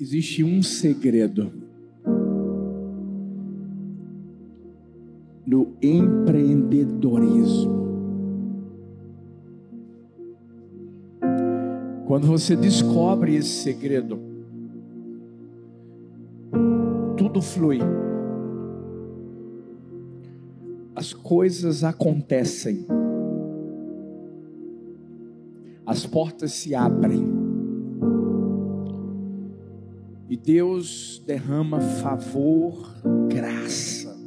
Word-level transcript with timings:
Existe 0.00 0.44
um 0.44 0.62
segredo 0.62 1.50
no 5.44 5.74
empreendedorismo. 5.82 7.88
Quando 12.06 12.28
você 12.28 12.54
descobre 12.54 13.34
esse 13.34 13.62
segredo, 13.62 14.20
tudo 17.16 17.42
flui. 17.42 17.80
As 20.94 21.12
coisas 21.12 21.82
acontecem. 21.82 22.86
As 25.84 26.06
portas 26.06 26.52
se 26.52 26.72
abrem. 26.74 27.37
Deus 30.48 31.22
derrama 31.26 31.78
favor, 31.78 32.94
graça 33.28 34.18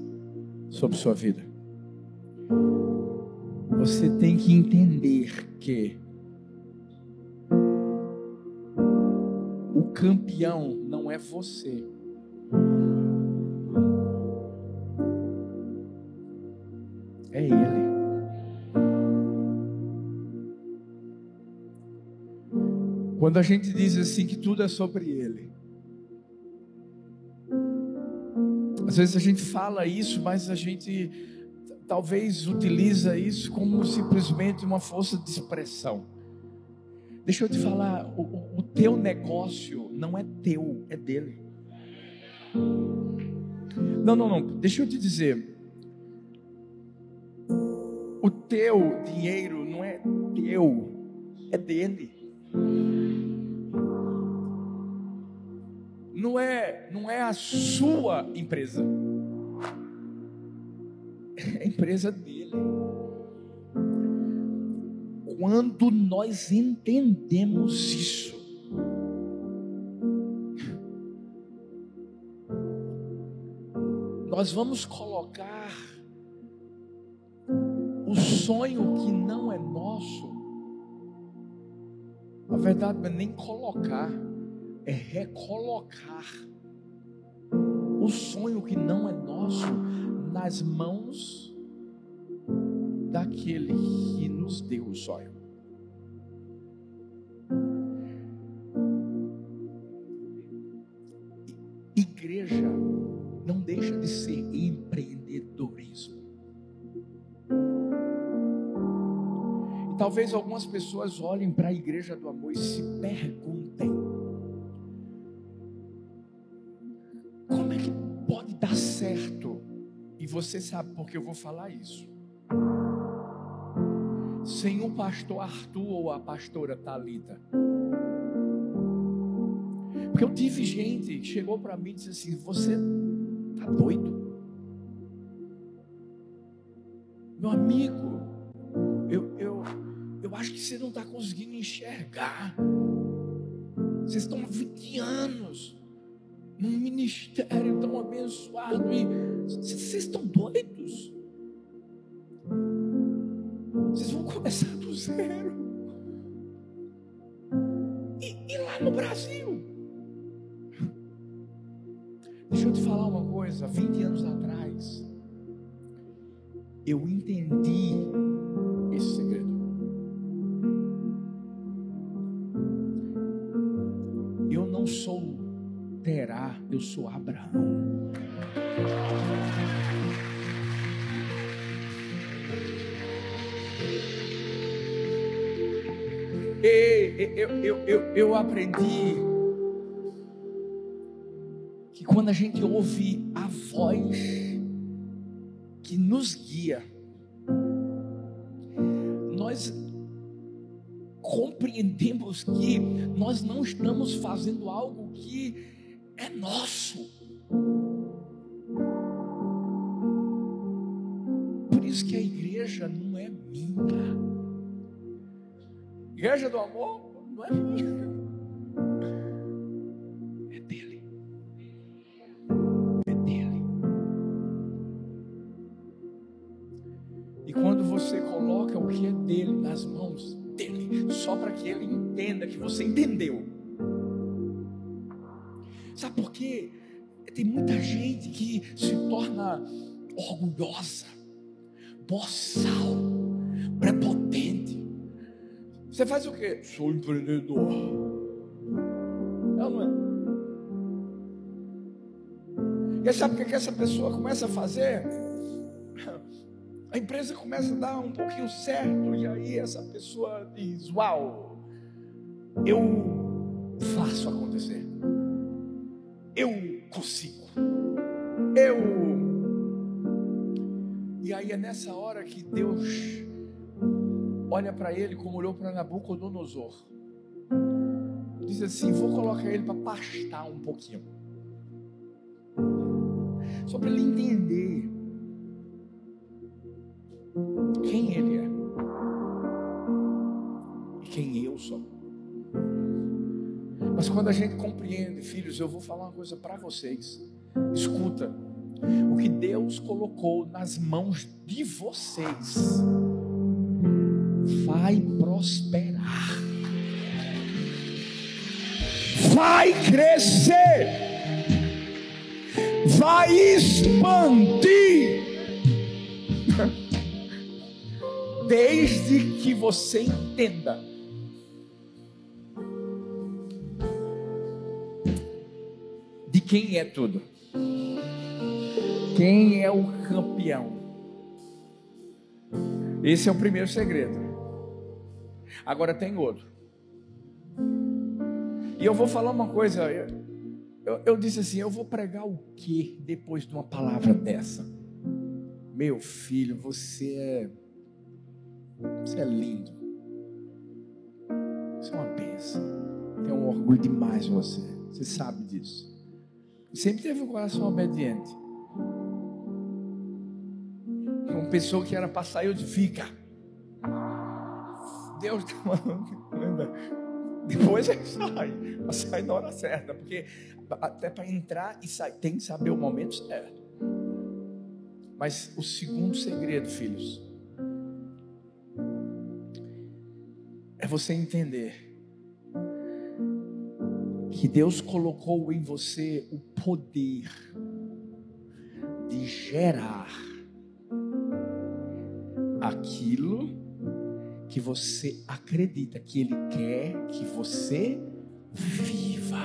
sobre 0.70 0.96
sua 0.96 1.16
vida. 1.16 1.44
Você 3.80 4.08
tem 4.20 4.38
que 4.38 4.54
entender 4.54 5.48
que 5.60 5.98
o 9.74 9.82
campeão 9.96 10.76
não 10.76 11.10
é 11.10 11.18
você. 11.18 11.84
É 17.32 17.44
Ele. 17.44 17.82
Quando 23.18 23.38
a 23.38 23.42
gente 23.42 23.74
diz 23.74 23.98
assim 23.98 24.28
que 24.28 24.38
tudo 24.38 24.62
é 24.62 24.68
sobre 24.68 25.10
Ele, 25.10 25.61
às 28.92 28.98
vezes 28.98 29.16
a 29.16 29.20
gente 29.20 29.42
fala 29.42 29.86
isso, 29.86 30.22
mas 30.22 30.50
a 30.50 30.56
gente 30.56 31.10
talvez 31.88 32.46
utiliza 32.46 33.18
isso 33.18 33.50
como 33.50 33.86
simplesmente 33.86 34.66
uma 34.66 34.82
força 34.82 35.18
de 35.18 35.30
expressão. 35.30 36.04
Deixa 37.24 37.46
eu 37.46 37.50
te 37.50 37.58
falar, 37.58 38.14
o, 38.18 38.60
o 38.60 38.62
teu 38.62 38.98
negócio 38.98 39.90
não 39.94 40.18
é 40.18 40.26
teu, 40.44 40.86
é 40.90 40.98
dele. 40.98 41.42
Não, 44.04 44.14
não, 44.14 44.28
não. 44.28 44.42
Deixa 44.60 44.82
eu 44.82 44.88
te 44.88 44.98
dizer. 44.98 45.56
O 48.22 48.30
teu 48.30 49.02
dinheiro 49.06 49.64
não 49.64 49.86
é 49.86 50.02
teu, 50.36 51.08
é 51.50 51.58
dele. 51.58 52.12
Não 56.22 56.40
é, 56.40 56.88
não 56.92 57.10
é 57.10 57.20
a 57.20 57.34
sua 57.34 58.30
empresa. 58.36 58.86
É 61.36 61.64
a 61.64 61.66
empresa 61.66 62.12
dele. 62.12 62.52
Quando 65.40 65.90
nós 65.90 66.52
entendemos 66.52 67.92
isso, 67.92 68.36
nós 74.30 74.52
vamos 74.52 74.86
colocar 74.86 75.72
o 78.06 78.16
sonho 78.16 78.94
que 78.94 79.12
não 79.12 79.52
é 79.52 79.58
nosso. 79.58 80.32
Na 82.48 82.58
verdade, 82.58 83.08
é 83.08 83.10
nem 83.10 83.32
colocar, 83.32 84.12
é 84.86 84.92
recolocar 84.92 86.26
o 88.02 88.08
sonho 88.10 88.62
que 88.62 88.76
não 88.76 89.08
é 89.08 89.14
nosso 89.14 89.72
nas 90.32 90.62
mãos 90.62 91.56
daquele 93.12 93.74
que 93.74 94.30
nos 94.30 94.62
deu 94.62 94.88
o 94.88 94.96
sonho. 94.96 95.32
Igreja 101.96 102.70
não 103.46 103.60
deixa 103.62 103.98
de 104.00 104.08
ser 104.08 104.40
empreendedorismo. 104.56 106.22
E 109.94 109.98
talvez 109.98 110.34
algumas 110.34 110.66
pessoas 110.66 111.20
olhem 111.20 111.52
para 111.52 111.68
a 111.68 111.74
igreja 111.74 112.16
do 112.16 112.30
amor 112.30 112.54
e 112.54 112.58
se 112.58 112.82
perguntem: 113.00 114.11
você 120.32 120.62
sabe 120.62 120.94
porque 120.96 121.18
eu 121.18 121.24
vou 121.24 121.34
falar 121.34 121.70
isso 121.70 122.10
sem 124.46 124.82
o 124.82 124.90
pastor 124.92 125.42
Arthur 125.42 125.88
ou 125.88 126.12
a 126.12 126.20
pastora 126.20 126.76
Talita. 126.76 127.40
Porque 130.12 130.24
eu 130.24 130.34
tive 130.34 130.66
gente 130.66 131.20
que 131.20 131.24
chegou 131.24 131.60
para 131.60 131.78
mim 131.78 131.92
e 131.92 131.94
disse 131.94 132.10
assim: 132.10 132.36
Você 132.38 132.76
tá 133.58 133.66
doido? 133.70 134.20
Meu 137.40 137.52
amigo, 137.52 138.22
eu, 139.10 139.38
eu, 139.40 139.64
eu 140.22 140.36
acho 140.36 140.52
que 140.54 140.60
você 140.60 140.78
não 140.78 140.90
está 140.90 141.04
conseguindo 141.04 141.56
enxergar. 141.56 142.56
Vocês 144.04 144.24
estão 144.24 144.44
uma 163.62 163.68
coisa. 163.68 163.68
20 163.68 164.04
anos 164.04 164.26
atrás, 164.26 165.12
eu 166.86 167.08
entendi 167.08 167.94
esse 168.94 169.16
segredo. 169.16 169.52
Eu 174.50 174.66
não 174.66 174.86
sou 174.86 175.40
Terá, 176.04 176.60
eu 176.72 176.80
sou 176.80 177.08
Abraão. 177.08 178.12
E 186.64 187.32
eu, 187.36 187.50
eu, 187.64 187.78
eu, 187.88 188.02
eu 188.16 188.36
aprendi 188.36 189.31
quando 192.14 192.30
a 192.30 192.34
gente 192.34 192.62
ouve 192.64 193.32
a 193.34 193.48
voz 193.48 194.18
que 195.82 195.98
nos 195.98 196.36
guia, 196.36 196.84
nós 199.38 199.74
compreendemos 201.22 202.44
que 202.44 202.80
nós 202.80 203.42
não 203.42 203.62
estamos 203.62 204.16
fazendo 204.16 204.70
algo 204.70 205.12
que 205.14 205.56
é 206.18 206.30
nosso. 206.30 207.10
Por 211.70 211.86
isso 211.86 212.06
que 212.06 212.16
a 212.16 212.22
igreja 212.22 212.88
não 212.90 213.18
é 213.18 213.30
minha. 213.30 213.72
Igreja 216.14 216.50
do 216.50 216.58
amor 216.58 217.26
não 217.32 217.46
é 217.46 217.52
minha, 217.52 218.21
que 229.02 229.08
é 229.08 229.12
dele 229.12 229.52
nas 229.54 229.84
mãos 229.84 230.36
dele, 230.56 231.12
só 231.12 231.36
para 231.36 231.52
que 231.52 231.68
ele 231.68 231.86
entenda 231.86 232.48
que 232.48 232.58
você 232.58 232.84
entendeu. 232.84 233.44
Sabe 235.96 236.16
por 236.16 236.32
quê? 236.32 236.72
Tem 237.34 237.46
muita 237.46 237.80
gente 237.80 238.30
que 238.30 238.62
se 238.76 238.94
torna 239.10 239.64
orgulhosa, 240.16 241.06
boçal, 242.08 242.98
prepotente 243.80 244.82
você 245.92 246.06
faz 246.06 246.26
o 246.26 246.32
quê? 246.32 246.62
Sou 246.64 246.90
empreendedor. 246.90 247.70
Não, 249.58 249.70
não 249.70 249.82
é. 253.04 253.10
E 253.10 253.14
sabe 253.14 253.36
o 253.36 253.46
que 253.46 253.54
essa 253.54 253.74
pessoa 253.74 254.10
começa 254.12 254.46
a 254.46 254.50
fazer? 254.50 255.04
A 256.92 256.98
empresa 256.98 257.34
começa 257.34 257.74
a 257.74 257.78
dar 257.78 258.00
um 258.00 258.12
pouquinho 258.12 258.50
certo, 258.50 259.16
e 259.16 259.26
aí 259.26 259.58
essa 259.58 259.82
pessoa 259.82 260.52
diz: 260.54 260.92
Uau, 260.94 261.58
eu 262.66 262.82
faço 263.96 264.28
acontecer. 264.28 264.86
eu 266.36 266.50
consigo. 266.90 267.46
Eu. 268.58 268.76
E 271.22 271.34
aí 271.34 271.52
é 271.52 271.58
nessa 271.58 271.94
hora 271.94 272.26
que 272.26 272.44
Deus 272.44 272.86
olha 274.50 274.74
para 274.74 274.92
ele 274.92 275.16
como 275.16 275.38
olhou 275.38 275.54
para 275.54 275.72
Nabucodonosor. 275.72 276.74
Diz 278.46 278.62
assim: 278.62 278.92
Vou 278.92 279.12
colocar 279.12 279.50
ele 279.50 279.64
para 279.64 279.76
pastar 279.76 280.44
um 280.44 280.60
pouquinho. 280.60 281.02
Só 283.66 283.80
para 283.80 283.90
ele 283.90 284.02
entender 284.02 285.01
quem 287.84 288.16
ele 288.16 288.38
é 288.38 288.50
e 291.04 291.08
quem 291.08 291.44
eu 291.44 291.58
sou. 291.58 291.82
Mas 293.96 294.10
quando 294.10 294.30
a 294.30 294.32
gente 294.32 294.56
compreende, 294.56 295.22
filhos, 295.22 295.60
eu 295.60 295.68
vou 295.68 295.82
falar 295.82 296.06
uma 296.06 296.14
coisa 296.14 296.36
para 296.36 296.58
vocês. 296.58 297.22
Escuta, 297.74 298.34
o 299.12 299.18
que 299.18 299.30
Deus 299.30 299.80
colocou 299.80 300.46
nas 300.48 300.78
mãos 300.78 301.28
de 301.46 301.64
vocês 301.64 302.82
vai 304.66 305.00
prosperar, 305.20 306.30
vai 309.34 309.72
crescer, 309.84 310.88
vai 312.98 313.32
expandir, 313.34 315.22
desde 318.52 319.42
que 319.42 319.54
você 319.54 320.02
entenda 320.02 320.92
Quem 326.52 326.78
é 326.78 326.84
tudo? 326.84 327.22
Quem 329.16 329.64
é 329.64 329.72
o 329.72 329.86
campeão? 330.06 330.74
Esse 333.02 333.30
é 333.30 333.32
o 333.32 333.36
primeiro 333.36 333.70
segredo. 333.70 334.20
Agora 335.66 335.94
tem 335.94 336.18
outro. 336.18 336.46
E 338.78 338.86
eu 338.86 338.94
vou 338.94 339.08
falar 339.08 339.32
uma 339.32 339.48
coisa. 339.48 339.90
Eu, 339.90 340.08
eu, 340.86 341.02
eu 341.06 341.18
disse 341.18 341.40
assim: 341.40 341.60
eu 341.60 341.70
vou 341.70 341.86
pregar 341.86 342.28
o 342.28 342.38
que 342.58 342.98
depois 343.00 343.48
de 343.48 343.54
uma 343.54 343.64
palavra 343.64 344.14
dessa? 344.14 344.68
Meu 345.74 346.02
filho, 346.02 346.58
você 346.58 347.16
é. 347.16 347.50
Você 349.06 349.20
é 349.20 349.26
lindo. 349.26 349.72
Você 351.80 351.94
é 351.94 351.96
uma 351.96 352.14
bênção. 352.14 352.62
Tenho 353.24 353.36
um 353.36 353.48
orgulho 353.48 353.80
demais 353.80 354.26
de 354.26 354.32
você. 354.32 354.62
Você 354.90 355.04
sabe 355.04 355.44
disso. 355.44 355.92
Sempre 356.74 357.04
teve 357.04 357.22
um 357.22 357.28
coração 357.28 357.68
obediente. 357.68 358.30
Uma 361.30 361.46
pessoa 361.50 361.84
que 361.84 361.96
era 361.96 362.08
para 362.08 362.24
sair, 362.24 362.48
eu 362.48 362.54
disse, 362.54 362.74
fica. 362.74 363.06
Deus 365.20 365.44
está 365.44 365.56
mandando. 365.64 366.72
Depois 367.48 367.90
ele 367.90 368.06
sai. 368.06 368.52
Mas 368.86 368.96
sai 368.98 369.22
na 369.22 369.34
hora 369.34 369.52
certa. 369.52 369.94
Porque 369.94 370.26
até 370.70 371.10
para 371.10 371.28
entrar 371.30 371.80
e 371.82 371.88
sair, 371.88 372.14
tem 372.14 372.38
que 372.38 372.44
saber 372.44 372.70
o 372.70 372.78
momento 372.78 373.16
certo. 373.16 373.62
Mas 375.18 375.54
o 375.58 375.62
segundo 375.62 376.16
segredo, 376.16 376.68
filhos, 376.68 377.22
você 380.92 381.14
entender 381.14 381.90
que 384.30 384.46
Deus 384.46 384.82
colocou 384.82 385.54
em 385.54 385.62
você 385.62 386.28
o 386.34 386.38
poder 386.38 387.32
de 389.10 389.26
gerar 389.26 390.10
aquilo 392.60 393.48
que 394.50 394.60
você 394.60 395.24
acredita 395.30 395.98
que 395.98 396.20
Ele 396.20 396.36
quer 396.50 397.08
que 397.08 397.24
você 397.24 397.98
viva. 398.52 399.38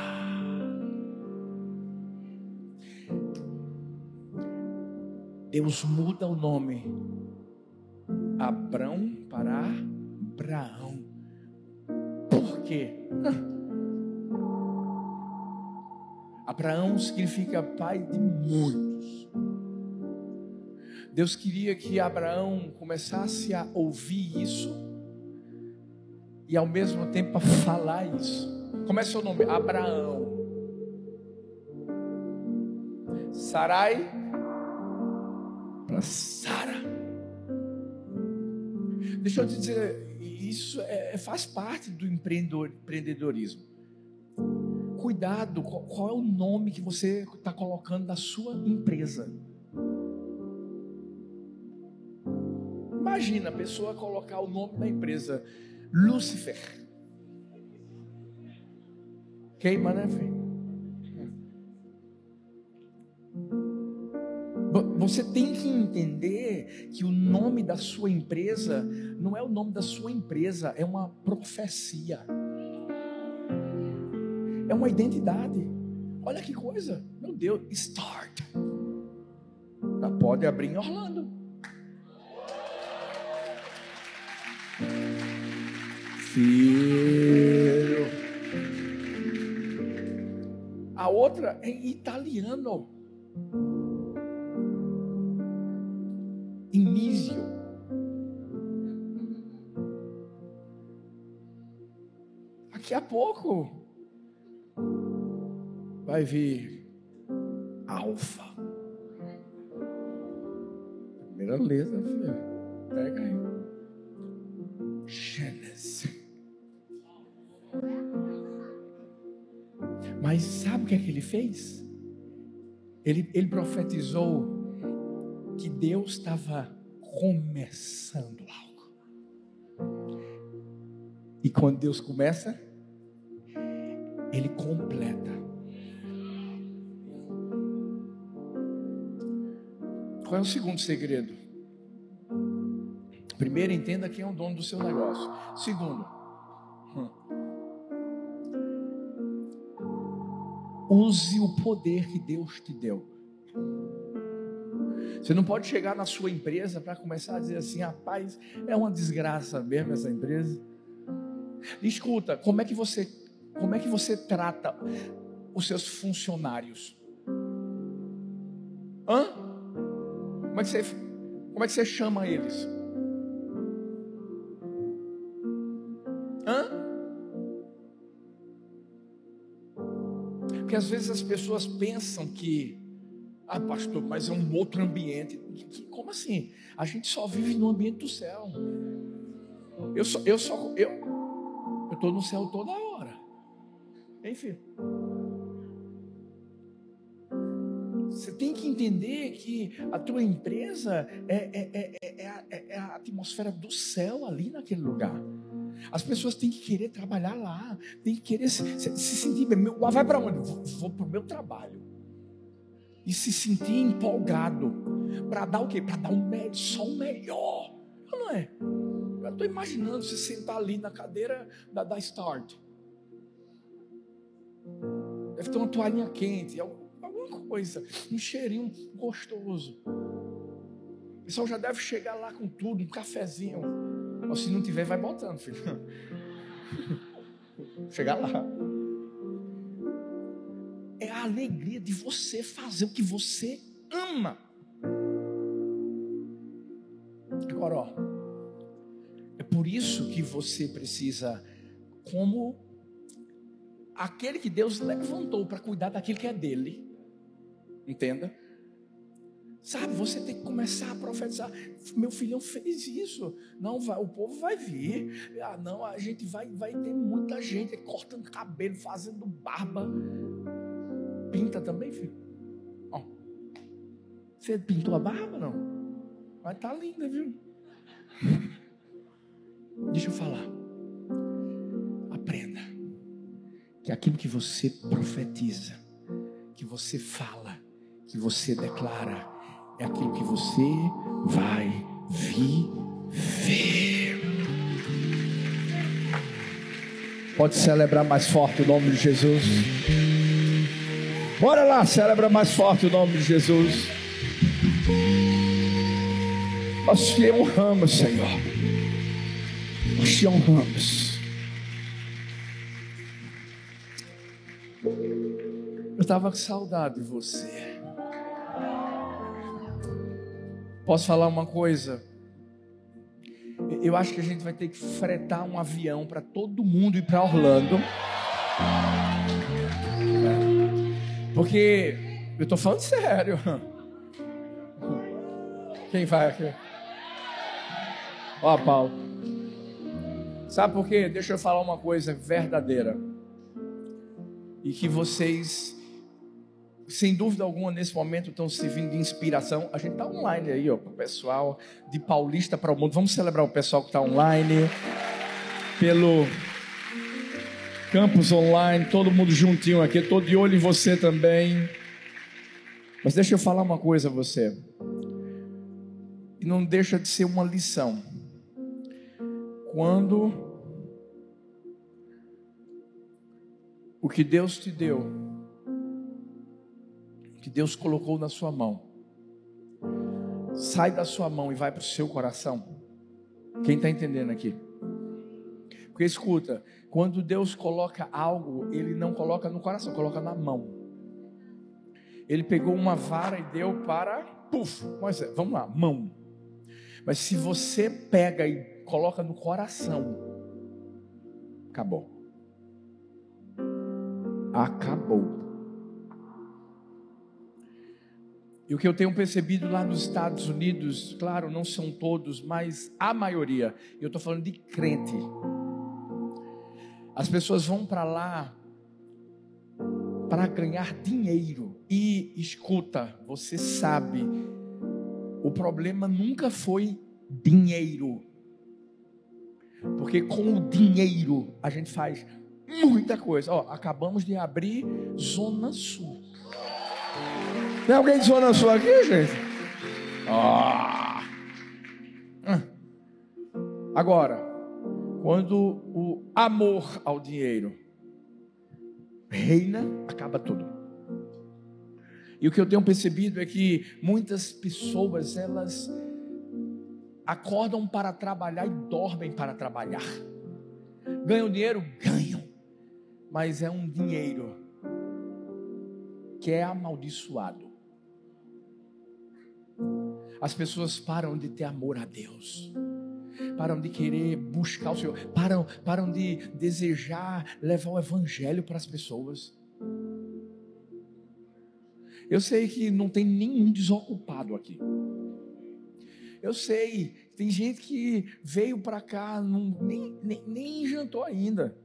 Deus 5.49 5.85
muda 5.85 6.27
o 6.27 6.35
nome 6.35 6.83
Abrão 8.37 9.27
para 9.29 9.61
Abraão. 9.61 11.06
Quê? 12.67 12.91
Abraão 16.47 16.99
significa 16.99 17.63
pai 17.63 17.99
de 17.99 18.19
muitos. 18.19 19.29
Deus 21.13 21.35
queria 21.35 21.75
que 21.75 21.99
Abraão 21.99 22.73
começasse 22.79 23.55
a 23.55 23.67
ouvir 23.73 24.43
isso 24.43 24.71
e 26.49 26.57
ao 26.57 26.67
mesmo 26.67 27.07
tempo 27.07 27.39
a 27.39 27.41
falar 27.41 28.07
isso. 28.15 28.55
Como 28.87 29.01
é 29.01 29.03
seu 29.03 29.23
nome? 29.23 29.45
Abraão. 29.45 30.25
Sarai 33.33 34.09
para 35.87 36.01
Sara. 36.01 36.75
Deixa 39.21 39.43
eu 39.43 39.47
te 39.47 39.59
dizer, 39.59 40.16
isso 40.49 40.81
é, 40.83 41.17
faz 41.19 41.47
parte 41.47 41.91
do 41.91 42.07
empreendedorismo 42.07 43.77
cuidado 45.07 45.63
qual 45.63 46.09
é 46.09 46.13
o 46.13 46.21
nome 46.21 46.73
que 46.73 46.81
você 46.81 47.23
está 47.23 47.53
colocando 47.53 48.07
da 48.07 48.17
sua 48.17 48.55
empresa. 48.55 49.33
Imagina 52.91 53.51
a 53.51 53.53
pessoa 53.53 53.95
colocar 53.95 54.41
o 54.41 54.49
nome 54.49 54.79
da 54.79 54.89
empresa 54.89 55.45
Lucifer. 55.93 56.59
Queima, 59.61 59.93
né, 59.95 60.09
filho? 60.09 60.36
Você 64.99 65.25
tem 65.25 65.53
que 65.53 65.69
entender 65.69 66.91
que 66.93 67.05
o 67.05 67.11
nome 67.11 67.63
da 67.63 67.77
sua 67.77 68.11
empresa 68.11 68.83
não 69.19 69.37
é 69.37 69.43
o 69.43 69.49
nome 69.49 69.73
da 69.73 69.83
sua 69.83 70.11
empresa, 70.11 70.75
é 70.77 70.85
uma 70.85 71.09
profecia 71.25 72.25
é 74.69 74.75
uma 74.75 74.89
identidade. 74.89 75.67
Olha 76.23 76.43
que 76.43 76.53
coisa, 76.53 77.05
meu 77.21 77.35
Deus, 77.35 77.63
start. 77.71 78.41
Já 80.01 80.11
pode 80.19 80.47
abrir 80.47 80.73
em 80.73 80.77
Orlando. 80.77 81.31
Filho. 86.33 88.07
A 90.97 91.09
outra 91.09 91.59
é 91.63 91.71
italiano. 91.71 92.89
Início. 96.77 97.35
Daqui 102.71 102.93
a 102.93 103.01
pouco 103.01 103.71
vai 106.05 106.23
vir 106.23 106.87
alfa. 107.87 108.45
Primeira 111.29 111.57
letra, 111.57 112.03
filho. 112.03 112.35
Pega 112.91 113.23
aí. 113.23 113.37
Gênesis. 115.07 116.23
Mas 120.23 120.43
sabe 120.43 120.85
o 120.85 120.87
que 120.87 120.95
é 120.95 120.99
que 120.99 121.11
ele 121.11 121.23
fez? 121.23 121.83
Ele, 123.03 123.31
ele 123.33 123.49
profetizou 123.49 124.56
que 125.67 125.71
Deus 125.71 126.13
estava 126.13 126.73
começando 127.19 128.45
algo. 128.49 128.89
E 131.43 131.51
quando 131.51 131.81
Deus 131.81 132.01
começa, 132.01 132.57
Ele 134.33 134.49
completa. 134.51 135.33
Qual 140.25 140.37
é 140.37 140.41
o 140.41 140.45
segundo 140.45 140.81
segredo? 140.81 141.35
Primeiro, 143.37 143.73
entenda 143.73 144.09
quem 144.09 144.25
é 144.25 144.29
o 144.29 144.33
dono 144.33 144.55
do 144.55 144.63
seu 144.63 144.79
negócio. 144.79 145.29
Segundo, 145.57 146.07
hum, 146.95 147.11
use 150.89 151.41
o 151.41 151.57
poder 151.57 152.07
que 152.07 152.21
Deus 152.21 152.61
te 152.61 152.73
deu. 152.73 153.16
Você 155.27 155.35
não 155.35 155.43
pode 155.43 155.67
chegar 155.67 155.97
na 155.97 156.05
sua 156.05 156.31
empresa 156.31 156.81
para 156.81 156.95
começar 156.95 157.35
a 157.35 157.41
dizer 157.41 157.57
assim: 157.57 157.81
rapaz, 157.81 158.39
é 158.65 158.77
uma 158.77 158.89
desgraça 158.89 159.61
mesmo 159.61 159.93
essa 159.93 160.09
empresa. 160.09 160.57
Escuta, 161.83 162.37
como 162.37 162.61
é 162.61 162.65
que 162.65 162.73
você, 162.73 163.09
como 163.59 163.75
é 163.75 163.81
que 163.81 163.89
você 163.89 164.17
trata 164.17 164.77
os 165.53 165.67
seus 165.67 165.85
funcionários? 165.85 166.97
Hã? 169.09 169.27
Como 170.43 170.61
é 170.61 170.63
que 170.63 170.71
você, 170.71 170.85
como 171.53 171.65
é 171.65 171.67
que 171.67 171.73
você 171.73 171.85
chama 171.85 172.29
eles? 172.29 172.65
Hã? 176.47 176.71
Porque 180.61 180.77
às 180.77 180.89
vezes 180.89 181.11
as 181.11 181.23
pessoas 181.23 181.67
pensam 181.67 182.29
que, 182.29 182.86
ah, 183.49 183.61
pastor, 183.61 184.03
mas 184.03 184.29
é 184.29 184.33
um 184.33 184.55
outro 184.55 184.83
ambiente. 184.83 185.39
Como 185.91 186.11
assim? 186.11 186.51
A 186.77 186.85
gente 186.85 187.07
só 187.07 187.27
vive 187.27 187.55
no 187.55 187.69
ambiente 187.69 187.99
do 187.99 188.09
céu. 188.09 188.49
Eu 189.95 190.05
só, 190.05 190.21
eu 190.25 190.39
só, 190.39 190.73
eu, 190.77 190.91
eu 190.91 191.93
estou 191.93 192.13
no 192.13 192.23
céu 192.23 192.47
toda 192.47 192.73
hora. 192.73 193.17
Enfim. 194.25 194.57
Você 198.11 198.33
tem 198.33 198.53
que 198.53 198.67
entender 198.67 199.33
que 199.33 199.77
a 199.93 199.99
tua 199.99 200.23
empresa 200.23 201.07
é, 201.29 201.37
é, 201.37 201.71
é, 201.73 202.23
é, 202.23 202.29
a, 202.29 202.45
é 202.51 202.79
a 202.79 202.97
atmosfera 202.97 203.53
do 203.53 203.71
céu 203.71 204.25
ali 204.25 204.51
naquele 204.51 204.81
lugar. 204.81 205.15
As 205.93 206.03
pessoas 206.03 206.35
têm 206.35 206.51
que 206.51 206.61
querer 206.61 206.89
trabalhar 206.89 207.35
lá, 207.35 207.79
têm 208.03 208.15
que 208.15 208.23
querer 208.23 208.49
se, 208.49 208.81
se, 208.81 208.97
se 208.97 209.17
sentir 209.17 209.47
bem. 209.47 209.63
Vai 209.65 210.05
para 210.05 210.19
onde? 210.19 210.39
Vou, 210.39 210.65
vou 210.65 210.91
para 210.91 211.07
o 211.07 211.09
meu 211.09 211.23
trabalho. 211.25 211.96
E 213.07 213.13
se 213.13 213.33
sentir 213.33 213.77
empolgado. 213.77 214.75
Para 215.31 215.47
dar 215.47 215.61
o 215.61 215.69
quê? 215.69 215.81
Para 215.81 215.97
dar 215.97 216.11
um 216.11 216.27
só 216.53 216.85
o 216.85 216.97
melhor. 216.97 217.73
Não 218.11 218.31
é? 218.31 218.51
Eu 218.61 219.31
estou 219.31 219.47
imaginando 219.47 220.03
você 220.03 220.17
sentar 220.17 220.57
ali 220.57 220.79
na 220.79 220.91
cadeira 220.91 221.49
da, 221.73 221.85
da 221.85 221.99
Start. 221.99 222.55
Deve 225.37 225.51
ter 225.51 225.59
uma 225.59 225.69
toalhinha 225.69 226.09
quente, 226.11 226.61
alguma 226.61 227.41
coisa, 227.47 227.85
um 228.11 228.19
cheirinho 228.19 228.73
gostoso. 228.95 229.81
O 229.85 231.23
pessoal 231.25 231.47
já 231.47 231.59
deve 231.59 231.81
chegar 231.81 232.15
lá 232.15 232.33
com 232.33 232.49
tudo, 232.49 232.83
um 232.83 232.89
cafezinho. 232.89 233.61
Ou 234.29 234.37
se 234.37 234.51
não 234.51 234.63
tiver, 234.63 234.85
vai 234.85 234.99
botando, 234.99 235.39
filho. 235.39 235.57
Chegar 237.91 238.17
lá. 238.17 238.45
Alegria 241.27 241.81
de 241.81 241.93
você 241.93 242.43
fazer 242.43 242.85
o 242.85 242.93
que 242.93 243.03
você 243.03 243.61
ama. 243.91 244.39
Agora, 247.51 247.75
ó. 247.75 247.89
É 249.39 249.43
por 249.43 249.67
isso 249.67 250.09
que 250.11 250.23
você 250.23 250.69
precisa, 250.69 251.43
como 252.05 252.57
aquele 253.95 254.39
que 254.39 254.49
Deus 254.49 254.79
levantou 254.79 255.45
para 255.47 255.59
cuidar 255.59 255.91
daquilo 255.91 256.19
que 256.19 256.27
é 256.27 256.33
dele. 256.33 256.89
Entenda? 257.89 258.33
Sabe, 259.63 259.95
você 259.95 260.21
tem 260.21 260.37
que 260.37 260.43
começar 260.43 260.93
a 260.93 260.95
profetizar. 260.95 261.51
Meu 261.97 262.13
filhão 262.13 262.41
fez 262.41 262.87
isso. 262.87 263.37
Não 263.59 263.81
vai, 263.81 263.99
o 263.99 264.07
povo 264.07 264.39
vai 264.39 264.57
vir. 264.57 265.37
Ah, 265.43 265.57
não, 265.57 265.85
a 265.85 265.99
gente 265.99 266.25
vai, 266.25 266.47
vai 266.47 266.71
ter 266.71 266.95
muita 266.95 267.43
gente 267.43 267.77
cortando 267.79 268.31
cabelo, 268.31 268.77
fazendo 268.77 269.27
barba. 269.27 269.91
Pinta 271.31 271.61
também, 271.61 271.93
filho. 271.93 272.13
Ó. 272.93 273.03
Você 274.39 274.59
pintou 274.59 274.95
a 274.95 274.99
barba, 274.99 275.39
não? 275.39 275.77
Estar 276.51 276.71
tá 276.71 276.75
linda, 276.75 277.09
viu? 277.09 277.35
Deixa 279.93 280.09
eu 280.09 280.13
falar. 280.13 280.47
Aprenda 282.11 282.61
que 283.83 283.93
aquilo 283.93 284.17
que 284.17 284.29
você 284.29 284.71
profetiza, 284.71 285.75
que 286.55 286.65
você 286.65 286.99
fala, 286.99 287.57
que 288.09 288.19
você 288.19 288.55
declara, 288.55 289.29
é 289.79 289.85
aquilo 289.85 290.13
que 290.13 290.25
você 290.25 290.63
vai 291.27 291.69
viver. 292.09 292.77
Pode 297.37 297.55
celebrar 297.55 298.05
mais 298.05 298.27
forte 298.27 298.63
o 298.63 298.67
nome 298.67 298.91
de 298.91 298.97
Jesus. 298.97 300.06
Bora 301.39 301.65
lá, 301.65 301.85
celebra 301.85 302.31
mais 302.31 302.53
forte 302.55 302.87
o 302.87 302.91
nome 302.91 303.13
de 303.13 303.23
Jesus. 303.23 303.89
Nós 306.87 307.15
te 307.15 307.31
honramos, 307.31 307.99
Senhor. 307.99 308.29
Nós 309.99 310.17
te 310.17 310.27
honramos. 310.27 311.19
Eu 314.83 316.01
estava 316.01 316.31
com 316.31 316.37
saudade 316.37 316.95
de 316.95 317.03
você. 317.03 317.81
Posso 320.87 321.07
falar 321.07 321.27
uma 321.27 321.45
coisa? 321.45 322.03
Eu 323.83 323.95
acho 323.95 324.15
que 324.15 324.21
a 324.21 324.25
gente 324.25 324.43
vai 324.43 324.55
ter 324.55 324.69
que 324.69 324.79
fretar 324.79 325.45
um 325.45 325.59
avião 325.59 326.07
para 326.07 326.23
todo 326.23 326.65
mundo 326.65 326.97
ir 326.97 327.03
para 327.03 327.23
Orlando. 327.23 327.79
Porque 331.37 331.95
eu 332.39 332.45
estou 332.45 332.57
falando 332.57 332.81
sério. 332.81 333.39
Quem 335.91 336.07
vai 336.07 336.29
aqui? 336.29 336.51
Ó, 338.43 338.57
Paulo. 338.57 338.91
Sabe 340.49 340.73
por 340.73 340.89
quê? 340.89 341.11
Deixa 341.11 341.35
eu 341.35 341.39
falar 341.39 341.61
uma 341.61 341.77
coisa 341.77 342.15
verdadeira. 342.15 342.97
E 344.65 344.73
que 344.73 344.89
vocês 344.89 345.77
sem 346.89 347.15
dúvida 347.15 347.45
alguma, 347.45 347.71
nesse 347.71 347.95
momento 347.95 348.31
estão 348.31 348.49
servindo 348.49 348.93
de 348.93 348.97
inspiração. 348.97 349.69
A 349.75 349.79
gente 349.79 349.93
está 349.93 350.07
online 350.07 350.53
aí, 350.53 350.71
ó, 350.71 350.79
para 350.79 350.91
o 350.91 350.95
pessoal 350.95 351.59
de 351.91 351.99
Paulista 351.99 352.57
para 352.57 352.73
o 352.73 352.79
mundo. 352.79 352.93
Vamos 352.93 353.13
celebrar 353.13 353.45
o 353.45 353.49
pessoal 353.49 353.83
que 353.83 353.89
está 353.89 354.01
online, 354.01 354.71
pelo 355.79 356.25
campus 357.91 358.33
online, 358.33 358.87
todo 358.87 359.11
mundo 359.11 359.31
juntinho 359.31 359.83
aqui. 359.83 359.99
Estou 359.99 360.21
de 360.21 360.37
olho 360.37 360.57
em 360.57 360.59
você 360.59 360.97
também. 360.97 361.69
Mas 363.05 363.15
deixa 363.15 363.35
eu 363.35 363.39
falar 363.39 363.63
uma 363.63 363.79
coisa 363.79 364.09
a 364.09 364.11
você. 364.11 364.57
E 366.41 366.45
não 366.45 366.65
deixa 366.65 366.99
de 366.99 367.09
ser 367.09 367.25
uma 367.25 367.45
lição. 367.45 368.03
Quando 369.73 370.33
o 374.01 374.09
que 374.09 374.25
Deus 374.25 374.59
te 374.59 374.71
deu 374.71 375.27
que 377.47 377.51
Deus 377.51 377.77
colocou 377.77 378.19
na 378.19 378.29
sua 378.29 378.51
mão, 378.51 378.83
sai 380.53 380.91
da 380.91 381.05
sua 381.05 381.31
mão 381.31 381.53
e 381.53 381.55
vai 381.55 381.71
para 381.71 381.79
o 381.79 381.85
seu 381.85 382.09
coração. 382.09 382.61
Quem 383.63 383.77
está 383.77 383.89
entendendo 383.89 384.31
aqui? 384.31 384.53
Porque 385.97 386.05
escuta, 386.05 386.63
quando 386.91 387.23
Deus 387.23 387.55
coloca 387.55 388.07
algo, 388.13 388.71
Ele 388.71 388.95
não 388.95 389.15
coloca 389.15 389.49
no 389.49 389.61
coração, 389.61 389.95
coloca 389.95 390.21
na 390.21 390.35
mão. 390.35 390.69
Ele 392.29 392.45
pegou 392.45 392.75
uma 392.75 392.95
vara 392.95 393.39
e 393.39 393.43
deu 393.45 393.83
para, 393.87 394.23
puf, 394.51 394.85
vamos 395.35 395.55
lá, 395.55 395.67
mão. 395.67 396.15
Mas 397.07 397.17
se 397.17 397.35
você 397.35 397.89
pega 397.89 398.47
e 398.47 398.63
coloca 398.85 399.23
no 399.23 399.33
coração, 399.33 400.15
acabou. 401.71 402.11
Acabou. 404.53 405.25
E 408.69 408.75
o 408.75 408.79
que 408.79 408.87
eu 408.87 408.93
tenho 408.93 409.15
percebido 409.15 409.67
lá 409.71 409.83
nos 409.83 410.03
Estados 410.03 410.47
Unidos, 410.47 411.17
claro, 411.19 411.51
não 411.51 411.65
são 411.65 411.91
todos, 411.91 412.43
mas 412.43 412.95
a 412.99 413.15
maioria, 413.15 413.75
eu 413.99 414.09
estou 414.09 414.21
falando 414.21 414.43
de 414.43 414.53
crente. 414.53 415.15
As 417.17 417.31
pessoas 417.31 417.65
vão 417.65 417.87
para 417.87 418.05
lá 418.05 418.55
para 420.29 420.47
ganhar 420.47 420.93
dinheiro. 421.01 421.75
E 421.89 422.35
escuta, 422.37 423.19
você 423.27 423.57
sabe, 423.57 424.23
o 425.43 425.51
problema 425.51 426.07
nunca 426.07 426.51
foi 426.51 427.01
dinheiro. 427.31 428.21
Porque 429.99 430.21
com 430.23 430.57
o 430.57 430.69
dinheiro 430.69 431.55
a 431.63 431.71
gente 431.71 431.91
faz 431.91 432.27
muita 432.85 433.17
coisa. 433.17 433.51
Ó, 433.51 433.71
acabamos 433.71 434.23
de 434.23 434.37
abrir 434.37 434.85
Zona 435.19 435.73
Sul. 435.73 436.23
Tem 437.87 437.97
alguém 437.97 438.19
de 438.19 438.27
Zona 438.27 438.53
Sul 438.53 438.69
aqui, 438.69 439.05
gente? 439.05 439.33
Ah. 440.29 441.23
Agora, 443.95 444.39
quando 445.23 445.57
o 445.57 446.16
amor 446.37 447.01
ao 447.03 447.19
dinheiro 447.19 447.75
reina, 449.31 449.83
acaba 450.07 450.39
tudo. 450.39 450.67
E 452.39 452.47
o 452.47 452.51
que 452.51 452.61
eu 452.61 452.69
tenho 452.69 452.83
percebido 452.83 453.41
é 453.41 453.47
que 453.47 453.87
muitas 454.03 454.53
pessoas 454.53 455.39
elas 455.39 455.91
acordam 457.27 457.89
para 457.89 458.13
trabalhar 458.13 458.67
e 458.67 458.71
dormem 458.71 459.33
para 459.33 459.55
trabalhar. 459.55 460.05
Ganham 461.25 461.51
dinheiro? 461.51 461.83
Ganham. 461.99 462.47
Mas 463.31 463.63
é 463.63 463.71
um 463.71 463.89
dinheiro 463.89 464.57
que 466.41 466.51
é 466.51 466.63
amaldiçoado. 466.63 467.67
As 470.41 470.53
pessoas 470.53 471.01
param 471.01 471.37
de 471.37 471.49
ter 471.49 471.65
amor 471.65 471.97
a 471.97 472.05
Deus 472.05 472.73
param 473.57 473.81
de 473.81 473.89
querer 473.89 474.37
buscar 474.37 474.93
o 474.93 474.97
Senhor, 474.97 475.19
param, 475.29 475.67
param 475.85 476.11
de 476.11 476.49
desejar 476.55 477.59
levar 477.61 477.91
o 477.91 477.99
Evangelho 477.99 478.63
para 478.63 478.77
as 478.77 478.87
pessoas. 478.87 479.57
Eu 482.29 482.41
sei 482.41 482.67
que 482.69 482.91
não 482.91 483.09
tem 483.09 483.25
nenhum 483.25 483.71
desocupado 483.71 484.55
aqui. 484.55 484.79
Eu 486.43 486.53
sei, 486.53 487.15
tem 487.37 487.51
gente 487.51 487.81
que 487.81 488.25
veio 488.43 488.79
para 488.79 489.01
cá, 489.01 489.41
não, 489.41 489.77
nem, 489.83 490.19
nem, 490.23 490.43
nem 490.47 490.87
jantou 490.87 491.25
ainda. 491.25 491.77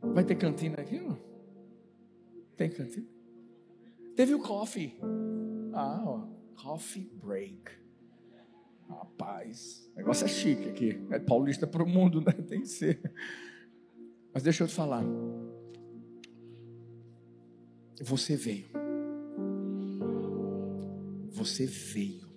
Vai 0.00 0.24
ter 0.24 0.36
cantina 0.36 0.76
aqui? 0.80 1.00
Não? 1.00 1.18
Tem 2.56 2.70
cantina? 2.70 3.06
Teve 4.14 4.34
o 4.34 4.40
coffee. 4.40 4.96
Ah, 5.72 6.02
ó, 6.06 6.28
coffee 6.62 7.10
break. 7.20 7.83
Rapaz, 8.88 9.90
o 9.94 9.96
negócio 9.96 10.24
é 10.24 10.28
chique 10.28 10.68
aqui. 10.68 11.00
É 11.10 11.18
paulista 11.18 11.66
para 11.66 11.82
o 11.82 11.88
mundo, 11.88 12.20
né? 12.20 12.32
Tem 12.32 12.60
que 12.60 12.68
ser. 12.68 13.00
Mas 14.32 14.42
deixa 14.42 14.64
eu 14.64 14.68
te 14.68 14.74
falar. 14.74 15.04
Você 18.02 18.36
veio. 18.36 18.66
Você 21.30 21.66
veio. 21.66 22.28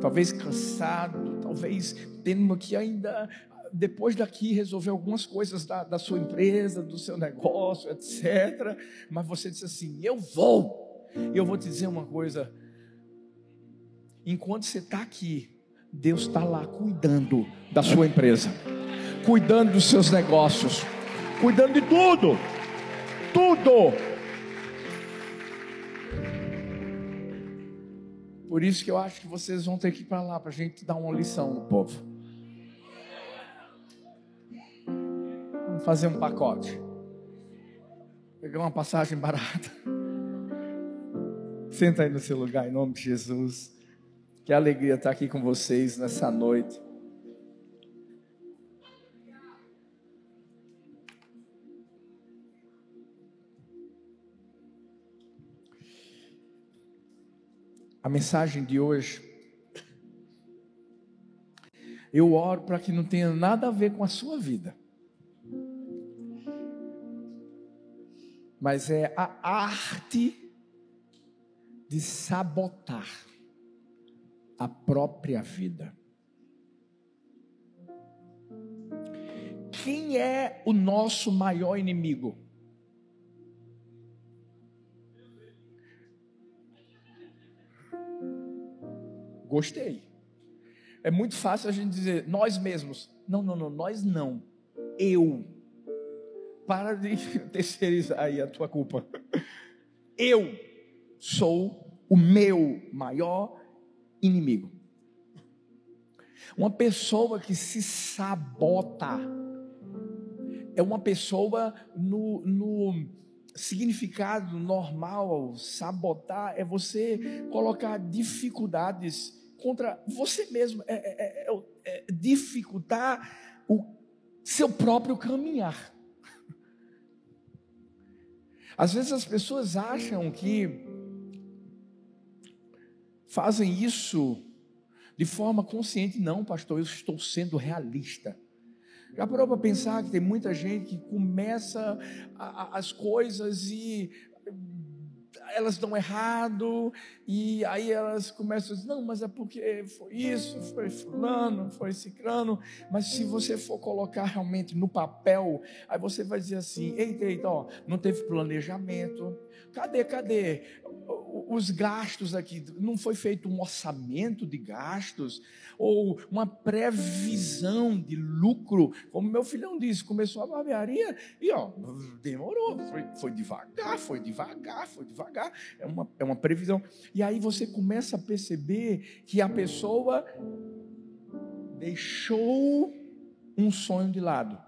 Talvez 0.00 0.32
cansado, 0.32 1.40
talvez 1.40 1.94
tendo 2.22 2.56
que 2.56 2.74
ainda, 2.74 3.28
depois 3.72 4.14
daqui, 4.16 4.52
resolver 4.52 4.90
algumas 4.90 5.26
coisas 5.26 5.64
da, 5.64 5.84
da 5.84 5.98
sua 5.98 6.18
empresa, 6.18 6.82
do 6.82 6.98
seu 6.98 7.16
negócio, 7.16 7.90
etc. 7.90 8.76
Mas 9.10 9.26
você 9.26 9.50
disse 9.50 9.64
assim: 9.64 10.00
Eu 10.04 10.18
vou. 10.18 11.06
E 11.34 11.36
eu 11.36 11.44
vou 11.46 11.56
te 11.56 11.68
dizer 11.68 11.86
uma 11.86 12.06
coisa 12.06 12.52
enquanto 14.26 14.66
você 14.66 14.78
está 14.78 15.00
aqui, 15.00 15.48
Deus 15.92 16.22
está 16.22 16.42
lá 16.42 16.66
cuidando 16.66 17.46
da 17.70 17.82
sua 17.82 18.06
empresa, 18.06 18.50
cuidando 19.24 19.72
dos 19.72 19.84
seus 19.84 20.10
negócios, 20.10 20.82
cuidando 21.40 21.74
de 21.74 21.82
tudo, 21.82 22.36
tudo. 23.32 23.94
Por 28.48 28.62
isso 28.62 28.84
que 28.84 28.90
eu 28.90 28.98
acho 28.98 29.20
que 29.20 29.26
vocês 29.28 29.66
vão 29.66 29.78
ter 29.78 29.92
que 29.92 30.02
ir 30.02 30.06
para 30.06 30.22
lá 30.22 30.40
para 30.40 30.50
a 30.50 30.52
gente 30.52 30.84
dar 30.84 30.96
uma 30.96 31.14
lição 31.14 31.54
no 31.54 31.60
povo. 31.62 31.96
Vamos 35.68 35.84
fazer 35.84 36.08
um 36.08 36.18
pacote. 36.18 36.80
Pegar 38.40 38.60
uma 38.60 38.70
passagem 38.70 39.18
barata. 39.18 39.70
Senta 41.70 42.04
aí 42.04 42.08
no 42.08 42.18
seu 42.18 42.38
lugar 42.38 42.66
em 42.66 42.72
nome 42.72 42.94
de 42.94 43.02
Jesus. 43.02 43.75
Que 44.46 44.52
alegria 44.52 44.94
estar 44.94 45.10
aqui 45.10 45.28
com 45.28 45.42
vocês 45.42 45.98
nessa 45.98 46.30
noite. 46.30 46.80
A 58.00 58.08
mensagem 58.08 58.64
de 58.64 58.78
hoje, 58.78 59.20
eu 62.12 62.32
oro 62.34 62.62
para 62.62 62.78
que 62.78 62.92
não 62.92 63.02
tenha 63.02 63.34
nada 63.34 63.66
a 63.66 63.72
ver 63.72 63.94
com 63.94 64.04
a 64.04 64.08
sua 64.08 64.38
vida, 64.38 64.76
mas 68.60 68.90
é 68.90 69.12
a 69.16 69.40
arte 69.42 70.54
de 71.88 72.00
sabotar 72.00 73.26
a 74.58 74.68
própria 74.68 75.42
vida. 75.42 75.96
Quem 79.84 80.18
é 80.18 80.62
o 80.64 80.72
nosso 80.72 81.30
maior 81.30 81.76
inimigo? 81.76 82.36
Gostei. 89.46 90.02
É 91.04 91.10
muito 91.10 91.36
fácil 91.36 91.68
a 91.68 91.72
gente 91.72 91.90
dizer 91.90 92.26
nós 92.26 92.58
mesmos. 92.58 93.08
Não, 93.28 93.42
não, 93.42 93.54
não, 93.54 93.70
nós 93.70 94.02
não. 94.02 94.42
Eu. 94.98 95.44
Para 96.66 96.94
de 96.94 97.16
terceirizar 97.50 98.18
aí 98.18 98.40
a 98.40 98.46
tua 98.46 98.68
culpa. 98.68 99.06
Eu 100.18 100.52
sou 101.18 102.02
o 102.08 102.16
meu 102.16 102.82
maior 102.92 103.55
inimigo. 104.26 104.70
Uma 106.56 106.70
pessoa 106.70 107.38
que 107.38 107.54
se 107.54 107.82
sabota 107.82 109.18
é 110.74 110.82
uma 110.82 110.98
pessoa 110.98 111.74
no, 111.96 112.40
no 112.46 113.08
significado 113.54 114.58
normal, 114.58 115.56
sabotar 115.56 116.54
é 116.56 116.64
você 116.64 117.46
colocar 117.50 117.98
dificuldades 117.98 119.34
contra 119.56 120.02
você 120.06 120.46
mesmo, 120.50 120.82
é, 120.86 120.94
é, 120.94 121.50
é, 121.50 121.64
é 121.84 122.04
dificultar 122.12 123.64
o 123.68 123.84
seu 124.44 124.68
próprio 124.68 125.16
caminhar. 125.16 125.94
Às 128.76 128.92
vezes 128.92 129.12
as 129.12 129.24
pessoas 129.24 129.76
acham 129.76 130.30
que 130.30 130.85
fazem 133.26 133.82
isso 133.82 134.42
de 135.16 135.24
forma 135.24 135.64
consciente. 135.64 136.18
Não, 136.18 136.44
pastor, 136.44 136.78
eu 136.78 136.84
estou 136.84 137.18
sendo 137.18 137.56
realista. 137.56 138.36
Já 139.16 139.26
parou 139.26 139.48
para 139.48 139.56
pensar 139.56 140.02
que 140.04 140.10
tem 140.10 140.20
muita 140.20 140.52
gente 140.52 140.86
que 140.86 140.98
começa 141.08 141.98
a, 142.34 142.44
a, 142.44 142.78
as 142.78 142.92
coisas 142.92 143.70
e 143.70 144.10
elas 145.54 145.78
dão 145.78 145.96
errado, 145.96 146.92
e 147.26 147.64
aí 147.64 147.90
elas 147.90 148.30
começam 148.30 148.72
a 148.72 148.76
dizer, 148.76 148.88
não, 148.88 149.02
mas 149.02 149.22
é 149.22 149.28
porque 149.28 149.84
foi 149.84 150.14
isso, 150.14 150.60
foi 150.74 150.90
fulano, 150.90 151.70
foi 151.70 151.92
ciclano, 151.92 152.58
mas 152.90 153.06
se 153.06 153.24
você 153.24 153.56
for 153.56 153.78
colocar 153.78 154.24
realmente 154.24 154.76
no 154.76 154.88
papel, 154.88 155.62
aí 155.88 155.98
você 155.98 156.24
vai 156.24 156.40
dizer 156.40 156.56
assim, 156.56 156.94
eita, 156.96 157.24
eita, 157.24 157.48
ó, 157.48 157.68
não 157.86 157.96
teve 157.96 158.22
planejamento, 158.24 159.38
cadê, 159.72 160.04
cadê 160.04 160.62
os 161.48 161.70
gastos 161.70 162.34
aqui? 162.34 162.64
Não 162.78 162.96
foi 162.96 163.14
feito 163.14 163.48
um 163.48 163.60
orçamento 163.60 164.46
de 164.46 164.58
gastos, 164.58 165.42
ou 165.78 166.18
uma 166.30 166.46
previsão 166.46 168.00
de 168.00 168.16
lucro, 168.16 168.92
como 169.10 169.30
meu 169.30 169.44
filhão 169.44 169.78
disse, 169.78 170.02
começou 170.02 170.42
a 170.42 170.46
barbearia 170.46 171.14
e 171.40 171.52
ó, 171.52 171.70
demorou, 172.22 172.78
foi, 172.88 173.04
foi 173.20 173.30
devagar, 173.30 173.98
foi 173.98 174.20
devagar, 174.20 174.86
foi 174.86 175.04
devagar, 175.04 175.52
é 175.78 175.86
uma, 175.86 176.08
é 176.18 176.24
uma 176.24 176.36
previsão. 176.36 176.82
E 177.14 177.22
aí 177.22 177.38
você 177.38 177.66
começa 177.66 178.16
a 178.16 178.18
perceber 178.18 179.22
que 179.26 179.40
a 179.40 179.48
pessoa 179.48 180.24
deixou 181.78 182.94
um 183.56 183.70
sonho 183.70 184.10
de 184.10 184.20
lado, 184.20 184.58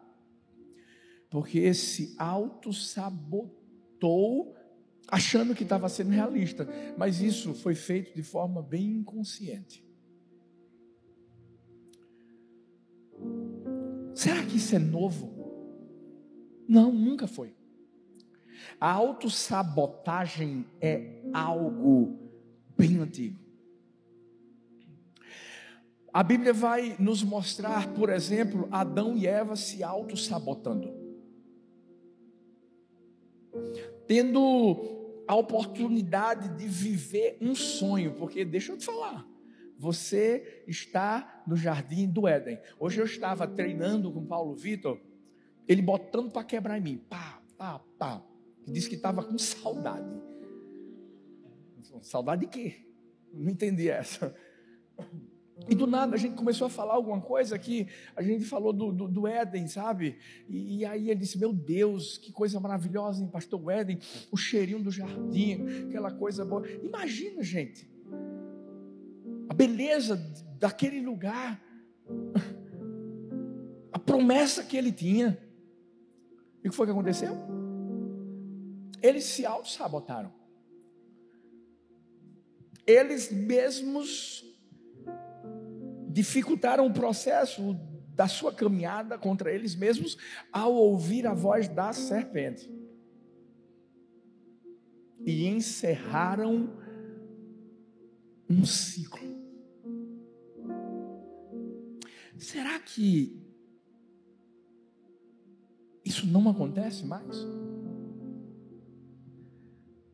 porque 1.31 1.73
se 1.75 2.15
auto-sabotou 2.19 4.55
achando 5.11 5.55
que 5.55 5.63
estava 5.63 5.89
sendo 5.89 6.11
realista, 6.11 6.69
mas 6.97 7.21
isso 7.21 7.55
foi 7.55 7.75
feito 7.75 8.15
de 8.15 8.23
forma 8.23 8.63
bem 8.63 8.99
inconsciente. 8.99 9.85
Será 14.15 14.45
que 14.45 14.57
isso 14.57 14.77
é 14.77 14.79
novo? 14.79 15.39
Não, 16.69 16.93
nunca 16.93 17.27
foi. 17.27 17.55
A 18.79 18.93
autossabotagem 18.93 20.67
é 20.81 21.23
algo 21.33 22.19
bem 22.77 22.99
antigo. 22.99 23.39
A 26.13 26.23
Bíblia 26.23 26.53
vai 26.53 26.97
nos 26.99 27.23
mostrar, 27.23 27.95
por 27.95 28.11
exemplo, 28.11 28.69
Adão 28.71 29.17
e 29.17 29.27
Eva 29.27 29.57
se 29.57 29.83
autossabotando. 29.83 30.93
Tendo 34.07 34.98
a 35.29 35.37
oportunidade 35.37 36.49
de 36.57 36.67
viver 36.67 37.37
um 37.41 37.55
sonho, 37.55 38.15
porque 38.15 38.47
deixa 38.47 38.73
eu 38.73 38.79
te 38.79 38.87
falar, 38.87 39.29
você 39.79 40.65
está 40.67 41.45
no 41.47 41.55
jardim 41.55 42.09
do 42.09 42.27
Éden. 42.27 42.59
Hoje 42.81 43.01
eu 43.01 43.05
estava 43.05 43.47
treinando 43.47 44.11
com 44.11 44.25
Paulo 44.25 44.57
Vitor, 44.57 44.99
ele 45.69 45.83
botando 45.83 46.33
para 46.33 46.43
quebrar 46.43 46.79
em 46.79 46.81
mim, 46.81 46.97
pá, 47.11 47.43
pá, 47.59 47.79
pá. 47.99 48.25
Disse 48.67 48.89
que 48.89 48.97
estava 48.97 49.23
com 49.23 49.39
saudade. 49.39 50.09
Saudade 52.03 52.43
de 52.43 52.49
quê? 52.49 52.87
Não 53.33 53.51
entendi 53.51 53.89
essa. 53.89 54.35
E 55.67 55.75
do 55.75 55.87
nada 55.87 56.15
a 56.15 56.19
gente 56.19 56.37
começou 56.37 56.67
a 56.67 56.71
falar 56.71 56.95
alguma 56.95 57.21
coisa 57.21 57.57
aqui, 57.57 57.89
a 58.15 58.23
gente 58.23 58.45
falou 58.45 58.73
do, 58.73 58.93
do, 58.93 59.09
do 59.09 59.27
Éden, 59.27 59.67
sabe? 59.67 60.19
E, 60.49 60.79
e, 60.79 60.85
aí 60.85 61.11
ele 61.11 61.21
disse: 61.21 61.39
Meu 61.39 61.53
Deus, 61.53 62.19
que 62.19 62.33
coisa 62.33 62.61
maravilhosa, 62.61 63.23
hein, 63.23 63.29
Pastor 63.29 63.71
Éden, 63.71 63.99
o 64.31 64.37
cheirinho 64.37 64.83
do 64.83 64.91
jardim, 64.91 65.87
aquela 65.89 66.11
coisa 66.11 66.45
boa. 66.45 66.63
Imagina, 66.83 67.43
gente, 67.43 67.91
a 69.49 69.55
beleza 69.55 70.17
daquele 70.59 71.01
lugar, 71.01 71.63
a 73.93 73.99
promessa 73.99 74.63
que 74.63 74.77
ele 74.77 74.93
tinha. 74.93 75.39
E 76.63 76.69
o 76.69 76.71
que 76.71 76.77
foi 76.77 76.87
que 76.87 76.93
aconteceu? 76.93 77.37
Eles 79.03 79.25
se 79.25 79.45
auto-sabotaram. 79.47 80.33
Eles 82.87 83.31
mesmos 83.31 84.48
dificultaram 86.19 86.85
o 86.85 86.93
processo 86.93 87.79
da 88.13 88.27
sua 88.27 88.53
caminhada 88.53 89.17
contra 89.17 89.53
eles 89.53 89.77
mesmos 89.77 90.19
ao 90.53 90.75
ouvir 90.75 91.29
a 91.29 91.33
voz 91.33 91.69
da 91.69 91.93
serpente. 91.93 92.69
E 95.25 95.47
encerraram 95.47 96.77
um 98.51 98.65
ciclo. 98.65 99.29
Será 102.37 102.81
que 102.81 103.41
isso 106.05 106.27
não 106.27 106.51
acontece 106.51 107.07
mais? 107.07 107.37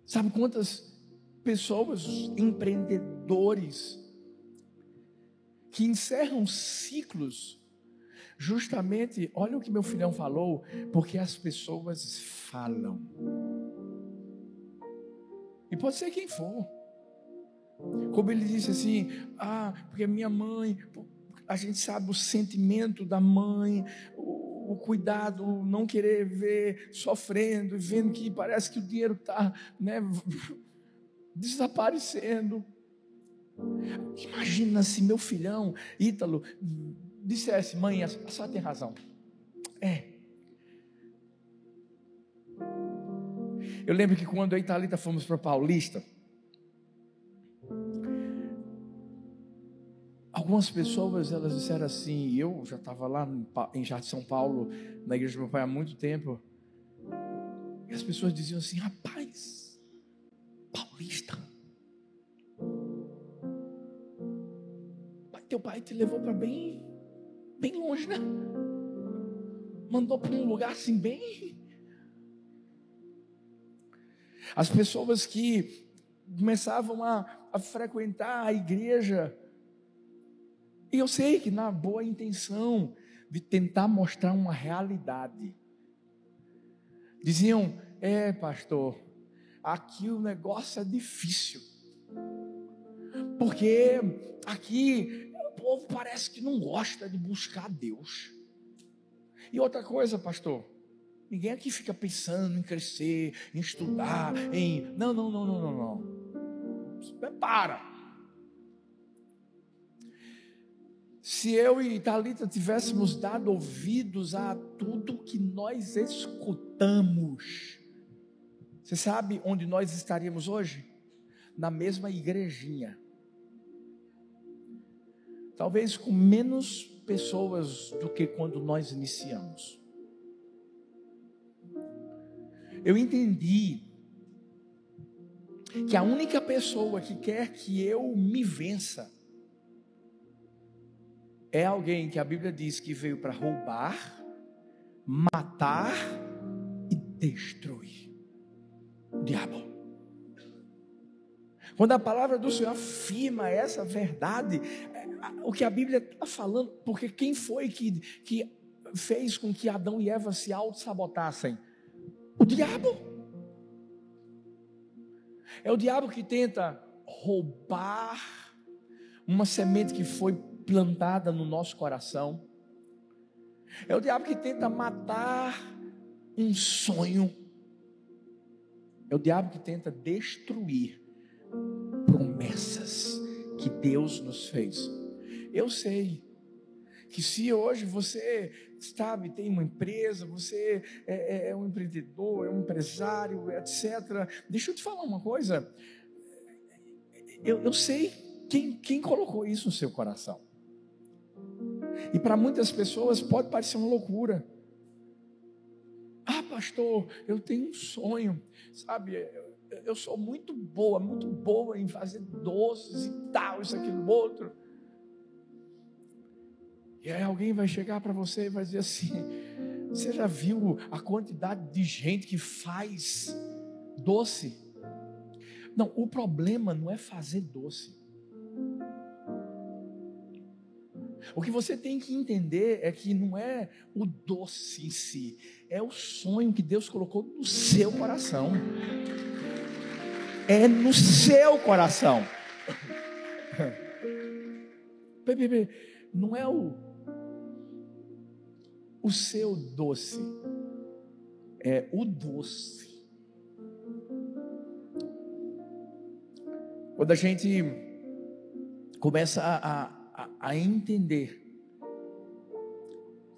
Sabe 0.04 0.28
quantas 0.28 0.94
pessoas, 1.42 2.04
empreendedores, 2.36 4.03
que 5.74 5.84
encerram 5.84 6.46
ciclos, 6.46 7.60
justamente, 8.38 9.28
olha 9.34 9.58
o 9.58 9.60
que 9.60 9.72
meu 9.72 9.82
filhão 9.82 10.12
falou, 10.12 10.62
porque 10.92 11.18
as 11.18 11.37
pessoas 11.37 12.20
falam. 12.20 13.00
E 15.68 15.76
pode 15.76 15.96
ser 15.96 16.12
quem 16.12 16.28
for. 16.28 16.64
Como 18.14 18.30
ele 18.30 18.44
disse 18.44 18.70
assim: 18.70 19.08
ah, 19.37 19.74
porque 19.90 20.06
minha 20.06 20.28
mãe, 20.28 20.78
a 21.48 21.56
gente 21.56 21.78
sabe 21.78 22.08
o 22.08 22.14
sentimento 22.14 23.04
da 23.04 23.20
mãe, 23.20 23.84
o, 24.16 24.74
o 24.74 24.76
cuidado, 24.76 25.44
não 25.64 25.88
querer 25.88 26.24
ver 26.24 26.90
sofrendo, 26.92 27.76
vendo 27.76 28.12
que 28.12 28.30
parece 28.30 28.70
que 28.70 28.78
o 28.78 28.87
dinheiro 28.87 29.14
está 29.14 29.52
né, 29.80 30.00
desaparecendo. 31.34 32.64
Imagina 34.16 34.82
se 34.82 35.02
meu 35.02 35.18
filhão, 35.18 35.74
Ítalo, 35.98 36.42
dissesse: 37.22 37.76
Mãe, 37.76 38.02
a 38.02 38.08
senhora 38.08 38.52
tem 38.52 38.60
razão. 38.60 38.94
É. 39.80 40.14
Eu 43.86 43.94
lembro 43.94 44.16
que 44.16 44.24
quando 44.24 44.54
eu 44.54 44.58
e 44.58 44.62
Thalita 44.62 44.96
fomos 44.96 45.24
para 45.24 45.36
Paulista, 45.36 46.02
algumas 50.32 50.70
pessoas 50.70 51.32
elas 51.32 51.54
disseram 51.54 51.86
assim, 51.86 52.34
eu 52.34 52.62
já 52.64 52.76
estava 52.76 53.06
lá 53.06 53.28
em 53.74 53.84
Jardim 53.84 54.06
São 54.06 54.22
Paulo, 54.22 54.68
na 55.06 55.16
igreja 55.16 55.34
do 55.34 55.40
meu 55.40 55.48
pai 55.48 55.62
há 55.62 55.66
muito 55.66 55.96
tempo, 55.96 56.40
e 57.88 57.92
as 57.94 58.02
pessoas 58.02 58.32
diziam 58.34 58.58
assim, 58.58 58.78
rapaz, 58.78 59.63
teu 65.54 65.60
pai 65.60 65.80
te 65.80 65.94
levou 65.94 66.18
para 66.18 66.32
bem, 66.32 66.82
bem 67.60 67.76
longe, 67.76 68.08
né? 68.08 68.16
Mandou 69.88 70.18
para 70.18 70.32
um 70.32 70.44
lugar 70.46 70.72
assim 70.72 70.98
bem. 70.98 71.56
As 74.56 74.68
pessoas 74.68 75.24
que 75.26 75.88
começavam 76.36 77.04
a, 77.04 77.48
a 77.52 77.60
frequentar 77.60 78.44
a 78.44 78.52
igreja, 78.52 79.32
e 80.92 80.98
eu 80.98 81.06
sei 81.06 81.38
que 81.38 81.52
na 81.52 81.70
boa 81.70 82.02
intenção 82.02 82.96
de 83.30 83.40
tentar 83.40 83.86
mostrar 83.86 84.32
uma 84.32 84.52
realidade, 84.52 85.56
diziam: 87.22 87.80
é, 88.00 88.32
pastor, 88.32 88.98
aqui 89.62 90.10
o 90.10 90.18
negócio 90.18 90.82
é 90.82 90.84
difícil, 90.84 91.60
porque 93.38 94.00
aqui 94.44 95.32
povo 95.64 95.87
parece 95.87 96.31
que 96.31 96.42
não 96.42 96.61
gosta 96.61 97.09
de 97.09 97.16
buscar 97.16 97.70
Deus. 97.70 98.31
E 99.50 99.59
outra 99.59 99.83
coisa, 99.83 100.18
pastor, 100.18 100.62
ninguém 101.31 101.53
aqui 101.53 101.70
fica 101.70 101.94
pensando 101.94 102.59
em 102.59 102.62
crescer, 102.62 103.35
em 103.55 103.61
estudar, 103.61 104.35
em. 104.53 104.83
Não, 104.94 105.14
não, 105.14 105.31
não, 105.31 105.46
não, 105.46 105.62
não, 105.62 105.79
não. 105.79 107.18
Prepara. 107.18 107.81
Se 111.22 111.53
eu 111.53 111.81
e 111.81 111.98
Talita 111.98 112.46
tivéssemos 112.46 113.16
dado 113.16 113.50
ouvidos 113.50 114.35
a 114.35 114.55
tudo 114.55 115.24
que 115.24 115.38
nós 115.38 115.96
escutamos, 115.96 117.79
você 118.83 118.96
sabe 118.96 119.40
onde 119.42 119.64
nós 119.64 119.94
estaríamos 119.94 120.46
hoje? 120.46 120.85
Na 121.57 121.70
mesma 121.70 122.11
igrejinha 122.11 122.98
talvez 125.56 125.96
com 125.96 126.12
menos 126.12 126.84
pessoas 127.06 127.90
do 128.00 128.08
que 128.08 128.26
quando 128.26 128.60
nós 128.60 128.90
iniciamos. 128.92 129.80
Eu 132.84 132.96
entendi 132.96 133.82
que 135.88 135.96
a 135.96 136.02
única 136.02 136.40
pessoa 136.40 137.00
que 137.00 137.16
quer 137.16 137.52
que 137.52 137.82
eu 137.82 138.14
me 138.16 138.44
vença 138.44 139.10
é 141.50 141.64
alguém 141.64 142.10
que 142.10 142.18
a 142.18 142.24
Bíblia 142.24 142.52
diz 142.52 142.80
que 142.80 142.92
veio 142.92 143.16
para 143.16 143.32
roubar, 143.32 144.22
matar 145.06 145.94
e 146.90 146.94
destruir. 146.94 148.12
O 149.12 149.22
diabo. 149.22 149.74
Quando 151.76 151.92
a 151.92 151.98
palavra 151.98 152.38
do 152.38 152.50
Senhor 152.50 152.70
afirma 152.70 153.48
essa 153.48 153.84
verdade, 153.84 154.60
o 155.42 155.52
que 155.52 155.64
a 155.64 155.70
Bíblia 155.70 155.98
está 155.98 156.26
falando, 156.26 156.70
porque 156.84 157.08
quem 157.08 157.34
foi 157.34 157.68
que, 157.68 157.92
que 158.24 158.50
fez 158.94 159.37
com 159.37 159.52
que 159.52 159.68
Adão 159.68 160.00
e 160.00 160.08
Eva 160.08 160.32
se 160.32 160.52
auto-sabotassem? 160.52 161.58
O 162.38 162.44
diabo. 162.44 162.96
É 165.62 165.70
o 165.70 165.76
diabo 165.76 166.08
que 166.08 166.22
tenta 166.22 166.82
roubar 167.04 168.18
uma 169.26 169.44
semente 169.44 169.94
que 169.94 170.04
foi 170.04 170.34
plantada 170.66 171.30
no 171.30 171.44
nosso 171.44 171.76
coração. 171.76 172.46
É 173.88 173.96
o 173.96 174.00
diabo 174.00 174.24
que 174.24 174.37
tenta 174.37 174.68
matar 174.68 175.54
um 176.37 176.52
sonho. 176.54 177.34
É 179.10 179.14
o 179.14 179.18
diabo 179.18 179.50
que 179.50 179.58
tenta 179.58 179.90
destruir 179.90 181.00
promessas 182.06 183.20
que 183.58 183.70
Deus 183.70 184.20
nos 184.20 184.48
fez. 184.48 185.03
Eu 185.54 185.70
sei 185.70 186.20
que 187.10 187.22
se 187.22 187.52
hoje 187.52 187.86
você, 187.86 188.50
sabe, 188.80 189.30
tem 189.30 189.48
uma 189.48 189.62
empresa, 189.62 190.26
você 190.26 190.82
é, 191.06 191.46
é, 191.46 191.48
é 191.50 191.56
um 191.56 191.64
empreendedor, 191.64 192.44
é 192.44 192.50
um 192.50 192.58
empresário, 192.58 193.52
etc. 193.52 194.28
Deixa 194.50 194.72
eu 194.72 194.74
te 194.74 194.82
falar 194.82 195.02
uma 195.02 195.20
coisa. 195.20 195.72
Eu, 197.44 197.62
eu 197.62 197.72
sei 197.72 198.12
quem, 198.50 198.76
quem 198.80 199.00
colocou 199.00 199.46
isso 199.46 199.66
no 199.66 199.72
seu 199.72 199.92
coração. 199.92 200.40
E 202.12 202.18
para 202.18 202.36
muitas 202.36 202.72
pessoas 202.72 203.22
pode 203.22 203.48
parecer 203.48 203.76
uma 203.76 203.86
loucura. 203.86 204.44
Ah, 206.26 206.42
pastor, 206.42 207.06
eu 207.28 207.38
tenho 207.38 207.68
um 207.68 207.72
sonho, 207.72 208.42
sabe? 208.72 209.14
Eu, 209.14 209.56
eu 209.84 209.94
sou 209.94 210.16
muito 210.16 210.52
boa, 210.52 210.98
muito 210.98 211.28
boa 211.28 211.78
em 211.78 211.86
fazer 211.86 212.18
doces 212.18 213.06
e 213.06 213.30
tal, 213.30 213.62
isso, 213.62 213.76
aquilo, 213.76 214.04
outro. 214.08 214.63
E 217.04 217.12
aí 217.12 217.22
alguém 217.22 217.52
vai 217.52 217.68
chegar 217.68 218.00
para 218.00 218.14
você 218.14 218.46
e 218.46 218.48
vai 218.48 218.64
dizer 218.64 218.78
assim: 218.78 219.12
Você 219.90 220.10
já 220.10 220.26
viu 220.26 220.78
a 220.90 220.98
quantidade 220.98 221.70
de 221.70 221.84
gente 221.84 222.26
que 222.26 222.38
faz 222.38 223.36
doce? 223.98 224.56
Não, 225.76 225.92
o 225.94 226.06
problema 226.06 226.72
não 226.72 226.90
é 226.90 226.96
fazer 226.96 227.42
doce. 227.42 228.02
O 231.34 231.42
que 231.42 231.50
você 231.50 231.76
tem 231.76 231.98
que 231.98 232.14
entender 232.14 232.80
é 232.82 232.92
que 232.92 233.12
não 233.12 233.36
é 233.36 233.68
o 233.94 234.06
doce 234.06 234.86
em 234.86 234.90
si, 234.90 235.36
é 235.68 235.82
o 235.82 235.90
sonho 235.90 236.52
que 236.52 236.62
Deus 236.62 236.88
colocou 236.88 237.22
no 237.22 237.44
seu 237.44 237.92
coração. 237.92 238.52
É 240.46 240.68
no 240.68 240.92
seu 240.92 241.58
coração. 241.58 242.22
não 246.12 246.36
é 246.36 246.46
o, 246.46 246.74
o 249.04 249.10
seu 249.10 249.54
doce, 249.54 250.18
é 251.60 251.86
o 251.92 252.06
doce. 252.06 253.06
Quando 256.96 257.10
a 257.10 257.14
gente 257.14 257.62
começa 258.98 259.42
a, 259.42 259.84
a, 260.14 260.30
a 260.40 260.56
entender 260.56 261.44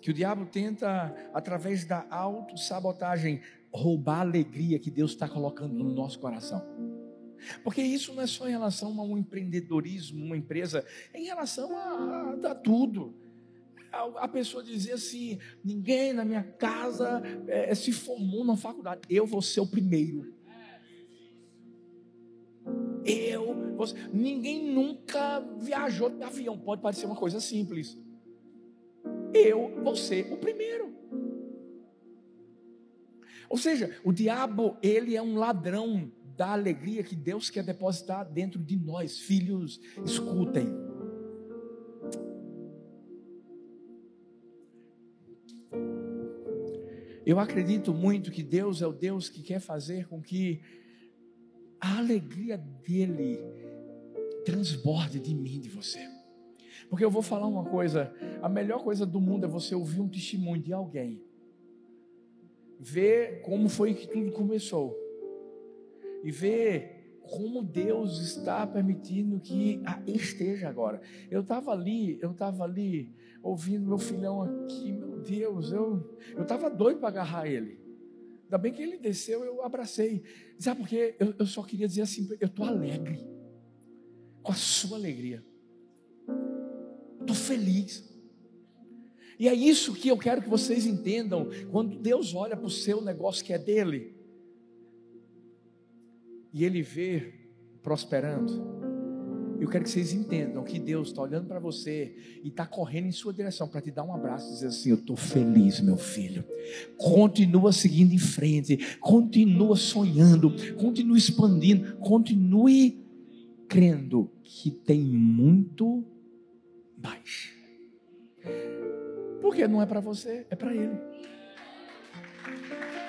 que 0.01 0.09
o 0.09 0.15
diabo 0.15 0.47
tenta, 0.47 1.13
através 1.35 1.85
da 1.85 2.07
autossabotagem, 2.11 3.41
roubar 3.73 4.19
a 4.19 4.21
alegria 4.21 4.79
que 4.79 4.89
Deus 4.89 5.11
está 5.11 5.29
colocando 5.29 5.75
no 5.75 5.93
nosso 5.93 6.21
coração. 6.21 6.63
Porque 7.65 7.83
isso 7.83 8.15
não 8.15 8.23
é 8.23 8.27
só 8.29 8.47
em 8.47 8.53
relação 8.53 9.01
a 9.01 9.03
um 9.03 9.19
empreendedorismo, 9.19 10.25
uma 10.25 10.37
empresa, 10.37 10.87
é 11.13 11.19
em 11.19 11.25
relação 11.25 11.77
a, 11.77 12.39
a, 12.47 12.53
a 12.53 12.55
tudo. 12.55 13.26
A, 13.97 14.29
pessoa 14.29 14.63
dizer 14.63 14.93
assim: 14.93 15.39
ninguém 15.65 16.13
na 16.13 16.25
minha 16.25 16.43
casa 16.43 17.23
é, 17.49 17.75
se 17.75 17.93
formou 17.93 18.45
na 18.45 18.57
faculdade, 18.57 19.03
eu 19.09 19.27
vou 19.27 19.43
ser 19.43 19.61
o 19.61 19.67
primeiro. 19.67 20.35
Eu, 23.05 23.77
você, 23.77 23.95
ninguém 24.13 24.73
nunca 24.73 25.41
viajou 25.59 26.11
de 26.11 26.23
avião, 26.23 26.59
pode 26.59 26.83
parecer 26.83 27.07
uma 27.07 27.15
coisa 27.15 27.39
simples. 27.41 27.97
Eu 29.33 29.83
vou 29.83 29.95
ser 29.95 30.33
o 30.33 30.37
primeiro. 30.37 30.95
Ou 33.49 33.57
seja, 33.57 33.97
o 34.05 34.13
diabo, 34.13 34.77
ele 34.83 35.15
é 35.15 35.23
um 35.23 35.37
ladrão 35.37 36.11
da 36.37 36.53
alegria 36.53 37.03
que 37.03 37.15
Deus 37.15 37.49
quer 37.49 37.63
depositar 37.63 38.31
dentro 38.31 38.59
de 38.63 38.77
nós. 38.77 39.19
Filhos, 39.19 39.81
escutem. 40.05 40.86
Eu 47.27 47.41
acredito 47.41 47.93
muito 47.93 48.31
que 48.31 48.41
Deus 48.41 48.81
é 48.81 48.87
o 48.87 48.93
Deus 48.93 49.29
que 49.29 49.43
quer 49.43 49.59
fazer 49.59 50.07
com 50.07 50.23
que 50.23 50.63
a 51.81 51.99
alegria 51.99 52.57
dele 52.57 53.41
transborde 54.45 55.19
de 55.19 55.35
mim, 55.35 55.59
de 55.59 55.69
você. 55.69 55.99
Porque 56.89 57.05
eu 57.05 57.11
vou 57.11 57.23
falar 57.23 57.49
uma 57.49 57.65
coisa: 57.65 58.15
a 58.41 58.49
melhor 58.49 58.85
coisa 58.85 59.05
do 59.05 59.21
mundo 59.21 59.45
é 59.45 59.49
você 59.49 59.75
ouvir 59.75 60.01
um 60.01 60.09
testemunho 60.09 60.63
de 60.63 60.73
alguém, 60.73 61.21
ver 62.79 63.41
como 63.43 63.69
foi 63.69 63.93
que 63.93 64.07
tudo 64.07 64.31
começou 64.31 64.97
e 66.23 66.31
ver 66.31 66.96
como 67.31 67.63
Deus 67.63 68.19
está 68.21 68.67
permitindo 68.67 69.41
que 69.41 69.81
esteja 70.07 70.69
agora. 70.69 71.01
Eu 71.31 71.41
estava 71.41 71.73
ali, 71.73 72.19
eu 72.21 72.33
estava 72.33 72.65
ali 72.65 73.15
ouvindo 73.43 73.87
meu 73.87 73.99
filhão 73.99 74.43
aqui, 74.43 74.93
meu 74.93 75.19
Deus, 75.21 75.73
eu 75.73 76.19
estava 76.39 76.69
doido 76.69 76.99
para 77.01 77.09
agarrar 77.09 77.47
ele. 77.47 77.79
Ainda 78.45 78.59
bem 78.59 78.73
que 78.73 78.83
ele 78.83 78.97
desceu, 78.97 79.45
eu 79.45 79.63
abracei. 79.63 80.23
Sabe 80.59 80.81
por 80.81 80.89
quê? 80.89 81.17
Eu, 81.19 81.35
eu 81.39 81.47
só 81.47 81.63
queria 81.63 81.89
dizer 81.89 82.03
assim: 82.03 82.29
eu 82.41 82.47
estou 82.47 82.65
alegre 82.65 83.19
com 84.43 84.53
a 84.53 84.55
sua 84.55 84.97
alegria. 84.97 85.45
Estou 87.21 87.35
feliz. 87.35 88.09
E 89.39 89.49
é 89.49 89.55
isso 89.55 89.95
que 89.95 90.09
eu 90.09 90.17
quero 90.17 90.41
que 90.41 90.49
vocês 90.49 90.87
entendam. 90.87 91.49
Quando 91.71 91.99
Deus 91.99 92.35
olha 92.35 92.57
para 92.57 92.67
o 92.67 92.71
seu 92.71 93.03
negócio 93.03 93.45
que 93.45 93.53
é 93.53 93.59
dele, 93.59 94.16
e 96.57 96.65
ele 96.65 96.81
vê 96.81 97.35
prosperando, 97.83 98.51
eu 99.61 99.69
quero 99.69 99.85
que 99.85 99.91
vocês 99.91 100.15
entendam 100.15 100.65
que 100.65 100.79
Deus 100.79 101.09
está 101.09 101.21
olhando 101.21 101.47
para 101.47 101.61
você 101.61 102.17
e 102.43 102.49
está 102.49 102.65
correndo 102.65 103.09
em 103.09 103.13
sua 103.13 103.31
direção 103.31 103.69
para 103.69 103.83
te 103.83 103.91
dar 103.91 104.05
um 104.05 104.15
abraço 104.15 104.49
e 104.49 104.55
dizer 104.55 104.69
assim: 104.69 104.89
Eu 104.89 104.97
estou 104.97 105.17
feliz, 105.17 105.81
meu 105.81 105.99
filho. 105.99 106.43
Continua 106.97 107.73
seguindo 107.75 108.15
em 108.15 108.19
frente, 108.19 108.97
continua 109.01 109.77
sonhando, 109.77 110.51
continue 110.77 111.19
expandindo, 111.19 111.95
continue 111.99 113.05
crendo 113.69 114.33
que 114.43 114.71
tem 114.71 115.03
muito 115.03 116.07
mais. 116.97 117.51
Porque 119.43 119.69
não 119.69 119.83
é 119.83 119.85
para 119.85 120.01
você, 120.01 120.47
é 120.49 120.57
para 120.57 120.75
Ele. 120.75 120.97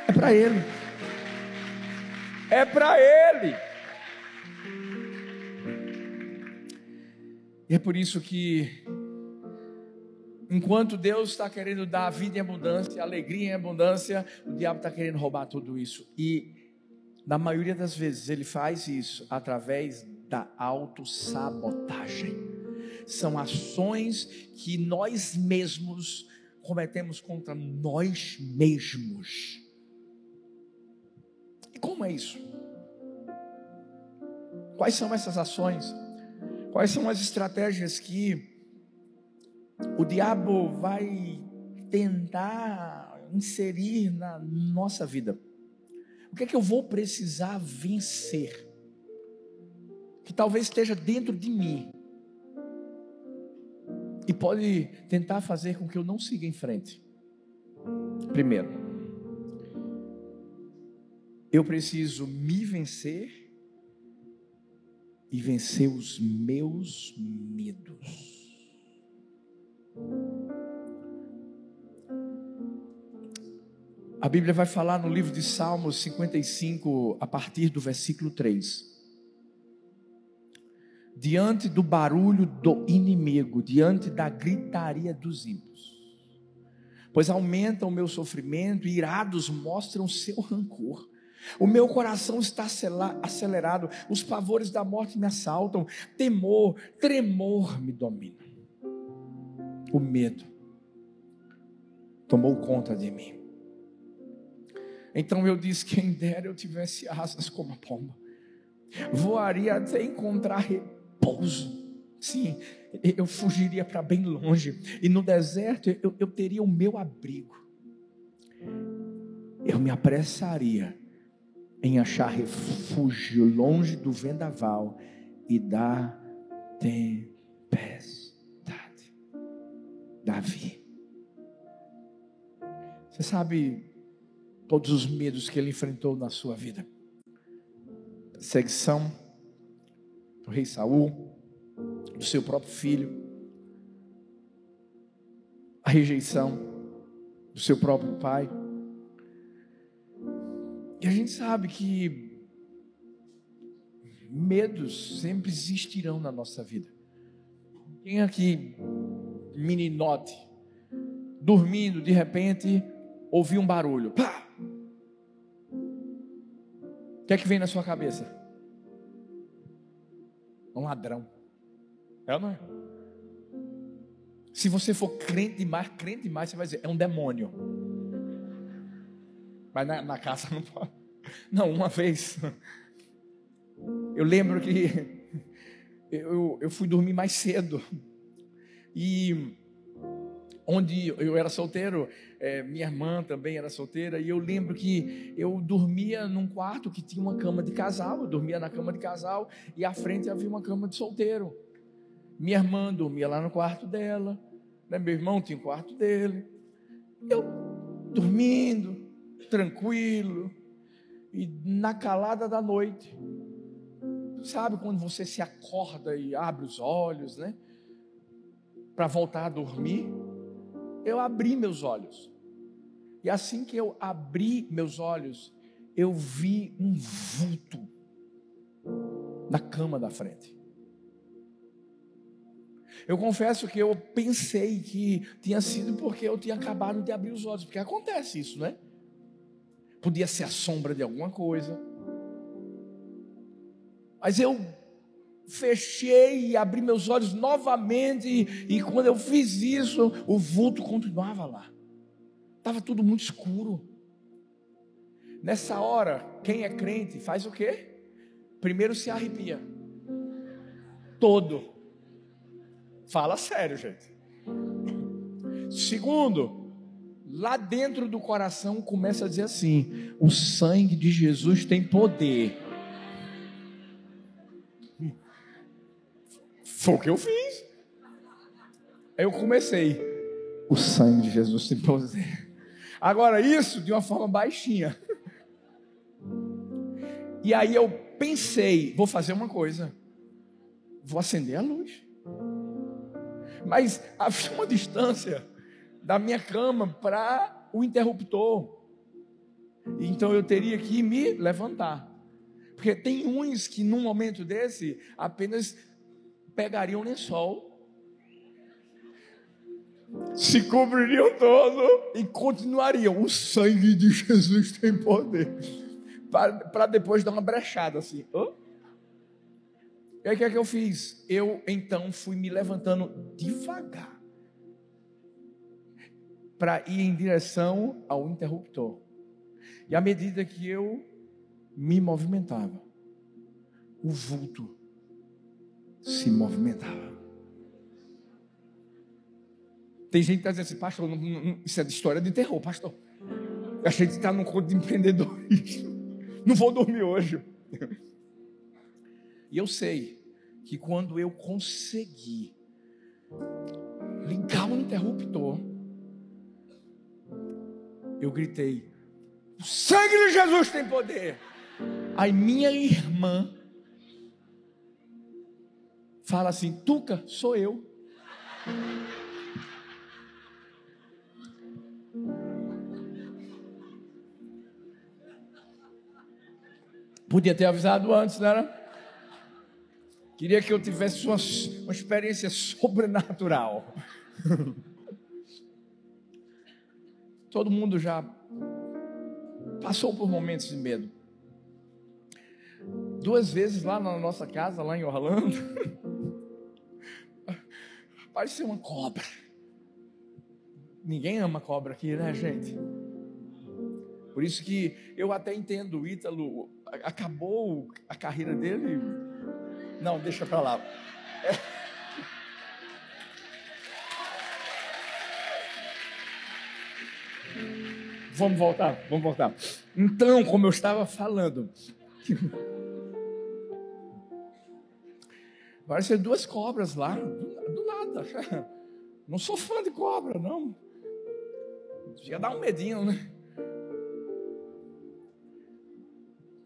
É 0.06 0.12
para 0.12 0.34
Ele. 0.34 0.87
É 2.50 2.64
para 2.64 2.98
Ele. 2.98 3.54
E 7.70 7.76
é 7.76 7.80
por 7.80 7.98
isso 7.98 8.22
que, 8.22 8.86
enquanto 10.50 10.96
Deus 10.96 11.32
está 11.32 11.50
querendo 11.50 11.86
dar 11.86 12.10
vida 12.10 12.38
em 12.38 12.42
abundância, 12.42 13.04
alegria 13.04 13.50
em 13.50 13.54
abundância, 13.54 14.26
o 14.46 14.54
diabo 14.54 14.78
está 14.78 14.90
querendo 14.90 15.18
roubar 15.18 15.46
tudo 15.48 15.78
isso. 15.78 16.10
E, 16.18 16.56
na 17.26 17.38
maioria 17.38 17.76
das 17.76 17.98
vezes, 17.98 18.30
ele 18.30 18.46
faz 18.46 18.88
isso 18.88 19.28
através 19.30 20.08
da 20.30 20.50
autossabotagem. 20.58 22.34
São 23.06 23.38
ações 23.38 24.24
que 24.56 24.78
nós 24.78 25.36
mesmos 25.36 26.26
cometemos 26.62 27.20
contra 27.20 27.54
nós 27.54 28.38
mesmos. 28.40 29.67
Como 31.80 32.04
é 32.04 32.12
isso? 32.12 32.38
Quais 34.78 34.94
são 34.94 35.14
essas 35.14 35.38
ações? 35.38 35.94
Quais 36.72 36.92
são 36.92 37.10
as 37.10 37.20
estratégias 37.20 38.00
que 38.00 38.56
o 39.98 40.06
diabo 40.06 40.70
vai 40.74 41.42
tentar 41.90 43.20
inserir 43.34 44.12
na 44.12 44.40
nossa 44.40 45.06
vida? 45.06 45.38
O 46.32 46.36
que 46.36 46.44
é 46.44 46.48
que 46.48 46.56
eu 46.56 46.62
vou 46.62 46.84
precisar 46.84 47.58
vencer? 47.58 48.68
Que 50.24 50.34
talvez 50.34 50.66
esteja 50.66 50.94
dentro 50.94 51.36
de 51.36 51.50
mim 51.50 51.92
e 54.28 54.34
pode 54.34 54.86
tentar 55.08 55.42
fazer 55.42 55.78
com 55.78 55.88
que 55.88 55.98
eu 55.98 56.04
não 56.04 56.20
siga 56.20 56.46
em 56.46 56.52
frente. 56.52 57.02
Primeiro, 58.34 58.87
eu 61.58 61.64
preciso 61.64 62.28
me 62.28 62.64
vencer 62.64 63.52
e 65.32 65.42
vencer 65.42 65.90
os 65.90 66.20
meus 66.20 67.16
medos. 67.18 68.38
A 74.22 74.30
Bíblia 74.30 74.54
vai 74.54 74.68
falar 74.68 75.00
no 75.00 75.10
livro 75.10 75.32
de 75.32 75.42
Salmos 75.42 75.98
55, 75.98 77.18
a 77.20 77.26
partir 77.26 77.70
do 77.70 77.80
versículo 77.80 78.30
3. 78.30 78.96
Diante 81.16 81.68
do 81.68 81.82
barulho 81.82 82.46
do 82.46 82.86
inimigo, 82.88 83.64
diante 83.64 84.12
da 84.12 84.30
gritaria 84.30 85.12
dos 85.12 85.48
ímpios, 85.48 85.98
pois 87.12 87.32
aumenta 87.32 87.88
o 87.88 87.92
meu 87.92 88.08
sofrimento, 88.08 88.88
e 88.88 88.92
irados 88.98 89.50
mostram 89.50 90.08
seu 90.08 90.40
rancor. 90.40 91.17
O 91.60 91.68
meu 91.68 91.88
coração 91.88 92.40
está 92.40 92.66
acelerado, 93.22 93.90
os 94.10 94.24
pavores 94.24 94.70
da 94.70 94.84
morte 94.84 95.18
me 95.18 95.26
assaltam, 95.26 95.86
temor, 96.18 96.76
tremor 97.00 97.82
me 97.82 97.92
domina. 97.92 98.38
O 99.92 100.00
medo 100.00 100.44
tomou 102.28 102.56
conta 102.58 102.96
de 102.96 103.10
mim. 103.10 103.34
Então 105.16 105.48
eu 105.48 105.58
disse: 105.58 105.86
quem 105.86 106.14
dera 106.14 106.48
eu 106.48 106.54
tivesse 106.54 107.08
asas 107.08 107.50
como 107.50 107.74
a 107.74 107.78
pomba, 107.78 108.16
voaria 109.12 109.76
até 109.76 110.04
encontrar 110.04 110.60
repouso. 110.60 111.86
Sim, 112.20 112.60
eu 113.04 113.26
fugiria 113.26 113.86
para 113.86 114.02
bem 114.02 114.24
longe, 114.24 115.00
e 115.02 115.08
no 115.08 115.22
deserto 115.22 115.90
eu, 116.02 116.16
eu 116.20 116.28
teria 116.28 116.62
o 116.62 116.68
meu 116.68 116.98
abrigo. 116.98 117.56
Eu 119.66 119.80
me 119.80 119.90
apressaria 119.90 120.98
em 121.82 122.00
achar 122.00 122.28
refúgio 122.28 123.46
longe 123.46 123.96
do 123.96 124.12
vendaval 124.12 124.98
e 125.48 125.60
da 125.60 126.10
tempestade. 126.80 127.78
Davi. 130.24 130.84
Você 133.12 133.24
sabe 133.24 133.90
todos 134.68 134.92
os 134.92 135.08
medos 135.08 135.50
que 135.50 135.58
ele 135.58 135.70
enfrentou 135.70 136.16
na 136.16 136.30
sua 136.30 136.56
vida? 136.56 136.86
Perseguição 138.34 139.12
do 140.44 140.52
rei 140.52 140.66
Saul, 140.66 141.36
do 142.16 142.24
seu 142.24 142.44
próprio 142.44 142.72
filho, 142.72 143.26
a 145.84 145.90
rejeição 145.90 146.58
do 147.54 147.60
seu 147.60 147.78
próprio 147.78 148.18
pai 148.18 148.50
e 151.00 151.08
a 151.08 151.12
gente 151.12 151.32
sabe 151.32 151.68
que 151.68 152.28
medos 154.30 155.22
sempre 155.22 155.50
existirão 155.50 156.20
na 156.20 156.32
nossa 156.32 156.64
vida. 156.64 156.92
Quem 158.04 158.22
aqui, 158.22 158.76
meninote, 159.56 160.36
dormindo, 161.42 162.02
de 162.02 162.12
repente, 162.12 162.84
ouviu 163.32 163.62
um 163.62 163.68
barulho. 163.68 164.12
Pá! 164.12 164.48
O 167.22 167.26
que 167.28 167.34
é 167.34 167.38
que 167.38 167.48
vem 167.48 167.60
na 167.60 167.68
sua 167.68 167.84
cabeça? 167.84 168.36
Um 170.76 170.84
ladrão. 170.84 171.28
É 172.26 172.34
ou 172.34 172.40
não 172.40 172.50
é? 172.50 172.60
Se 174.54 174.70
você 174.70 174.94
for 174.94 175.18
crente 175.18 175.58
demais, 175.58 175.88
crente 175.98 176.24
demais, 176.24 176.50
você 176.50 176.56
vai 176.56 176.66
dizer, 176.66 176.80
é 176.84 176.88
um 176.88 176.96
demônio. 176.96 177.52
Mas 179.78 179.86
na, 179.86 180.02
na 180.02 180.18
casa 180.18 180.48
não 180.52 180.64
pode. 180.64 180.90
Não, 181.54 181.70
uma 181.70 181.88
vez. 181.88 182.40
Eu 184.16 184.26
lembro 184.26 184.60
que 184.60 184.90
eu, 186.12 186.58
eu 186.60 186.72
fui 186.72 186.88
dormir 186.88 187.14
mais 187.14 187.34
cedo. 187.34 187.80
E 188.96 189.56
onde 190.66 191.10
eu 191.10 191.38
era 191.38 191.48
solteiro, 191.48 192.10
é, 192.40 192.64
minha 192.64 192.88
irmã 192.88 193.22
também 193.22 193.56
era 193.56 193.70
solteira, 193.70 194.20
e 194.20 194.30
eu 194.30 194.40
lembro 194.40 194.74
que 194.74 195.36
eu 195.38 195.62
dormia 195.62 196.28
num 196.28 196.48
quarto 196.48 196.90
que 196.90 197.04
tinha 197.04 197.22
uma 197.22 197.38
cama 197.38 197.62
de 197.62 197.72
casal, 197.72 198.22
eu 198.22 198.28
dormia 198.28 198.60
na 198.60 198.72
cama 198.72 198.92
de 198.92 198.98
casal, 198.98 199.48
e 199.76 199.86
à 199.86 199.94
frente 199.94 200.28
havia 200.28 200.50
uma 200.50 200.62
cama 200.64 200.88
de 200.88 200.96
solteiro. 200.96 201.56
Minha 202.40 202.58
irmã 202.58 202.92
dormia 202.92 203.28
lá 203.28 203.40
no 203.40 203.52
quarto 203.52 203.86
dela, 203.86 204.40
né? 204.90 204.98
meu 204.98 205.14
irmão 205.14 205.40
tinha 205.40 205.60
o 205.60 205.62
quarto 205.62 205.94
dele. 205.94 206.48
Eu 207.30 207.44
dormindo, 208.12 208.97
tranquilo, 209.50 210.52
e 211.34 211.48
na 211.66 211.94
calada 211.94 212.48
da 212.48 212.62
noite, 212.62 213.16
sabe 214.44 214.78
quando 214.78 215.00
você 215.00 215.26
se 215.26 215.42
acorda 215.42 216.16
e 216.16 216.34
abre 216.36 216.66
os 216.66 216.80
olhos, 216.80 217.38
né? 217.38 217.56
Para 218.96 219.08
voltar 219.08 219.46
a 219.46 219.50
dormir? 219.50 220.08
Eu 221.06 221.20
abri 221.20 221.56
meus 221.56 221.84
olhos. 221.84 222.32
E 223.24 223.30
assim 223.30 223.64
que 223.64 223.76
eu 223.76 223.96
abri 224.00 224.68
meus 224.72 225.00
olhos, 225.00 225.54
eu 225.96 226.14
vi 226.14 226.76
um 226.80 226.94
vulto 226.96 227.88
na 229.50 229.60
cama 229.60 230.00
da 230.00 230.10
frente. 230.10 230.56
Eu 233.08 233.18
confesso 233.18 233.68
que 233.68 233.80
eu 233.80 233.96
pensei 233.96 234.80
que 234.80 235.20
tinha 235.42 235.62
sido 235.62 235.94
porque 235.98 236.28
eu 236.28 236.38
tinha 236.38 236.56
acabado 236.56 237.02
de 237.02 237.12
abrir 237.12 237.32
os 237.32 237.46
olhos, 237.46 237.64
porque 237.64 237.80
acontece 237.80 238.40
isso, 238.40 238.60
né? 238.60 238.76
Podia 240.02 240.28
ser 240.28 240.44
a 240.44 240.50
sombra 240.50 240.94
de 240.94 241.02
alguma 241.02 241.30
coisa. 241.30 241.80
Mas 244.20 244.40
eu 244.40 244.60
fechei 245.48 246.50
e 246.50 246.58
abri 246.58 246.82
meus 246.82 247.08
olhos 247.08 247.34
novamente, 247.34 248.28
e, 248.28 248.76
e 248.76 248.84
quando 248.84 249.06
eu 249.06 249.16
fiz 249.16 249.62
isso, 249.62 250.12
o 250.28 250.38
vulto 250.38 250.84
continuava 250.84 251.46
lá. 251.46 251.72
Estava 252.58 252.82
tudo 252.82 253.04
muito 253.04 253.22
escuro. 253.22 253.88
Nessa 255.42 255.80
hora, 255.80 256.26
quem 256.44 256.64
é 256.64 256.70
crente 256.70 257.20
faz 257.20 257.46
o 257.46 257.52
quê? 257.52 258.02
Primeiro 258.60 258.94
se 258.94 259.10
arrepia. 259.10 259.60
Todo. 261.20 261.74
Fala 263.08 263.38
sério, 263.38 263.78
gente. 263.78 264.14
Segundo, 265.70 266.67
lá 267.30 267.58
dentro 267.58 268.08
do 268.08 268.20
coração 268.20 268.82
começa 268.82 269.26
a 269.26 269.28
dizer 269.28 269.44
assim: 269.44 270.14
o 270.20 270.30
sangue 270.30 270.96
de 270.96 271.12
Jesus 271.12 271.66
tem 271.66 271.84
poder. 271.84 272.58
Foi 276.64 276.94
o 276.94 277.00
que 277.00 277.10
eu 277.10 277.18
fiz. 277.18 277.66
Aí 279.18 279.26
eu 279.26 279.32
comecei. 279.32 280.00
O 280.70 280.76
sangue 280.76 281.24
de 281.24 281.32
Jesus 281.32 281.68
tem 281.68 281.80
poder. 281.80 282.50
Agora, 283.00 283.40
isso 283.40 283.82
de 283.82 283.92
uma 283.92 284.02
forma 284.02 284.28
baixinha. 284.28 284.98
E 287.44 287.54
aí 287.54 287.76
eu 287.76 287.90
pensei: 288.18 288.94
vou 288.96 289.08
fazer 289.08 289.34
uma 289.34 289.48
coisa. 289.48 289.96
Vou 291.04 291.20
acender 291.20 291.56
a 291.56 291.62
luz 291.62 292.08
mas 293.68 294.02
havia 294.18 294.52
uma 294.54 294.66
distância 294.66 295.46
da 296.08 296.18
minha 296.18 296.40
cama 296.40 296.88
para 296.88 297.70
o 297.74 297.84
interruptor. 297.84 298.82
Então 300.00 300.34
eu 300.34 300.42
teria 300.42 300.78
que 300.78 301.04
me 301.04 301.34
levantar. 301.34 302.10
Porque 302.76 302.96
tem 302.96 303.28
uns 303.28 303.68
que 303.68 303.84
num 303.84 304.00
momento 304.00 304.46
desse 304.46 304.98
apenas 305.18 305.78
pegariam 306.56 307.02
o 307.02 307.04
lençol, 307.04 307.78
se 310.34 310.64
cobririam 310.70 311.38
todo 311.38 311.84
e 312.16 312.24
continuariam. 312.24 313.22
O 313.22 313.30
sangue 313.30 313.94
de 313.94 314.10
Jesus 314.10 314.78
tem 314.78 314.98
poder. 314.98 315.58
Para 316.32 316.86
depois 316.86 317.22
dar 317.22 317.32
uma 317.32 317.42
brechada 317.42 318.00
assim. 318.00 318.26
Oh? 318.32 318.54
E 320.24 320.30
aí 320.30 320.36
o 320.36 320.38
que 320.38 320.44
é 320.46 320.50
que 320.50 320.58
eu 320.58 320.64
fiz? 320.64 321.26
Eu 321.28 321.62
então 321.68 322.14
fui 322.14 322.38
me 322.38 322.50
levantando 322.50 323.34
devagar 323.36 324.17
para 326.58 326.84
ir 326.88 327.02
em 327.02 327.16
direção 327.16 328.04
ao 328.08 328.30
interruptor. 328.30 329.00
E 329.90 329.96
à 329.96 330.02
medida 330.02 330.44
que 330.44 330.68
eu 330.68 331.06
me 331.76 332.02
movimentava, 332.02 332.82
o 334.04 334.10
vulto 334.10 334.76
se 336.02 336.32
movimentava. 336.32 337.18
Tem 340.10 340.24
gente 340.24 340.38
que 340.38 340.40
está 340.40 340.52
dizendo 340.52 340.66
assim, 340.66 340.78
pastor, 340.78 341.08
não, 341.08 341.16
não, 341.16 341.60
isso 341.66 341.80
é 341.80 341.84
de 341.84 341.92
história 341.92 342.22
de 342.22 342.32
terror, 342.32 342.60
pastor. 342.62 342.94
A 343.86 343.90
gente 343.90 344.12
está 344.12 344.32
num 344.32 344.44
conto 344.44 344.68
de 344.68 344.76
empreendedorismo. 344.76 345.98
Não 346.46 346.56
vou 346.56 346.72
dormir 346.72 347.04
hoje. 347.04 347.42
E 349.52 349.58
eu 349.58 349.68
sei 349.68 350.22
que 350.66 350.78
quando 350.78 351.20
eu 351.20 351.30
consegui 351.30 352.54
ligar 354.26 354.70
o 354.70 354.76
interruptor, 354.76 355.60
eu 358.22 358.32
gritei: 358.32 358.90
O 359.60 359.64
sangue 359.64 360.28
de 360.28 360.34
Jesus 360.34 360.70
tem 360.70 360.88
poder. 360.88 361.38
Aí 362.16 362.32
minha 362.32 362.72
irmã 362.72 363.54
fala 366.24 366.50
assim: 366.50 366.74
Tuca, 366.74 367.24
sou 367.28 367.56
eu. 367.56 367.84
Podia 377.30 377.54
ter 377.54 377.66
avisado 377.66 378.14
antes, 378.14 378.40
não 378.40 378.48
era? 378.48 378.78
Queria 380.38 380.62
que 380.62 380.72
eu 380.72 380.80
tivesse 380.80 381.26
uma, 381.26 381.36
uma 381.84 381.92
experiência 381.92 382.50
sobrenatural. 382.50 383.94
Todo 387.50 387.72
mundo 387.72 387.98
já 387.98 388.24
passou 389.82 390.16
por 390.16 390.30
momentos 390.30 390.70
de 390.70 390.76
medo. 390.76 391.12
Duas 393.22 393.52
vezes 393.52 393.84
lá 393.84 394.00
na 394.00 394.18
nossa 394.18 394.46
casa, 394.46 394.84
lá 394.84 394.98
em 394.98 395.04
Orlando, 395.04 395.56
apareceu 398.30 398.66
uma 398.66 398.78
cobra. 398.78 399.24
Ninguém 401.04 401.40
ama 401.40 401.60
cobra 401.60 401.94
aqui, 401.94 402.16
né, 402.16 402.34
gente? 402.34 402.76
Por 404.34 404.44
isso 404.44 404.64
que 404.64 404.96
eu 405.18 405.32
até 405.32 405.54
entendo, 405.54 406.02
o 406.02 406.08
Ítalo 406.08 406.70
acabou 407.04 407.88
a 408.08 408.16
carreira 408.16 408.56
dele 408.56 409.00
não, 410.02 410.20
deixa 410.20 410.46
para 410.46 410.62
lá. 410.62 410.80
É. 411.44 411.77
Vamos 418.38 418.60
voltar, 418.60 419.04
vamos 419.10 419.24
voltar. 419.24 419.56
Então, 419.96 420.44
como 420.46 420.68
eu 420.68 420.70
estava 420.70 421.08
falando, 421.08 421.72
ser 426.02 426.20
duas 426.20 426.46
cobras 426.46 426.94
lá, 426.94 427.16
do, 427.16 427.74
do 427.74 427.86
nada. 427.86 428.68
Não 429.28 429.38
sou 429.38 429.58
fã 429.58 429.82
de 429.82 429.90
cobra, 429.92 430.40
não. 430.40 430.74
Ia 432.24 432.40
dar 432.40 432.56
um 432.56 432.60
medinho, 432.60 433.04
né? 433.04 433.30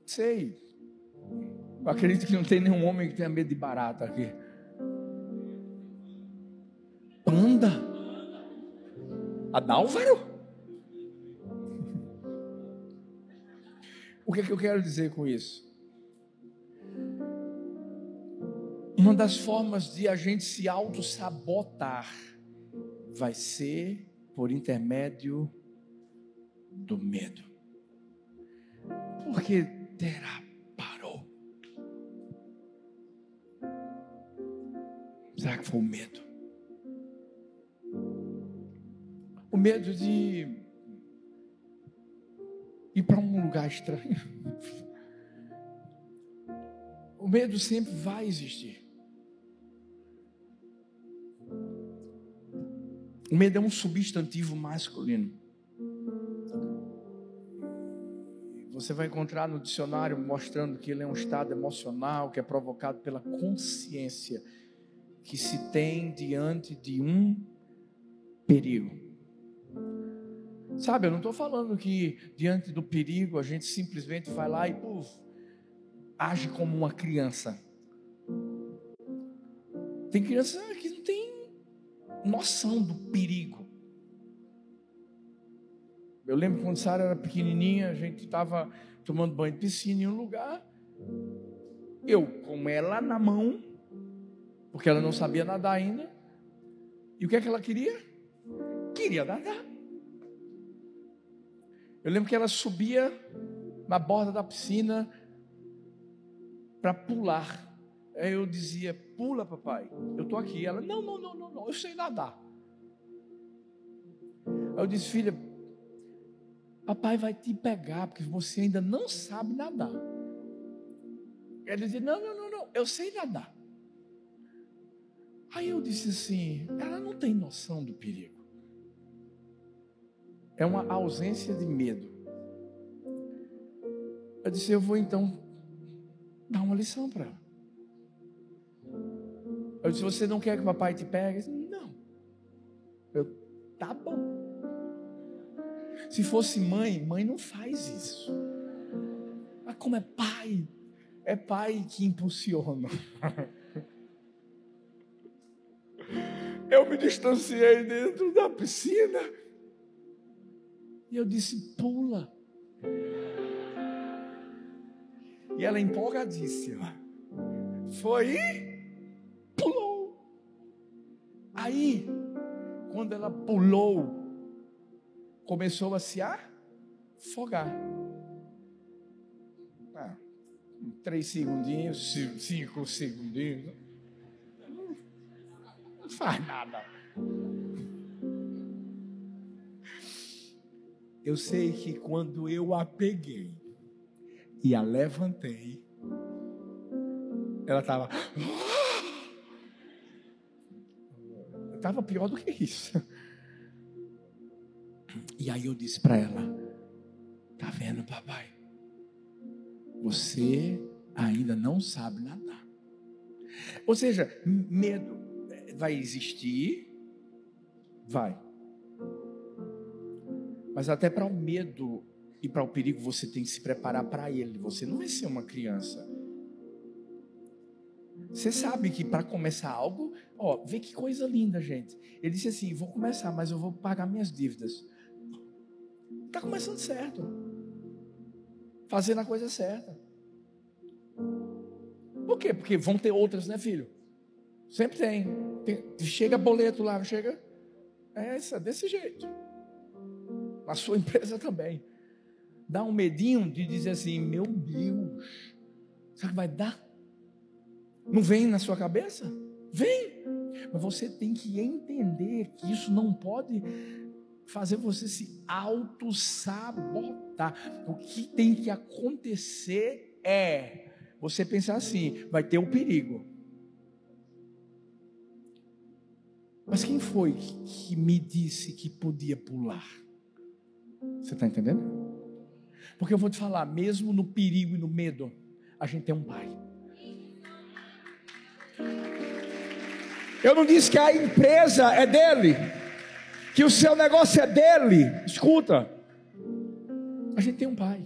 Sei. 0.06 0.60
Eu 1.84 1.90
acredito 1.90 2.28
que 2.28 2.34
não 2.34 2.44
tem 2.44 2.60
nenhum 2.60 2.86
homem 2.86 3.10
que 3.10 3.16
tenha 3.16 3.30
medo 3.30 3.48
de 3.48 3.56
barata 3.56 4.06
aqui. 4.06 4.30
Panda? 7.24 7.72
Adálvaro? 9.54 10.31
O 14.32 14.34
que, 14.34 14.40
é 14.40 14.44
que 14.44 14.52
eu 14.54 14.58
quero 14.58 14.82
dizer 14.82 15.12
com 15.12 15.28
isso? 15.28 15.70
Uma 18.98 19.14
das 19.14 19.38
formas 19.38 19.94
de 19.94 20.08
a 20.08 20.16
gente 20.16 20.46
se 20.46 20.70
auto-sabotar 20.70 22.10
vai 23.14 23.34
ser 23.34 24.08
por 24.34 24.50
intermédio 24.50 25.52
do 26.72 26.98
medo. 26.98 27.44
Porque 29.34 29.66
terá 29.98 30.42
parou. 30.78 31.30
Será 35.38 35.58
que 35.58 35.66
foi 35.66 35.78
o 35.82 35.84
medo? 35.84 36.22
O 39.52 39.58
medo 39.58 39.94
de 39.94 40.61
ir 42.96 43.04
para 43.04 43.20
um 43.20 43.42
lugar 43.42 43.68
estranho. 43.68 44.20
O 47.18 47.28
medo 47.28 47.60
sempre 47.60 47.94
vai 47.94 48.26
existir. 48.26 48.82
O 53.32 53.36
medo 53.36 53.58
é 53.58 53.62
um 53.62 53.70
substantivo 53.70 54.56
masculino. 54.56 55.32
Você 58.74 58.94
vai 58.94 59.06
encontrar 59.06 59.48
no 59.48 59.60
dicionário 59.60 60.18
mostrando 60.18 60.80
que 60.80 60.90
ele 60.90 61.04
é 61.04 61.08
um 61.08 61.14
estado 61.14 61.52
emocional 61.52 62.32
que 62.32 62.40
é 62.40 62.44
provocado 62.44 63.00
pela 63.00 63.20
consciência 63.20 64.42
que 65.24 65.38
se 65.38 65.72
tem 65.72 66.12
diante 66.12 66.76
de 66.76 67.00
um 67.00 67.36
perigo. 68.48 69.00
Sabe, 70.78 71.08
eu 71.08 71.12
não 71.12 71.18
estou 71.18 71.34
falando 71.34 71.78
que 71.78 72.18
diante 72.36 72.72
do 72.72 72.82
perigo 72.82 73.38
a 73.38 73.44
gente 73.44 73.66
simplesmente 73.66 74.30
vai 74.32 74.48
lá 74.48 74.68
e 74.68 74.74
puf, 74.74 75.10
age 76.18 76.48
como 76.50 76.76
uma 76.76 76.92
criança. 76.92 77.60
Tem 80.12 80.24
criança 80.24 80.60
que 80.76 80.90
não 80.90 81.04
tem 81.04 81.52
noção 82.26 82.82
do 82.82 82.94
perigo. 83.12 83.66
Eu 86.26 86.36
lembro 86.36 86.62
quando 86.62 86.78
Sara 86.78 87.04
era 87.04 87.16
pequenininha, 87.16 87.90
a 87.90 87.94
gente 87.94 88.24
estava 88.24 88.72
tomando 89.04 89.36
banho 89.36 89.54
de 89.54 89.60
piscina 89.60 90.04
em 90.04 90.08
um 90.08 90.16
lugar. 90.16 90.66
Eu 92.06 92.26
com 92.42 92.70
ela 92.70 93.02
na 93.02 93.20
mão, 93.20 93.62
porque 94.72 94.90
ela 94.90 95.02
não 95.02 95.12
sabia 95.12 95.44
nadar 95.44 95.74
ainda. 95.74 96.10
E 97.20 97.26
o 97.26 97.30
que 97.30 97.36
é 97.36 97.42
que 97.42 97.48
ela 97.48 97.60
queria? 97.60 98.00
Queria 98.96 99.26
nadar. 99.26 99.71
Eu 102.04 102.12
lembro 102.12 102.28
que 102.28 102.36
ela 102.36 102.48
subia 102.48 103.12
na 103.88 104.00
borda 104.00 104.32
da 104.32 104.44
piscina 104.44 105.10
para 106.82 106.94
pular. 106.94 107.70
Aí 108.16 108.34
eu 108.34 108.46
dizia: 108.46 108.94
Pula, 109.16 109.46
papai. 109.46 109.90
Eu 110.18 110.24
estou 110.24 110.38
aqui. 110.38 110.66
Ela: 110.66 110.82
Não, 110.82 111.02
não, 111.02 111.22
não, 111.22 111.36
não, 111.36 111.52
não. 111.52 111.68
Eu 111.68 111.74
sei 111.74 111.94
nadar. 111.94 112.38
Aí 114.46 114.84
eu 114.84 114.88
disse: 114.88 115.10
Filha, 115.10 115.34
papai 116.86 117.18
vai 117.18 117.34
te 117.34 117.54
pegar 117.54 118.08
porque 118.08 118.24
você 118.24 118.62
ainda 118.62 118.82
não 118.82 119.08
sabe 119.08 119.54
nadar. 119.54 119.92
Ela 121.66 121.78
dizia: 121.78 122.00
Não, 122.00 122.20
não, 122.20 122.36
não, 122.36 122.50
não. 122.50 122.70
Eu 122.74 122.86
sei 122.86 123.12
nadar. 123.14 123.56
Aí 125.54 125.70
eu 125.70 125.82
disse 125.82 126.10
assim: 126.10 126.66
Ela 126.80 127.00
não 127.00 127.14
tem 127.14 127.34
noção 127.34 127.84
do 127.84 127.94
perigo. 127.94 128.41
É 130.58 130.66
uma 130.66 130.86
ausência 130.92 131.54
de 131.54 131.66
medo. 131.66 132.10
Eu 134.44 134.52
disse: 134.52 134.72
Eu 134.72 134.80
vou 134.80 134.98
então 134.98 135.40
dar 136.50 136.62
uma 136.62 136.76
lição 136.76 137.10
para 137.10 137.26
ela. 137.26 137.42
Eu 139.84 139.92
disse: 139.92 140.04
Você 140.04 140.28
não 140.28 140.40
quer 140.40 140.56
que 140.56 140.62
o 140.62 140.66
papai 140.66 140.94
te 140.94 141.06
pegue? 141.06 141.40
Disse, 141.40 141.50
não. 141.50 141.94
Eu, 143.14 143.26
tá 143.78 143.94
bom. 143.94 144.18
Se 146.10 146.24
fosse 146.24 146.60
mãe, 146.60 147.04
mãe 147.06 147.24
não 147.24 147.38
faz 147.38 147.88
isso. 147.88 148.32
Mas 149.64 149.76
como 149.78 149.96
é 149.96 150.02
pai, 150.02 150.68
é 151.24 151.36
pai 151.36 151.86
que 151.90 152.06
impulsiona. 152.06 152.90
Eu 156.70 156.90
me 156.90 156.98
distanciei 156.98 157.84
dentro 157.84 158.34
da 158.34 158.50
piscina. 158.50 159.20
E 161.12 161.18
eu 161.18 161.26
disse: 161.26 161.76
pula. 161.76 162.32
E 165.58 165.66
ela 165.66 165.80
empolgadíssima. 165.80 166.96
Foi 168.02 168.36
e 168.38 168.80
pulou. 169.56 170.18
Aí, 171.54 172.08
quando 172.94 173.14
ela 173.14 173.30
pulou, 173.30 174.10
começou 175.46 175.94
a 175.94 176.00
se 176.00 176.22
afogar. 176.22 177.68
Ah, 179.94 180.16
três 181.04 181.28
segundinhos, 181.28 182.14
cinco 182.40 182.86
segundinhos. 182.88 183.76
Não 186.02 186.10
faz 186.10 186.48
nada. 186.48 186.84
Eu 191.24 191.38
sei 191.38 191.72
que 191.72 191.94
quando 191.94 192.50
eu 192.50 192.74
a 192.74 192.86
peguei, 192.86 193.62
e 194.64 194.76
a 194.76 194.82
levantei, 194.82 195.84
ela 197.66 197.80
estava. 197.80 198.10
Estava 201.76 202.02
pior 202.04 202.30
do 202.30 202.36
que 202.36 202.64
isso. 202.64 203.04
E 205.38 205.50
aí 205.50 205.66
eu 205.66 205.74
disse 205.74 206.00
para 206.00 206.18
ela: 206.18 206.42
Tá 207.58 207.70
vendo, 207.72 208.04
papai? 208.04 208.54
Você 210.04 210.80
ainda 211.16 211.56
não 211.56 211.80
sabe 211.80 212.22
nadar. 212.22 212.66
Ou 213.86 213.96
seja, 213.96 214.30
medo 214.46 215.18
vai 215.76 215.96
existir, 215.96 216.88
vai. 218.08 218.40
Mas 220.74 220.90
até 220.90 221.10
para 221.10 221.26
o 221.26 221.34
medo 221.34 222.04
e 222.42 222.50
para 222.50 222.64
o 222.64 222.68
perigo 222.68 223.00
você 223.00 223.28
tem 223.28 223.44
que 223.44 223.50
se 223.50 223.62
preparar 223.62 224.04
para 224.06 224.32
ele. 224.32 224.58
Você 224.60 224.86
não 224.86 224.98
vai 224.98 225.08
ser 225.08 225.28
uma 225.28 225.44
criança. 225.44 226.08
Você 228.30 228.52
sabe 228.52 228.90
que 228.90 229.04
para 229.04 229.24
começar 229.24 229.72
algo, 229.72 230.14
ó, 230.38 230.64
vê 230.66 230.80
que 230.80 230.94
coisa 230.94 231.28
linda, 231.28 231.60
gente. 231.60 231.98
Ele 232.22 232.32
disse 232.32 232.48
assim: 232.48 232.74
vou 232.74 232.88
começar, 232.88 233.32
mas 233.32 233.52
eu 233.52 233.60
vou 233.60 233.74
pagar 233.74 234.06
minhas 234.06 234.32
dívidas. 234.32 234.86
Está 236.28 236.40
começando 236.40 236.78
certo. 236.78 237.22
Fazendo 238.88 239.20
a 239.20 239.26
coisa 239.26 239.50
certa. 239.50 239.98
Por 242.26 242.38
quê? 242.38 242.54
Porque 242.54 242.78
vão 242.78 242.98
ter 242.98 243.12
outras, 243.12 243.48
né, 243.48 243.58
filho? 243.58 243.90
Sempre 244.70 244.98
tem. 244.98 245.28
tem 245.66 245.84
chega 246.00 246.38
boleto 246.38 246.84
lá, 246.84 247.04
chega. 247.04 247.42
É 248.16 248.38
desse 248.60 248.88
jeito. 248.88 249.28
A 250.68 250.76
sua 250.76 250.98
empresa 250.98 251.40
também 251.40 251.82
dá 252.72 252.84
um 252.84 252.92
medinho 252.94 253.52
de 253.52 253.66
dizer 253.66 253.90
assim: 253.92 254.20
meu 254.20 254.46
Deus, 254.46 255.24
será 256.16 256.30
que 256.30 256.36
vai 256.36 256.48
dar? 256.48 256.82
Não 258.08 258.22
vem 258.22 258.48
na 258.48 258.58
sua 258.58 258.78
cabeça? 258.78 259.30
Vem! 259.74 260.22
Mas 260.72 260.82
você 260.82 261.10
tem 261.10 261.34
que 261.34 261.60
entender 261.60 262.52
que 262.58 262.72
isso 262.72 262.90
não 262.92 263.14
pode 263.14 263.62
fazer 264.46 264.78
você 264.78 265.08
se 265.08 265.44
auto-sabotar. 265.48 267.56
O 267.88 267.96
que 267.96 268.28
tem 268.28 268.56
que 268.56 268.70
acontecer 268.70 270.18
é 270.24 270.92
você 271.20 271.44
pensar 271.44 271.76
assim: 271.76 272.26
vai 272.32 272.44
ter 272.44 272.58
o 272.58 272.68
perigo. 272.68 273.26
Mas 276.66 276.86
quem 276.86 277.00
foi 277.00 277.34
que 277.34 277.98
me 277.98 278.18
disse 278.18 278.72
que 278.74 278.90
podia 278.90 279.36
pular? 279.36 279.86
Você 281.22 281.34
está 281.34 281.48
entendendo? 281.48 281.82
Porque 282.98 283.14
eu 283.14 283.18
vou 283.18 283.30
te 283.30 283.38
falar, 283.38 283.66
mesmo 283.66 284.14
no 284.14 284.24
perigo 284.24 284.76
e 284.76 284.78
no 284.78 284.88
medo, 284.88 285.32
a 285.80 285.88
gente 285.88 286.04
tem 286.04 286.14
um 286.14 286.24
pai. 286.24 286.50
Eu 290.44 290.56
não 290.56 290.66
disse 290.66 290.90
que 290.90 290.98
a 290.98 291.14
empresa 291.14 291.94
é 291.94 292.06
dele, 292.06 292.56
que 293.56 293.64
o 293.64 293.70
seu 293.70 293.96
negócio 293.96 294.42
é 294.42 294.48
dele. 294.48 295.06
Escuta, 295.26 295.90
a 297.36 297.42
gente 297.42 297.58
tem 297.58 297.68
um 297.68 297.76
pai. 297.76 298.06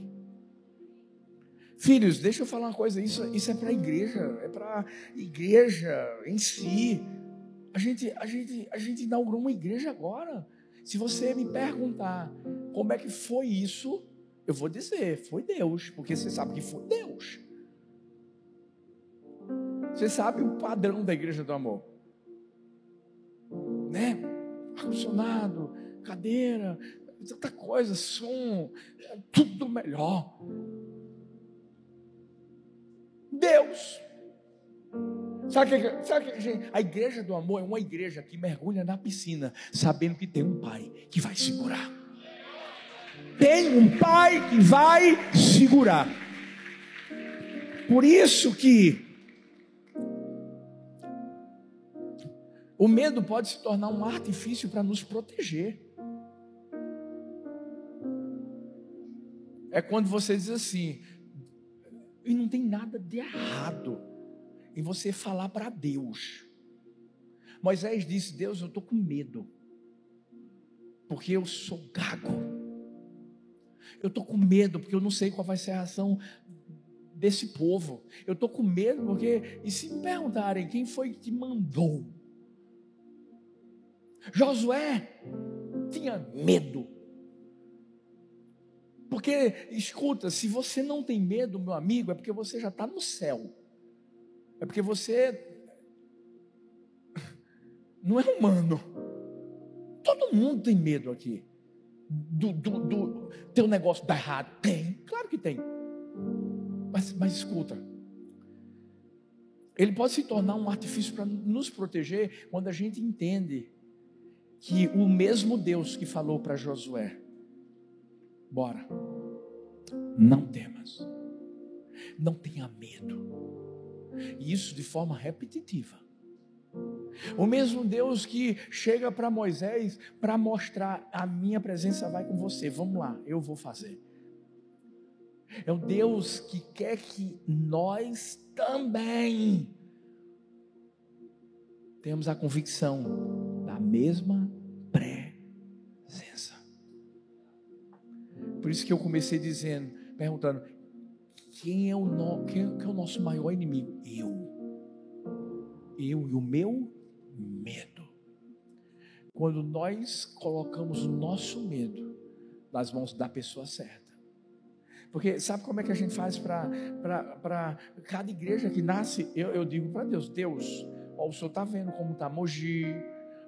Filhos, 1.78 2.20
deixa 2.20 2.44
eu 2.44 2.46
falar 2.46 2.68
uma 2.68 2.74
coisa, 2.74 3.02
isso, 3.02 3.26
isso 3.36 3.52
é 3.52 3.54
para 3.54 3.70
a 3.70 3.74
igreja, 3.74 4.40
é 4.42 4.48
para 4.48 4.80
a 4.80 4.86
igreja 5.16 6.08
em 6.26 6.38
si. 6.38 7.02
A 7.74 7.80
gente, 7.80 8.12
a, 8.16 8.26
gente, 8.26 8.68
a 8.72 8.78
gente 8.78 9.04
inaugurou 9.04 9.40
uma 9.40 9.52
igreja 9.52 9.90
agora. 9.90 10.48
Se 10.86 11.00
você 11.00 11.34
me 11.34 11.46
perguntar 11.46 12.32
como 12.72 12.94
é 12.94 12.98
que 13.00 13.10
foi 13.10 13.48
isso, 13.48 14.04
eu 14.46 14.54
vou 14.54 14.70
dizer, 14.70 15.18
foi 15.18 15.42
Deus, 15.42 15.90
porque 15.90 16.16
você 16.16 16.30
sabe 16.30 16.54
que 16.54 16.62
foi 16.62 16.84
Deus. 16.84 17.40
Você 19.96 20.08
sabe 20.08 20.44
o 20.44 20.58
padrão 20.58 21.04
da 21.04 21.12
igreja 21.12 21.44
do 21.44 21.54
amor, 21.54 21.84
né? 23.90 24.22
Ar-condicionado, 24.78 25.76
cadeira, 26.04 26.78
tanta 27.28 27.50
coisa, 27.50 27.96
som, 27.96 28.72
tudo 29.32 29.68
melhor. 29.68 30.38
Deus. 33.32 34.05
Sabe 35.50 35.80
que, 35.80 36.06
sabe 36.06 36.32
que 36.32 36.40
gente, 36.40 36.70
a 36.74 36.82
igreja 36.82 37.24
do 37.24 37.36
amor 37.36 37.62
é 37.62 37.64
uma 37.64 37.80
igreja 37.80 38.22
que 38.22 38.38
mergulha 38.38 38.84
na 38.84 38.98
piscina, 38.98 39.54
sabendo 39.72 40.16
que 40.16 40.26
tem 40.26 40.44
um 40.44 40.60
pai 40.60 40.92
que 41.10 41.22
vai 41.22 41.36
segurar. 41.36 41.92
Tem 43.38 43.78
um 43.78 43.98
pai 43.98 44.50
que 44.50 44.60
vai 44.60 45.18
segurar. 45.34 46.08
Por 47.88 48.04
isso 48.04 48.56
que 48.56 49.06
o 52.78 52.88
medo 52.88 53.22
pode 53.22 53.50
se 53.50 53.62
tornar 53.62 53.90
um 53.90 54.04
artifício 54.04 54.70
para 54.70 54.82
nos 54.82 55.04
proteger. 55.04 55.80
É 59.72 59.82
quando 59.82 60.08
você 60.08 60.36
diz 60.36 60.50
assim, 60.50 61.02
e 62.24 62.34
não 62.34 62.48
tem 62.48 62.64
nada 62.64 62.98
de 62.98 63.20
errado 63.20 64.15
em 64.76 64.84
você 64.84 65.12
falar 65.12 65.50
para 65.50 65.70
Deus. 65.70 66.46
Moisés 67.62 68.06
disse: 68.06 68.36
Deus, 68.36 68.62
eu 68.62 68.68
estou 68.68 68.84
com 68.84 68.96
medo, 68.96 69.50
porque 71.08 71.32
eu 71.32 71.46
sou 71.46 71.90
gago. 71.94 72.54
Eu 74.04 74.10
estou 74.10 74.26
com 74.26 74.38
medo, 74.38 74.80
porque 74.80 74.94
eu 74.94 75.02
não 75.02 75.10
sei 75.10 75.32
qual 75.32 75.46
vai 75.46 75.58
ser 75.58 75.72
a 75.72 75.76
reação 75.76 76.20
desse 77.16 77.48
povo. 77.54 78.04
Eu 78.28 78.34
estou 78.34 78.50
com 78.50 78.62
medo, 78.62 79.04
porque, 79.06 79.60
e 79.64 79.72
se 79.72 79.90
me 79.90 80.04
perguntarem 80.04 80.68
quem 80.68 80.86
foi 80.86 81.12
que 81.12 81.20
te 81.20 81.32
mandou? 81.32 82.06
Josué 84.34 85.22
tinha 85.90 86.20
medo. 86.36 86.88
Porque, 89.10 89.70
escuta, 89.72 90.30
se 90.30 90.48
você 90.48 90.84
não 90.84 91.02
tem 91.02 91.22
medo, 91.22 91.60
meu 91.60 91.74
amigo, 91.74 92.12
é 92.12 92.16
porque 92.16 92.32
você 92.32 92.60
já 92.60 92.68
está 92.68 92.86
no 92.86 93.00
céu. 93.00 93.56
É 94.60 94.66
porque 94.66 94.82
você 94.82 95.56
não 98.02 98.20
é 98.20 98.24
humano. 98.24 98.80
Todo 100.04 100.36
mundo 100.36 100.64
tem 100.64 100.76
medo 100.76 101.12
aqui. 101.12 101.44
Do, 102.08 102.54
do, 102.54 102.80
do 102.80 103.30
teu 103.54 103.68
negócio 103.68 104.06
dar 104.06 104.16
errado. 104.16 104.60
Tem, 104.62 104.94
claro 105.06 105.28
que 105.28 105.38
tem. 105.38 105.58
Mas, 106.92 107.12
mas 107.14 107.34
escuta. 107.34 107.78
Ele 109.78 109.92
pode 109.92 110.14
se 110.14 110.24
tornar 110.24 110.56
um 110.56 110.70
artifício 110.70 111.14
para 111.14 111.26
nos 111.26 111.70
proteger 111.70 112.48
quando 112.50 112.68
a 112.68 112.72
gente 112.72 113.02
entende 113.02 113.72
que 114.60 114.88
o 114.88 115.10
mesmo 115.10 115.58
Deus 115.58 115.98
que 115.98 116.06
falou 116.06 116.40
para 116.40 116.56
Josué 116.56 117.20
Bora. 118.56 118.88
Não 120.18 120.48
temas. 120.48 121.06
Não 122.18 122.34
tenha 122.34 122.70
medo. 122.70 123.65
E 124.40 124.52
isso 124.52 124.74
de 124.76 124.84
forma 124.84 125.18
repetitiva. 125.18 125.98
O 127.38 127.46
mesmo 127.46 127.86
Deus 127.86 128.26
que 128.26 128.56
chega 128.70 129.12
para 129.12 129.30
Moisés 129.30 129.98
para 130.20 130.38
mostrar: 130.38 131.08
a 131.12 131.26
minha 131.26 131.60
presença 131.60 132.10
vai 132.10 132.26
com 132.26 132.36
você. 132.36 132.70
Vamos 132.70 132.98
lá, 132.98 133.20
eu 133.26 133.40
vou 133.40 133.56
fazer. 133.56 134.02
É 135.66 135.72
o 135.72 135.78
Deus 135.78 136.40
que 136.40 136.60
quer 136.74 136.98
que 136.98 137.40
nós 137.48 138.36
também 138.56 139.70
temos 142.02 142.28
a 142.28 142.36
convicção 142.36 143.64
da 143.66 143.80
mesma 143.80 144.52
Por 148.66 148.72
isso 148.72 148.84
que 148.84 148.92
eu 148.92 148.98
comecei 148.98 149.38
dizendo, 149.38 149.94
perguntando: 150.18 150.60
quem 151.66 151.90
é 151.90 151.96
o, 151.96 152.06
no, 152.06 152.46
quem, 152.46 152.78
quem 152.78 152.86
é 152.86 152.88
o 152.88 152.94
nosso 152.94 153.20
maior 153.24 153.52
inimigo? 153.52 154.00
Eu. 154.06 154.30
Eu 155.98 156.30
e 156.30 156.36
o 156.36 156.40
meu 156.40 156.94
medo. 157.36 158.08
Quando 159.34 159.64
nós 159.64 160.26
colocamos 160.26 161.04
o 161.04 161.12
nosso 161.12 161.60
medo 161.68 162.16
nas 162.72 162.94
mãos 162.94 163.16
da 163.16 163.28
pessoa 163.28 163.66
certa. 163.66 164.14
Porque 165.12 165.40
sabe 165.40 165.64
como 165.64 165.80
é 165.80 165.84
que 165.84 165.92
a 165.92 165.96
gente 165.96 166.14
faz 166.14 166.38
para 166.38 167.80
cada 168.04 168.30
igreja 168.30 168.70
que 168.70 168.84
nasce? 168.84 169.32
Eu, 169.36 169.50
eu 169.50 169.66
digo 169.66 169.92
para 169.92 170.04
Deus: 170.04 170.30
Deus, 170.30 170.86
ó, 171.18 171.28
o 171.28 171.34
Senhor 171.34 171.48
está 171.48 171.64
vendo 171.64 171.92
como 171.94 172.12
está 172.12 172.30
Mogi, 172.30 172.86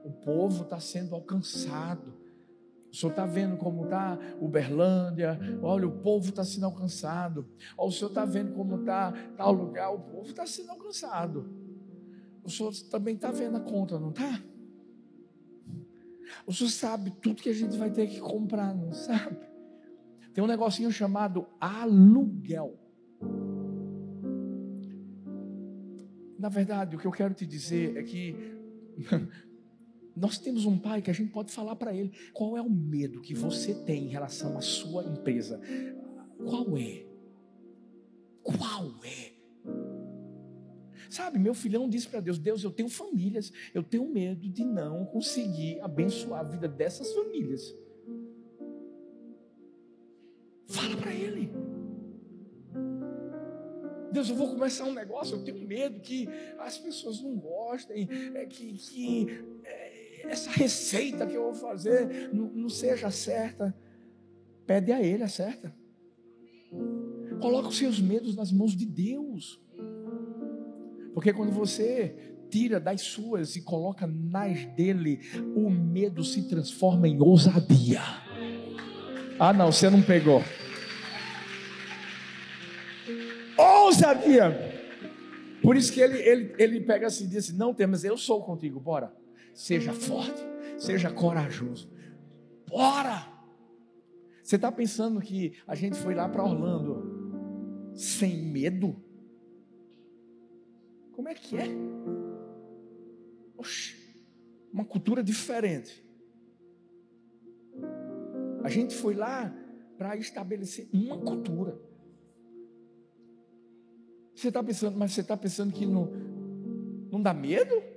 o 0.04 0.10
povo 0.12 0.64
está 0.64 0.80
sendo 0.80 1.14
alcançado 1.14 2.18
o 2.98 3.00
senhor 3.00 3.12
está 3.12 3.28
vendo 3.28 3.58
como 3.58 3.84
está 3.84 4.18
Uberlândia? 4.42 5.40
Olha, 5.62 5.88
o 5.88 5.92
povo 5.92 6.30
está 6.30 6.44
sendo 6.44 6.66
alcançado. 6.66 7.48
Olha, 7.78 7.90
o 7.90 7.92
senhor 7.92 8.10
está 8.10 8.26
vendo 8.26 8.54
como 8.54 8.80
está 8.80 9.12
tal 9.38 9.52
lugar? 9.52 9.94
O 9.94 10.00
povo 10.00 10.28
está 10.28 10.48
sendo 10.48 10.72
alcançado. 10.72 11.48
O 12.44 12.50
senhor 12.50 12.74
também 12.90 13.14
está 13.14 13.30
vendo 13.30 13.56
a 13.58 13.60
conta, 13.60 14.00
não 14.00 14.10
está? 14.10 14.42
O 16.48 16.52
senhor 16.52 16.72
sabe 16.72 17.12
tudo 17.22 17.44
que 17.44 17.50
a 17.50 17.54
gente 17.54 17.78
vai 17.78 17.92
ter 17.92 18.08
que 18.08 18.20
comprar, 18.20 18.74
não 18.74 18.92
sabe? 18.92 19.38
Tem 20.34 20.44
um 20.44 20.48
negocinho 20.48 20.92
chamado 20.92 21.46
aluguel. 21.62 22.80
Na 26.40 26.50
verdade, 26.50 26.96
o 26.96 27.00
que 27.00 27.06
eu 27.06 27.12
quero 27.12 27.36
te 27.36 27.46
dizer 27.46 27.96
é 27.96 28.02
que 28.02 28.58
Nós 30.18 30.40
temos 30.40 30.66
um 30.66 30.80
pai 30.80 31.02
que 31.02 31.12
a 31.12 31.14
gente 31.14 31.32
pode 31.32 31.52
falar 31.52 31.76
para 31.76 31.94
ele 31.94 32.12
qual 32.34 32.58
é 32.58 32.62
o 32.62 32.70
medo 32.70 33.22
que 33.22 33.36
você 33.36 33.74
tem 33.74 34.06
em 34.06 34.10
relação 34.10 34.58
à 34.58 34.62
sua 34.62 35.04
empresa. 35.04 35.62
Qual 36.44 36.76
é? 36.76 37.06
Qual 38.42 38.94
é? 39.06 39.38
Sabe, 41.08 41.38
meu 41.38 41.54
filhão 41.54 41.88
disse 41.88 42.08
para 42.08 42.20
Deus: 42.20 42.40
Deus, 42.40 42.64
eu 42.64 42.72
tenho 42.72 42.90
famílias, 42.90 43.54
eu 43.74 43.84
tenho 43.84 44.10
medo 44.10 44.50
de 44.50 44.66
não 44.66 45.06
conseguir 45.06 45.80
abençoar 45.82 46.40
a 46.42 46.44
vida 46.44 46.68
dessas 46.68 47.14
famílias. 47.14 47.76
Fala 50.66 50.98
para 50.98 51.14
ele. 51.14 51.52
Deus, 54.12 54.30
eu 54.30 54.36
vou 54.36 54.50
começar 54.50 54.86
um 54.86 54.94
negócio, 54.94 55.36
eu 55.36 55.44
tenho 55.44 55.60
medo 55.68 56.00
que 56.00 56.28
as 56.58 56.78
pessoas 56.78 57.22
não 57.22 57.36
gostem, 57.36 58.10
é, 58.34 58.46
que, 58.46 58.74
que 58.74 59.28
é, 59.64 59.87
essa 60.24 60.50
receita 60.52 61.26
que 61.26 61.36
eu 61.36 61.44
vou 61.44 61.54
fazer 61.54 62.30
não, 62.34 62.46
não 62.54 62.70
seja 62.70 63.10
certa. 63.12 63.76
Pede 64.66 64.92
a 64.92 65.02
Ele 65.02 65.24
a 65.24 65.28
certa. 65.28 65.74
Coloca 67.40 67.70
os 67.70 67.78
seus 67.78 68.00
medos 68.00 68.36
nas 68.36 68.52
mãos 68.52 68.76
de 68.76 68.86
Deus. 68.86 69.62
Porque 71.14 71.34
quando 71.34 71.52
você 71.52 72.36
tira 72.50 72.80
das 72.80 73.02
suas 73.02 73.56
e 73.56 73.62
coloca 73.62 74.08
nas 74.08 74.66
dele, 74.76 75.20
o 75.56 75.70
medo 75.70 76.24
se 76.24 76.48
transforma 76.48 77.08
em 77.08 77.20
ousadia. 77.22 78.02
Ah, 79.40 79.54
não, 79.54 79.72
você 79.72 79.90
não 79.90 80.02
pegou. 80.02 80.44
Ousadia. 83.58 84.76
Por 85.62 85.76
isso 85.76 85.92
que 85.92 86.00
ele, 86.00 86.20
ele, 86.20 86.56
ele 86.58 86.82
pega 86.82 87.08
assim 87.08 87.26
e 87.26 87.28
diz 87.28 87.46
assim: 87.46 87.58
Não 87.58 87.74
temas, 87.74 88.04
eu 88.04 88.18
sou 88.18 88.44
contigo, 88.44 88.80
bora. 88.80 89.14
Seja 89.58 89.92
forte, 89.92 90.40
seja 90.78 91.12
corajoso. 91.12 91.92
Bora! 92.70 93.28
Você 94.44 94.56
está 94.56 94.72
pensando 94.72 95.20
que 95.20 95.54
a 95.66 95.74
gente 95.74 95.98
foi 95.98 96.14
lá 96.14 96.30
para 96.30 96.44
Orlando 96.44 97.92
sem 97.96 98.38
medo? 98.38 98.96
Como 101.12 101.28
é 101.28 101.34
que 101.34 101.58
é? 101.58 101.66
Oxi, 103.58 103.96
uma 104.72 104.86
cultura 104.86 105.24
diferente. 105.24 106.06
A 108.64 108.70
gente 108.70 108.94
foi 108.94 109.16
lá 109.16 109.52
para 109.98 110.16
estabelecer 110.18 110.88
uma 110.94 111.18
cultura. 111.18 111.82
Você 114.36 114.50
está 114.50 114.62
pensando, 114.62 114.96
mas 115.00 115.14
você 115.14 115.22
está 115.22 115.36
pensando 115.36 115.74
que 115.74 115.88
não, 115.88 116.12
não 117.10 117.20
dá 117.20 117.34
medo? 117.34 117.97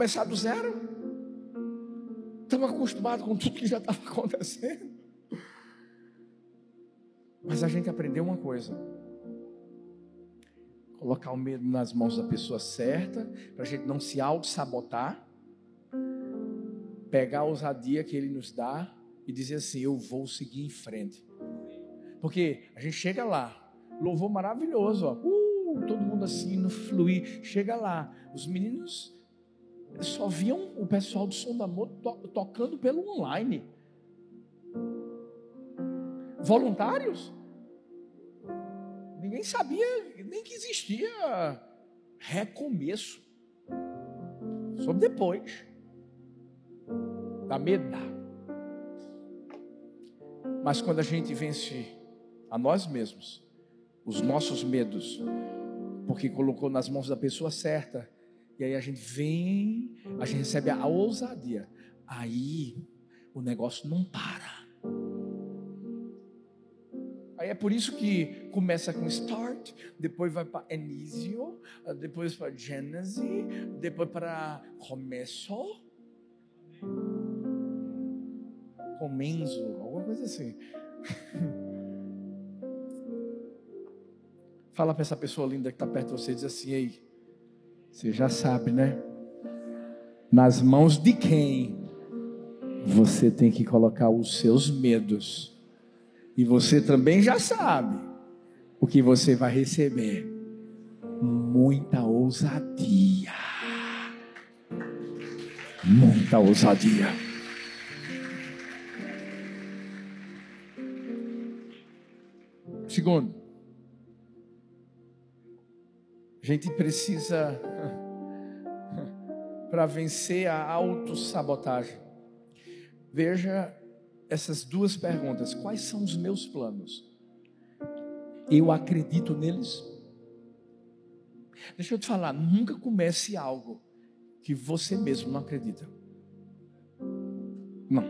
Começar 0.00 0.24
do 0.24 0.34
zero? 0.34 0.74
Estamos 2.44 2.70
acostumados 2.70 3.22
com 3.22 3.36
tudo 3.36 3.54
que 3.54 3.66
já 3.66 3.76
estava 3.76 3.98
acontecendo. 4.00 4.90
Mas 7.44 7.62
a 7.62 7.68
gente 7.68 7.90
aprendeu 7.90 8.24
uma 8.24 8.38
coisa: 8.38 8.74
colocar 10.98 11.30
o 11.32 11.36
medo 11.36 11.62
nas 11.62 11.92
mãos 11.92 12.16
da 12.16 12.26
pessoa 12.26 12.58
certa, 12.58 13.30
para 13.54 13.62
a 13.62 13.66
gente 13.66 13.86
não 13.86 14.00
se 14.00 14.22
auto-sabotar, 14.22 15.28
pegar 17.10 17.40
a 17.40 17.44
ousadia 17.44 18.02
que 18.02 18.16
Ele 18.16 18.30
nos 18.30 18.50
dá 18.50 18.90
e 19.26 19.32
dizer 19.34 19.56
assim: 19.56 19.80
Eu 19.80 19.98
vou 19.98 20.26
seguir 20.26 20.64
em 20.64 20.70
frente. 20.70 21.22
Porque 22.22 22.62
a 22.74 22.80
gente 22.80 22.94
chega 22.94 23.22
lá, 23.22 23.70
louvor 24.00 24.30
maravilhoso, 24.30 25.04
ó. 25.04 25.12
Uh, 25.12 25.84
todo 25.86 26.00
mundo 26.00 26.24
assim 26.24 26.56
no 26.56 26.70
fluir. 26.70 27.44
Chega 27.44 27.76
lá, 27.76 28.10
os 28.34 28.46
meninos 28.46 29.19
só 30.00 30.28
viam 30.28 30.72
o 30.76 30.86
pessoal 30.86 31.26
do 31.26 31.34
som 31.34 31.56
da 31.56 31.66
moto 31.66 31.94
to 32.00 32.28
tocando 32.28 32.78
pelo 32.78 33.08
online. 33.08 33.64
Voluntários? 36.40 37.32
Ninguém 39.20 39.42
sabia 39.42 39.86
nem 40.24 40.42
que 40.42 40.54
existia 40.54 41.60
recomeço. 42.18 43.22
Só 44.76 44.92
depois. 44.92 45.64
Dá 47.46 47.58
medo. 47.58 47.84
Mas 50.62 50.80
quando 50.80 50.98
a 50.98 51.02
gente 51.02 51.32
vence 51.34 51.86
a 52.50 52.58
nós 52.58 52.86
mesmos, 52.86 53.42
os 54.04 54.20
nossos 54.20 54.62
medos, 54.62 55.20
porque 56.06 56.28
colocou 56.28 56.68
nas 56.68 56.88
mãos 56.88 57.08
da 57.08 57.16
pessoa 57.16 57.50
certa, 57.50 58.08
e 58.60 58.64
aí 58.64 58.76
a 58.76 58.80
gente 58.80 59.00
vem, 59.00 59.96
a 60.18 60.26
gente 60.26 60.40
recebe 60.40 60.68
a 60.68 60.86
ousadia, 60.86 61.66
aí 62.06 62.76
o 63.32 63.40
negócio 63.40 63.88
não 63.88 64.04
para. 64.04 64.68
Aí 67.38 67.48
é 67.48 67.54
por 67.54 67.72
isso 67.72 67.96
que 67.96 68.50
começa 68.50 68.92
com 68.92 69.06
start, 69.06 69.72
depois 69.98 70.30
vai 70.30 70.44
para 70.44 70.66
início, 70.74 71.58
depois 71.98 72.36
para 72.36 72.54
gênese, 72.54 73.46
depois 73.80 74.10
para 74.10 74.62
começo, 74.78 75.82
comenzo, 78.98 79.64
alguma 79.80 80.04
coisa 80.04 80.24
assim. 80.24 80.54
Fala 84.72 84.92
para 84.92 85.00
essa 85.00 85.16
pessoa 85.16 85.48
linda 85.48 85.72
que 85.72 85.76
está 85.76 85.86
perto 85.86 86.08
de 86.08 86.12
você, 86.12 86.34
diz 86.34 86.44
assim, 86.44 86.72
ei, 86.72 87.09
você 87.90 88.12
já 88.12 88.28
sabe, 88.28 88.70
né? 88.70 88.96
Nas 90.30 90.62
mãos 90.62 90.96
de 90.96 91.12
quem 91.12 91.76
você 92.86 93.30
tem 93.30 93.50
que 93.50 93.64
colocar 93.64 94.08
os 94.08 94.38
seus 94.38 94.70
medos. 94.70 95.58
E 96.36 96.44
você 96.44 96.80
também 96.80 97.20
já 97.20 97.38
sabe 97.38 97.98
o 98.78 98.86
que 98.86 99.02
você 99.02 99.34
vai 99.34 99.52
receber. 99.52 100.26
Muita 101.20 102.02
ousadia. 102.02 103.32
Muita 105.84 106.38
ousadia. 106.38 107.08
Segundo, 112.88 113.34
a 116.42 116.46
gente 116.46 116.70
precisa, 116.72 117.60
para 119.70 119.86
vencer 119.86 120.46
a 120.46 120.70
autossabotagem, 120.70 121.98
veja 123.12 123.74
essas 124.28 124.64
duas 124.64 124.96
perguntas: 124.96 125.54
quais 125.54 125.82
são 125.82 126.02
os 126.02 126.16
meus 126.16 126.46
planos? 126.46 127.08
Eu 128.50 128.72
acredito 128.72 129.36
neles? 129.36 129.84
Deixa 131.76 131.94
eu 131.94 131.98
te 131.98 132.06
falar, 132.06 132.32
nunca 132.32 132.74
comece 132.78 133.36
algo 133.36 133.80
que 134.42 134.54
você 134.54 134.96
mesmo 134.96 135.30
não 135.30 135.40
acredita. 135.40 135.88
Não. 137.88 138.04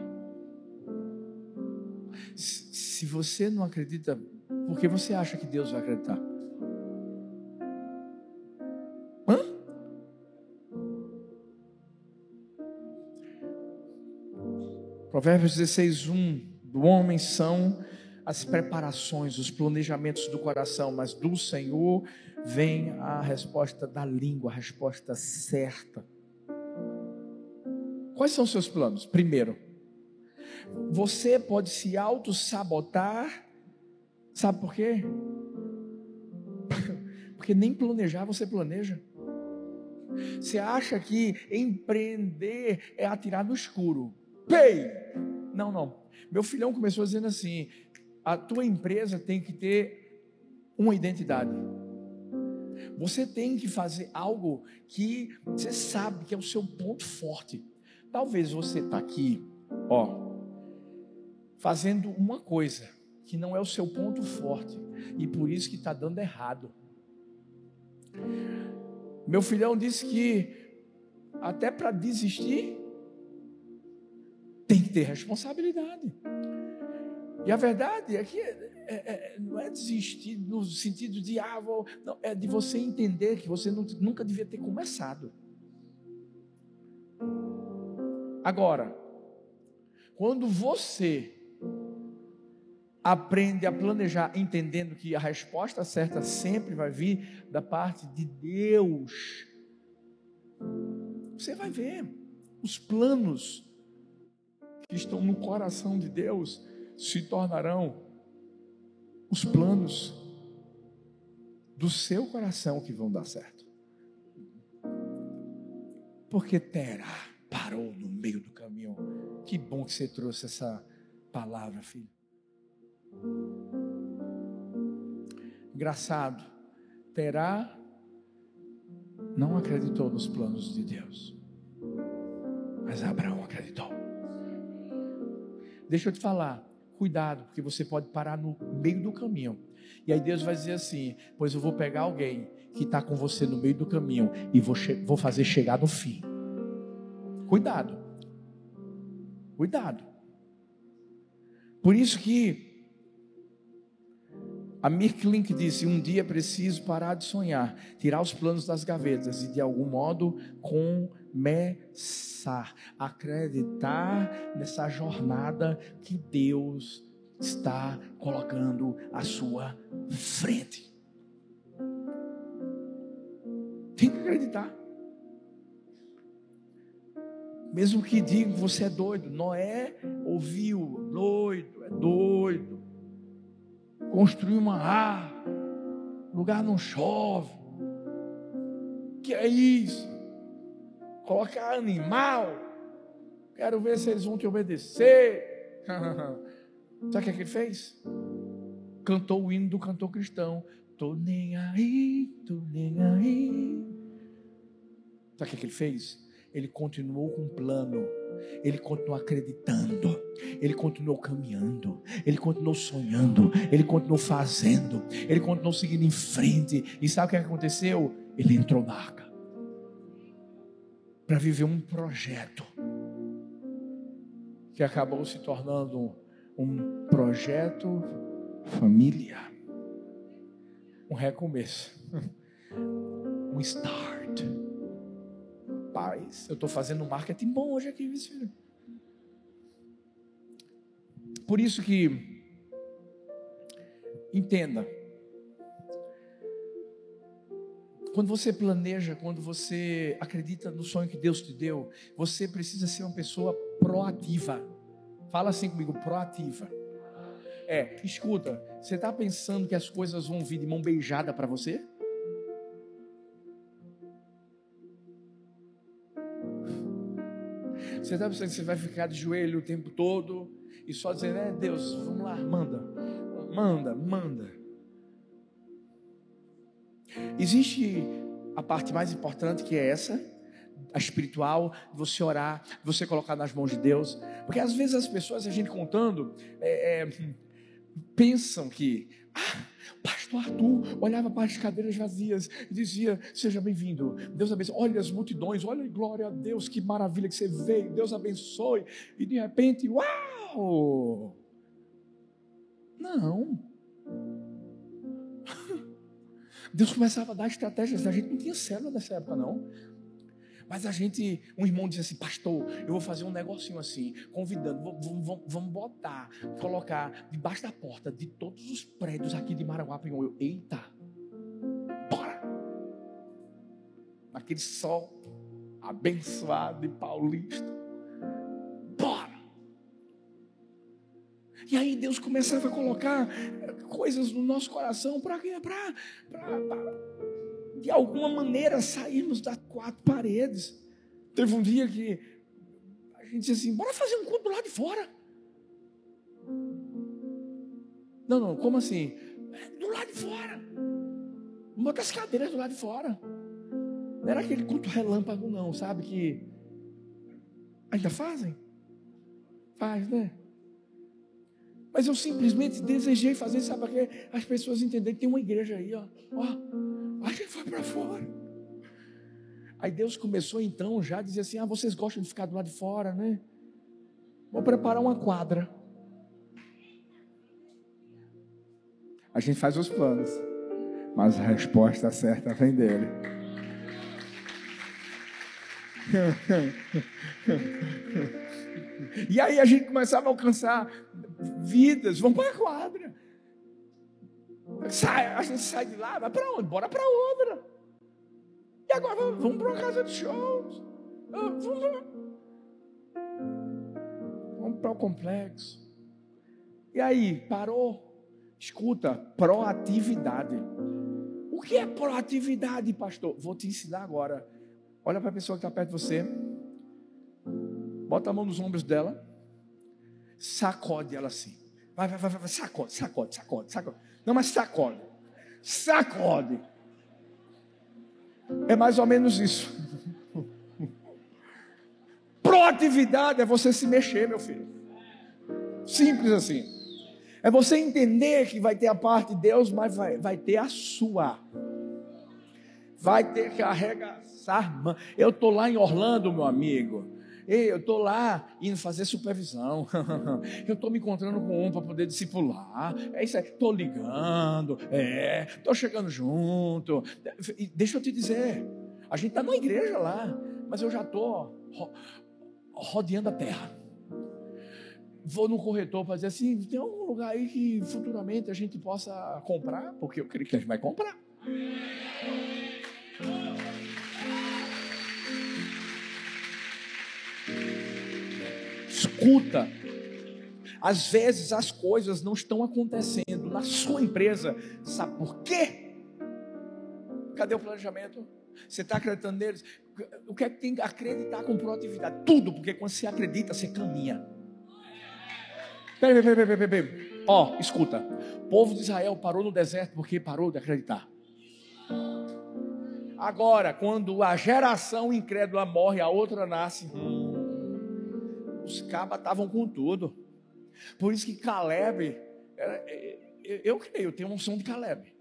Se 2.37 3.05
você 3.07 3.51
não 3.51 3.65
acredita 3.65 4.19
por 4.67 4.79
que 4.79 4.87
você 4.87 5.15
acha 5.15 5.37
que 5.37 5.47
Deus 5.47 5.73
vai 5.73 5.81
acreditar? 5.81 6.30
Provérbios 15.21 15.55
16, 15.55 16.09
1 16.09 16.41
do 16.65 16.81
homem 16.81 17.19
são 17.19 17.85
as 18.25 18.43
preparações, 18.43 19.37
os 19.37 19.51
planejamentos 19.51 20.29
do 20.29 20.39
coração, 20.39 20.91
mas 20.91 21.13
do 21.13 21.37
Senhor 21.37 22.09
vem 22.43 22.93
a 22.93 23.21
resposta 23.21 23.87
da 23.87 24.03
língua, 24.03 24.51
a 24.51 24.55
resposta 24.55 25.15
certa. 25.15 26.03
Quais 28.15 28.33
são 28.33 28.45
os 28.45 28.51
seus 28.51 28.67
planos? 28.67 29.05
Primeiro, 29.05 29.59
você 30.91 31.39
pode 31.39 31.69
se 31.69 31.99
auto-sabotar 31.99 33.45
Sabe 34.33 34.59
por 34.59 34.73
quê? 34.73 35.05
Porque 37.37 37.53
nem 37.53 37.75
planejar 37.75 38.25
você 38.25 38.47
planeja. 38.47 38.99
Você 40.41 40.57
acha 40.57 40.99
que 40.99 41.35
empreender 41.51 42.95
é 42.97 43.05
atirar 43.05 43.45
no 43.45 43.53
escuro? 43.53 44.15
Pei! 44.51 44.91
Não, 45.55 45.71
não. 45.71 46.01
Meu 46.31 46.43
filhão 46.43 46.73
começou 46.73 47.05
dizendo 47.05 47.29
assim: 47.29 47.69
a 48.25 48.37
tua 48.37 48.65
empresa 48.65 49.19
tem 49.19 49.41
que 49.41 49.53
ter 49.53 50.21
uma 50.77 50.95
identidade. 50.95 51.55
Você 52.99 53.27
tem 53.27 53.57
que 53.57 53.69
fazer 53.69 54.11
algo 54.13 54.65
que 54.89 55.31
você 55.45 55.73
sabe 55.73 56.25
que 56.25 56.35
é 56.35 56.39
o 56.39 56.43
seu 56.43 56.63
ponto 56.63 57.05
forte. 57.05 57.65
Talvez 58.11 58.53
você 58.53 58.81
está 58.81 58.99
aqui, 58.99 59.49
ó, 59.89 60.35
fazendo 61.59 62.11
uma 62.11 62.41
coisa 62.41 62.89
que 63.25 63.37
não 63.37 63.55
é 63.55 63.61
o 63.61 63.65
seu 63.65 63.87
ponto 63.87 64.23
forte 64.23 64.77
e 65.17 65.27
por 65.27 65.49
isso 65.49 65.71
que 65.71 65.77
está 65.77 65.93
dando 65.93 66.19
errado. 66.19 66.73
Meu 69.27 69.41
filhão 69.41 69.77
disse 69.77 70.05
que 70.07 70.57
até 71.41 71.71
para 71.71 71.91
desistir 71.93 72.77
tem 74.71 74.81
que 74.81 74.91
ter 74.91 75.03
responsabilidade. 75.03 76.15
E 77.45 77.51
a 77.51 77.57
verdade 77.57 78.17
é 78.17 78.23
que 78.23 78.39
é, 78.39 78.71
é, 78.87 78.95
é 78.95 79.37
não 79.41 79.59
é 79.59 79.69
desistir 79.69 80.37
no 80.37 80.63
sentido 80.63 81.21
de 81.21 81.41
ah, 81.41 81.59
vou, 81.59 81.85
não, 82.05 82.17
é 82.23 82.37
de 82.37 82.47
você 82.47 82.79
entender 82.79 83.41
que 83.41 83.49
você 83.49 83.69
nunca 83.69 84.25
devia 84.25 84.47
ter 84.47 84.59
começado. 84.59 85.33
Agora, 88.45 88.97
quando 90.15 90.47
você 90.47 91.35
aprende 93.03 93.67
a 93.67 93.73
planejar, 93.73 94.31
entendendo 94.37 94.95
que 94.95 95.17
a 95.17 95.19
resposta 95.19 95.83
certa 95.83 96.23
sempre 96.23 96.77
vai 96.77 96.91
vir 96.91 97.45
da 97.51 97.61
parte 97.61 98.07
de 98.07 98.25
Deus. 98.25 99.49
Você 101.33 101.57
vai 101.57 101.71
ver 101.71 102.05
os 102.63 102.79
planos 102.79 103.69
que 104.91 104.97
estão 104.97 105.23
no 105.23 105.37
coração 105.37 105.97
de 105.97 106.09
Deus 106.09 106.61
se 106.99 107.23
tornarão 107.23 108.03
os 109.31 109.45
planos 109.45 110.13
do 111.77 111.89
seu 111.89 112.27
coração 112.27 112.81
que 112.81 112.93
vão 112.93 113.11
dar 113.11 113.25
certo. 113.25 113.65
Porque 116.29 116.59
Terá 116.59 117.07
parou 117.49 117.95
no 117.95 118.09
meio 118.09 118.41
do 118.41 118.51
caminho. 118.51 118.97
Que 119.47 119.57
bom 119.57 119.85
que 119.85 119.93
você 119.93 120.09
trouxe 120.09 120.47
essa 120.47 120.85
palavra, 121.33 121.81
filho. 121.83 122.11
Engraçado, 125.73 126.45
Terá 127.15 127.79
não 129.37 129.57
acreditou 129.57 130.11
nos 130.11 130.27
planos 130.27 130.75
de 130.75 130.83
Deus, 130.83 131.37
mas 132.85 133.03
Abraão 133.03 133.43
acreditou. 133.45 134.00
Deixa 135.91 136.09
eu 136.09 136.13
te 136.13 136.21
falar, 136.21 136.65
cuidado, 136.97 137.47
porque 137.47 137.61
você 137.61 137.85
pode 137.85 138.07
parar 138.11 138.39
no 138.39 138.57
meio 138.81 139.03
do 139.03 139.13
caminho. 139.13 139.59
E 140.07 140.13
aí 140.13 140.21
Deus 140.21 140.41
vai 140.41 140.55
dizer 140.55 140.75
assim: 140.75 141.17
Pois 141.37 141.53
eu 141.53 141.61
vou 141.61 141.73
pegar 141.73 142.03
alguém 142.03 142.49
que 142.73 142.85
está 142.85 143.03
com 143.03 143.17
você 143.17 143.45
no 143.45 143.57
meio 143.57 143.75
do 143.75 143.85
caminho 143.85 144.31
e 144.55 144.61
vou, 144.61 144.77
vou 145.05 145.17
fazer 145.17 145.43
chegar 145.43 145.81
no 145.81 145.89
fim. 145.89 146.23
Cuidado, 147.49 147.99
cuidado. 149.57 150.05
Por 151.83 151.97
isso 151.97 152.21
que 152.21 152.70
a 154.83 154.89
Mirklink 154.89 155.53
disse: 155.53 155.87
Um 155.87 156.01
dia 156.01 156.25
preciso 156.25 156.85
parar 156.85 157.15
de 157.15 157.25
sonhar, 157.25 157.77
tirar 157.99 158.21
os 158.21 158.33
planos 158.33 158.67
das 158.67 158.85
gavetas 158.85 159.43
e 159.43 159.53
de 159.53 159.61
algum 159.61 159.85
modo 159.85 160.39
começar 160.61 162.75
a 162.99 163.07
acreditar 163.07 164.31
nessa 164.57 164.89
jornada 164.89 165.79
que 166.03 166.17
Deus 166.17 167.05
está 167.39 167.99
colocando 168.19 168.97
à 169.13 169.23
sua 169.23 169.77
frente. 170.11 170.91
Tem 173.97 174.11
que 174.11 174.19
acreditar. 174.19 174.75
Mesmo 177.73 178.03
que 178.03 178.21
digam 178.21 178.57
você 178.57 178.85
é 178.85 178.91
doido, 178.91 179.31
Noé 179.31 179.95
ouviu, 180.25 181.09
doido, 181.13 181.85
é 181.85 181.91
doido 181.91 182.90
construir 184.11 184.59
uma. 184.59 185.31
O 186.33 186.37
lugar 186.37 186.63
não 186.63 186.77
chove. 186.77 187.51
Que 189.23 189.35
é 189.35 189.47
isso? 189.47 190.09
Colocar 191.25 191.75
animal. 191.75 192.47
Quero 193.55 193.81
ver 193.81 193.99
se 193.99 194.11
eles 194.11 194.25
vão 194.25 194.39
te 194.39 194.47
obedecer. 194.47 195.83
Sabe 197.11 197.19
o 197.19 197.23
que, 197.23 197.31
é 197.31 197.33
que 197.33 197.39
ele 197.43 197.47
fez? 197.47 198.03
Cantou 199.05 199.45
o 199.45 199.53
hino 199.53 199.69
do 199.69 199.79
cantor 199.79 200.11
cristão. 200.11 200.65
Tô 200.97 201.15
nem 201.15 201.57
aí, 201.57 202.27
tô 202.47 202.61
nem 202.71 203.01
aí. 203.03 203.85
Sabe 205.37 205.49
o 205.49 205.51
que, 205.51 205.57
é 205.57 205.59
que 205.61 205.67
ele 205.67 205.73
fez? 205.73 206.19
Ele 206.53 206.69
continuou 206.69 207.31
com 207.31 207.47
o 207.47 207.49
plano 207.49 208.07
ele 208.63 208.79
continuou 208.79 209.17
acreditando, 209.17 210.21
ele 210.61 210.75
continuou 210.75 211.19
caminhando, 211.19 212.01
ele 212.25 212.37
continuou 212.37 212.75
sonhando, 212.75 213.51
ele 213.71 213.85
continuou 213.85 214.19
fazendo, 214.19 215.03
ele 215.29 215.41
continuou 215.41 215.73
seguindo 215.73 216.03
em 216.03 216.11
frente. 216.11 216.99
E 217.01 217.09
sabe 217.09 217.27
o 217.27 217.31
que 217.31 217.37
aconteceu? 217.37 218.15
Ele 218.37 218.55
entrou 218.55 218.85
na 218.85 218.95
arca 218.95 219.31
para 221.27 221.39
viver 221.39 221.65
um 221.65 221.81
projeto 221.81 222.65
que 224.75 224.83
acabou 224.83 225.25
se 225.25 225.39
tornando 225.39 226.13
um 226.59 227.07
projeto 227.07 228.03
familiar, 228.65 229.51
um 231.11 231.15
recomeço, 231.15 231.95
um 233.55 233.61
start 233.61 234.43
Rapaz, 235.91 236.47
eu 236.49 236.55
estou 236.55 236.69
fazendo 236.69 237.05
marketing 237.05 237.51
bom 237.53 237.73
hoje 237.73 237.89
aqui, 237.89 238.09
filho. 238.17 238.49
Por 241.49 241.59
isso 241.59 241.83
que, 241.83 242.45
entenda, 244.33 244.87
quando 248.15 248.29
você 248.29 248.53
planeja, 248.53 249.17
quando 249.17 249.43
você 249.43 250.17
acredita 250.21 250.71
no 250.71 250.85
sonho 250.85 251.09
que 251.09 251.17
Deus 251.17 251.43
te 251.43 251.53
deu, 251.53 251.91
você 252.17 252.47
precisa 252.47 252.87
ser 252.87 253.03
uma 253.03 253.15
pessoa 253.17 253.53
proativa. 253.81 254.65
Fala 255.33 255.51
assim 255.51 255.69
comigo, 255.69 255.93
proativa. 255.93 256.71
É, 257.67 257.97
escuta, 258.05 258.63
você 258.81 258.95
está 258.95 259.13
pensando 259.13 259.67
que 259.67 259.75
as 259.75 259.91
coisas 259.91 260.29
vão 260.29 260.45
vir 260.45 260.61
de 260.61 260.67
mão 260.69 260.81
beijada 260.81 261.35
para 261.35 261.49
você? 261.49 261.85
Você 268.11 268.17
está 268.17 268.29
pensando 268.29 268.49
que 268.49 268.55
você 268.57 268.63
vai 268.65 268.77
ficar 268.77 269.07
de 269.07 269.15
joelho 269.15 269.61
o 269.61 269.63
tempo 269.63 269.89
todo 269.89 270.51
e 270.85 270.93
só 270.93 271.13
dizendo, 271.13 271.39
é 271.39 271.53
Deus, 271.53 271.95
vamos 271.95 272.23
lá, 272.23 272.37
manda, 272.37 272.81
manda, 273.55 273.95
manda. 273.95 274.53
Existe 277.39 278.03
a 278.57 278.65
parte 278.65 278.93
mais 278.93 279.13
importante 279.13 279.63
que 279.63 279.77
é 279.77 279.87
essa, 279.87 280.21
a 280.93 280.99
espiritual, 280.99 281.73
você 281.95 282.21
orar, 282.21 282.65
você 282.83 283.07
colocar 283.07 283.37
nas 283.37 283.53
mãos 283.53 283.71
de 283.71 283.77
Deus, 283.77 284.21
porque 284.45 284.59
às 284.59 284.73
vezes 284.73 284.97
as 284.97 285.07
pessoas, 285.07 285.47
a 285.47 285.51
gente 285.53 285.71
contando, 285.71 286.35
é, 286.61 287.03
é, 287.03 287.11
pensam 288.17 288.69
que, 288.69 289.09
ah, 289.33 289.65
pastor 290.31 290.39
Arthur 290.39 290.99
olhava 291.01 291.29
para 291.31 291.45
as 291.45 291.57
cadeiras 291.57 291.97
vazias 291.97 292.49
e 292.71 292.75
dizia: 292.75 293.19
Seja 293.35 293.61
bem-vindo, 293.61 294.17
Deus 294.35 294.53
abençoe. 294.53 294.77
Olha 294.79 295.01
as 295.01 295.11
multidões, 295.11 295.65
olha 295.65 295.87
glória 295.89 296.29
a 296.29 296.31
Deus, 296.31 296.69
que 296.69 296.81
maravilha 296.81 297.29
que 297.29 297.35
você 297.35 297.49
veio, 297.49 297.93
Deus 297.93 298.13
abençoe. 298.13 298.85
E 299.19 299.27
de 299.27 299.41
repente, 299.41 299.89
uau! 299.89 301.37
Não. 302.99 303.59
Deus 306.73 306.93
começava 306.93 307.33
a 307.33 307.35
dar 307.35 307.49
estratégias, 307.49 308.07
a 308.07 308.13
gente 308.13 308.29
não 308.29 308.37
tinha 308.37 308.55
célula 308.55 308.93
nessa 308.93 309.15
época, 309.15 309.35
não. 309.35 309.69
Mas 310.71 310.87
a 310.87 310.93
gente, 310.93 311.43
um 311.59 311.67
irmão 311.67 311.89
disse 311.89 312.01
assim, 312.01 312.15
pastor, 312.15 312.71
eu 312.71 312.87
vou 312.87 313.01
fazer 313.01 313.25
um 313.25 313.33
negocinho 313.33 313.81
assim, 313.81 314.15
convidando, 314.31 314.85
vamos, 314.85 315.43
vamos 315.49 315.73
botar, 315.73 316.31
colocar 316.61 317.29
debaixo 317.29 317.65
da 317.65 317.73
porta 317.73 318.13
de 318.13 318.29
todos 318.29 318.71
os 318.71 318.85
prédios 318.85 319.35
aqui 319.35 319.53
de 319.53 319.65
Maraguapinhão. 319.65 320.23
Eu, 320.23 320.37
eita, 320.39 320.81
bora! 322.09 322.41
Naquele 324.33 324.61
sol 324.61 325.13
abençoado 325.83 326.83
de 326.83 326.89
paulista. 326.89 327.67
Bora! 328.97 329.43
E 331.69 331.77
aí 331.77 331.97
Deus 331.97 332.21
começava 332.21 332.69
a 332.69 332.71
colocar 332.71 333.29
coisas 333.89 334.31
no 334.31 334.45
nosso 334.45 334.71
coração 334.71 335.21
para 335.21 335.37
para 335.61 335.95
de 337.81 337.91
alguma 337.91 338.29
maneira 338.29 338.81
sairmos 338.81 339.41
das 339.41 339.57
quatro 339.69 340.01
paredes. 340.05 340.79
Teve 341.35 341.55
um 341.55 341.63
dia 341.63 341.89
que 341.89 342.21
a 343.15 343.25
gente 343.25 343.41
disse 343.41 343.53
assim: 343.53 343.75
bora 343.75 343.93
fazer 343.95 344.17
um 344.17 344.25
culto 344.27 344.49
lado 344.49 344.65
de 344.65 344.71
fora. 344.71 345.09
Não, 348.29 348.39
não, 348.39 348.57
como 348.57 348.77
assim? 348.77 349.13
É, 349.53 349.69
do 349.79 349.89
lado 349.89 350.07
de 350.07 350.13
fora. 350.13 350.61
Bota 351.77 352.01
as 352.03 352.13
cadeiras 352.13 352.51
do 352.51 352.57
lado 352.59 352.71
de 352.73 352.77
fora. 352.79 353.19
Não 354.23 354.29
era 354.29 354.41
aquele 354.41 354.65
culto 354.65 354.89
relâmpago, 354.89 355.49
não, 355.49 355.73
sabe? 355.73 356.03
Que 356.03 356.41
ainda 357.91 358.11
fazem? 358.11 358.55
Faz, 359.79 360.09
né? 360.09 360.31
Mas 361.93 362.07
eu 362.07 362.15
simplesmente 362.15 362.83
desejei 362.83 363.35
fazer, 363.35 363.63
sabe? 363.63 364.09
As 364.33 364.45
pessoas 364.45 364.83
entenderem 364.83 365.15
que 365.15 365.21
tem 365.21 365.29
uma 365.29 365.41
igreja 365.41 365.77
aí, 365.77 365.93
ó. 365.95 366.05
ó 366.35 367.10
a 367.23 367.33
gente 367.33 367.49
foi 367.49 367.65
para 367.65 367.83
fora. 367.83 368.23
Aí 369.79 369.91
Deus 369.91 370.17
começou 370.17 370.61
então 370.61 371.03
já 371.03 371.19
a 371.19 371.23
dizer 371.23 371.41
assim: 371.41 371.59
Ah, 371.59 371.65
vocês 371.65 371.95
gostam 371.95 372.23
de 372.23 372.29
ficar 372.29 372.47
do 372.47 372.55
lado 372.55 372.67
de 372.67 372.79
fora, 372.79 373.13
né? 373.13 373.41
Vou 374.53 374.63
preparar 374.63 375.01
uma 375.01 375.17
quadra. 375.17 375.69
A 379.33 379.41
gente 379.41 379.59
faz 379.59 379.77
os 379.77 379.89
planos, 379.89 380.31
mas 381.17 381.39
a 381.39 381.43
resposta 381.43 382.11
certa 382.11 382.53
vem 382.53 382.75
dele. 382.75 383.07
e 389.31 389.41
aí 389.41 389.61
a 389.61 389.65
gente 389.65 389.87
começava 389.87 390.27
a 390.27 390.31
alcançar 390.31 390.91
vidas. 391.63 392.19
Vamos 392.19 392.37
para 392.37 392.51
a 392.51 392.55
quadra. 392.55 393.15
Sai, 394.89 395.27
a 395.27 395.43
gente 395.43 395.61
sai 395.61 395.87
de 395.87 395.97
lá, 395.97 396.19
vai 396.19 396.31
para 396.31 396.51
onde? 396.53 396.69
Bora 396.69 396.89
para 396.89 397.03
outra. 397.03 397.63
E 398.89 398.93
agora 398.93 399.33
vamos, 399.33 399.57
para 399.57 399.69
uma 399.69 399.81
casa 399.81 400.03
de 400.03 400.11
shows. 400.11 400.83
Vamos, 401.31 401.65
vamos 404.59 404.81
para 404.81 404.91
o 404.91 404.97
complexo. 404.97 405.79
E 406.93 407.01
aí, 407.01 407.47
parou? 407.49 408.11
Escuta, 408.59 409.15
proatividade. 409.37 410.57
O 411.53 411.61
que 411.61 411.77
é 411.77 411.87
proatividade, 411.87 412.93
pastor? 412.93 413.37
Vou 413.39 413.55
te 413.55 413.69
ensinar 413.69 414.03
agora. 414.03 414.47
Olha 415.05 415.21
para 415.21 415.31
a 415.31 415.33
pessoa 415.33 415.57
que 415.57 415.65
está 415.65 415.71
perto 415.71 415.89
de 415.89 415.93
você. 415.93 416.25
Bota 418.09 418.31
a 418.31 418.33
mão 418.33 418.45
nos 418.45 418.59
ombros 418.59 418.83
dela. 418.83 419.25
Sacode 420.39 421.15
ela 421.15 421.29
assim. 421.29 421.57
Vai, 421.95 422.09
vai, 422.09 422.19
vai, 422.19 422.31
vai, 422.31 422.49
sacode, 422.49 422.93
sacode, 422.93 423.35
sacode, 423.35 423.73
sacode. 423.73 423.97
Não, 424.25 424.35
mas 424.35 424.47
sacode. 424.47 425.01
Sacode. 425.63 426.61
É 428.69 428.77
mais 428.77 428.99
ou 428.99 429.07
menos 429.07 429.39
isso. 429.39 429.71
Proatividade 432.43 433.41
é 433.41 433.45
você 433.45 433.73
se 433.73 433.87
mexer, 433.87 434.29
meu 434.29 434.39
filho. 434.39 434.69
Simples 435.87 436.33
assim. 436.33 436.65
É 437.43 437.51
você 437.51 437.77
entender 437.79 438.47
que 438.49 438.61
vai 438.61 438.77
ter 438.77 438.87
a 438.87 438.95
parte 438.95 439.35
de 439.35 439.41
Deus, 439.41 439.71
mas 439.71 439.97
vai, 439.97 440.19
vai 440.19 440.37
ter 440.37 440.57
a 440.57 440.69
sua. 440.69 441.39
Vai 442.99 443.33
ter 443.33 443.51
que 443.51 443.63
arregaçar. 443.63 444.83
Eu 445.17 445.31
estou 445.31 445.51
lá 445.51 445.71
em 445.71 445.77
Orlando, 445.77 446.33
meu 446.33 446.45
amigo. 446.45 447.20
Ei, 447.51 447.69
eu 447.69 447.79
estou 447.79 447.99
lá 447.99 448.49
indo 448.63 448.77
fazer 448.77 449.05
supervisão. 449.05 449.85
eu 450.69 450.75
estou 450.75 450.89
me 450.89 451.01
encontrando 451.01 451.41
com 451.41 451.67
um 451.67 451.73
para 451.73 451.83
poder 451.83 452.07
discipular. 452.07 452.95
É 453.13 453.25
isso 453.25 453.37
aí. 453.37 453.43
Estou 453.43 453.73
ligando. 453.73 454.79
É. 454.89 455.49
Estou 455.49 455.75
chegando 455.75 456.09
junto. 456.09 457.03
E 457.59 457.67
deixa 457.67 457.99
eu 457.99 458.01
te 458.01 458.13
dizer. 458.13 458.65
A 459.11 459.17
gente 459.17 459.31
está 459.31 459.43
numa 459.43 459.57
igreja 459.57 459.99
lá. 459.99 460.33
Mas 460.69 460.81
eu 460.81 460.89
já 460.93 461.03
estou 461.03 461.53
ro 461.75 461.93
rodeando 462.73 463.31
a 463.31 463.33
terra. 463.33 463.77
Vou 465.25 465.49
no 465.49 465.59
corretor 465.59 466.07
para 466.07 466.15
dizer 466.15 466.29
assim: 466.29 466.57
tem 466.57 466.79
algum 466.79 467.05
lugar 467.05 467.31
aí 467.31 467.49
que 467.49 467.81
futuramente 467.85 468.49
a 468.49 468.55
gente 468.55 468.79
possa 468.79 469.43
comprar? 469.45 469.93
Porque 469.95 470.21
eu 470.21 470.29
creio 470.29 470.49
que 470.49 470.55
a 470.55 470.59
gente 470.61 470.69
vai 470.69 470.79
comprar. 470.79 471.19
Escuta. 479.01 479.67
Às 480.81 481.11
vezes 481.11 481.53
as 481.53 481.71
coisas 481.71 482.23
não 482.23 482.33
estão 482.33 482.63
acontecendo 482.63 483.51
na 483.51 483.63
sua 483.63 484.03
empresa. 484.03 484.55
Sabe 484.83 485.17
por 485.17 485.43
quê? 485.43 485.95
Cadê 487.35 487.55
o 487.55 487.59
planejamento? 487.59 488.27
Você 488.69 488.83
está 488.83 488.97
acreditando 488.99 489.39
neles? 489.39 489.65
O 490.27 490.35
que 490.35 490.45
é 490.45 490.51
que 490.51 490.61
tem 490.61 490.75
que 490.75 490.83
acreditar 490.83 491.43
com 491.45 491.57
proatividade? 491.57 492.25
Tudo, 492.25 492.53
porque 492.53 492.75
quando 492.75 492.91
você 492.91 493.07
acredita, 493.07 493.55
você 493.55 493.69
caminha. 493.69 494.27
Peraí, 495.99 496.23
peraí, 496.23 496.47
peraí, 496.47 496.69
peraí. 496.69 497.25
Ó, 497.27 497.57
escuta. 497.59 497.99
O 498.37 498.49
povo 498.49 498.75
de 498.75 498.81
Israel 498.81 499.17
parou 499.17 499.45
no 499.45 499.53
deserto 499.53 499.95
porque 499.95 500.21
parou 500.21 500.51
de 500.51 500.59
acreditar. 500.59 501.09
Agora, 503.19 503.75
quando 503.75 504.23
a 504.23 504.35
geração 504.35 505.13
incrédula 505.13 505.67
morre, 505.67 506.01
a 506.01 506.09
outra 506.09 506.47
nasce. 506.47 506.87
Hum, 506.87 507.20
os 508.71 508.83
cabas 508.83 509.19
estavam 509.19 509.49
com 509.49 509.67
tudo. 509.67 510.15
Por 510.99 511.13
isso 511.13 511.27
que 511.27 511.37
Caleb, 511.37 512.17
eu, 513.45 513.57
eu 513.65 513.79
creio, 513.79 514.09
eu 514.09 514.13
tenho 514.13 514.29
unção 514.31 514.57
de 514.57 514.65
Caleb. 514.65 515.13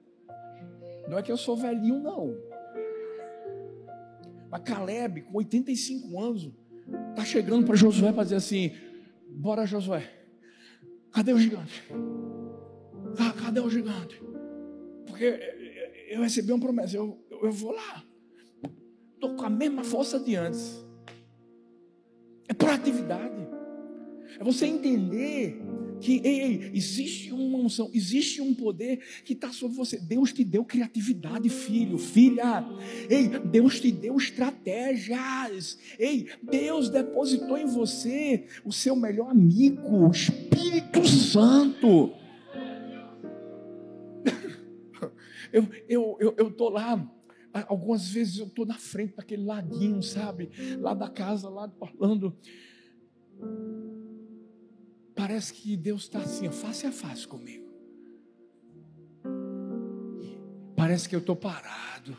Não 1.07 1.17
é 1.17 1.23
que 1.23 1.31
eu 1.31 1.37
sou 1.37 1.57
velhinho, 1.57 1.99
não. 1.99 2.35
Mas 4.49 4.61
Caleb, 4.63 5.21
com 5.23 5.37
85 5.37 6.19
anos, 6.19 6.51
está 7.09 7.25
chegando 7.25 7.65
para 7.65 7.75
Josué 7.75 8.11
para 8.11 8.23
dizer 8.23 8.35
assim: 8.37 8.71
Bora, 9.27 9.65
Josué, 9.65 10.09
cadê 11.11 11.33
o 11.33 11.39
gigante? 11.39 11.83
Cadê 13.43 13.59
o 13.59 13.69
gigante? 13.69 14.21
Porque 15.07 15.25
eu 16.09 16.21
recebi 16.21 16.51
uma 16.51 16.59
promessa, 16.59 16.95
eu, 16.95 17.19
eu 17.29 17.51
vou 17.51 17.71
lá. 17.71 18.03
Estou 19.13 19.35
com 19.35 19.45
a 19.45 19.49
mesma 19.49 19.83
força 19.83 20.19
de 20.19 20.35
antes. 20.35 20.85
É 22.49 22.53
proatividade. 22.53 23.47
É 24.39 24.43
você 24.43 24.65
entender 24.65 25.61
que 26.01 26.21
ei, 26.23 26.71
existe 26.73 27.31
uma 27.31 27.59
unção, 27.59 27.89
existe 27.93 28.41
um 28.41 28.53
poder 28.53 28.99
que 29.23 29.33
está 29.33 29.51
sobre 29.51 29.75
você. 29.75 29.99
Deus 29.99 30.33
te 30.33 30.43
deu 30.43 30.65
criatividade, 30.65 31.47
filho, 31.49 31.97
filha. 31.97 32.65
Ei, 33.09 33.27
Deus 33.27 33.79
te 33.79 33.91
deu 33.91 34.17
estratégias. 34.17 35.77
Ei, 35.99 36.29
Deus 36.41 36.89
depositou 36.89 37.57
em 37.57 37.67
você 37.67 38.45
o 38.65 38.71
seu 38.71 38.95
melhor 38.95 39.29
amigo, 39.29 40.07
o 40.07 40.11
Espírito 40.11 41.07
Santo. 41.07 42.13
Eu 45.51 45.67
eu 45.87 46.17
eu, 46.19 46.35
eu 46.37 46.51
tô 46.51 46.69
lá. 46.69 47.03
Algumas 47.67 48.09
vezes 48.09 48.37
eu 48.37 48.47
estou 48.47 48.65
na 48.65 48.77
frente 48.77 49.15
daquele 49.15 49.43
laguinho, 49.43 50.01
sabe? 50.01 50.49
Lá 50.79 50.93
da 50.93 51.09
casa, 51.09 51.49
lá 51.49 51.67
de 51.67 51.73
Orlando 51.79 52.37
Parece 55.19 55.53
que 55.53 55.75
Deus 55.75 56.03
está 56.03 56.19
assim, 56.19 56.49
face 56.49 56.87
a 56.87 56.93
face 56.93 57.27
comigo. 57.27 57.69
Parece 60.77 61.09
que 61.09 61.15
eu 61.15 61.19
estou 61.19 61.35
parado. 61.35 62.17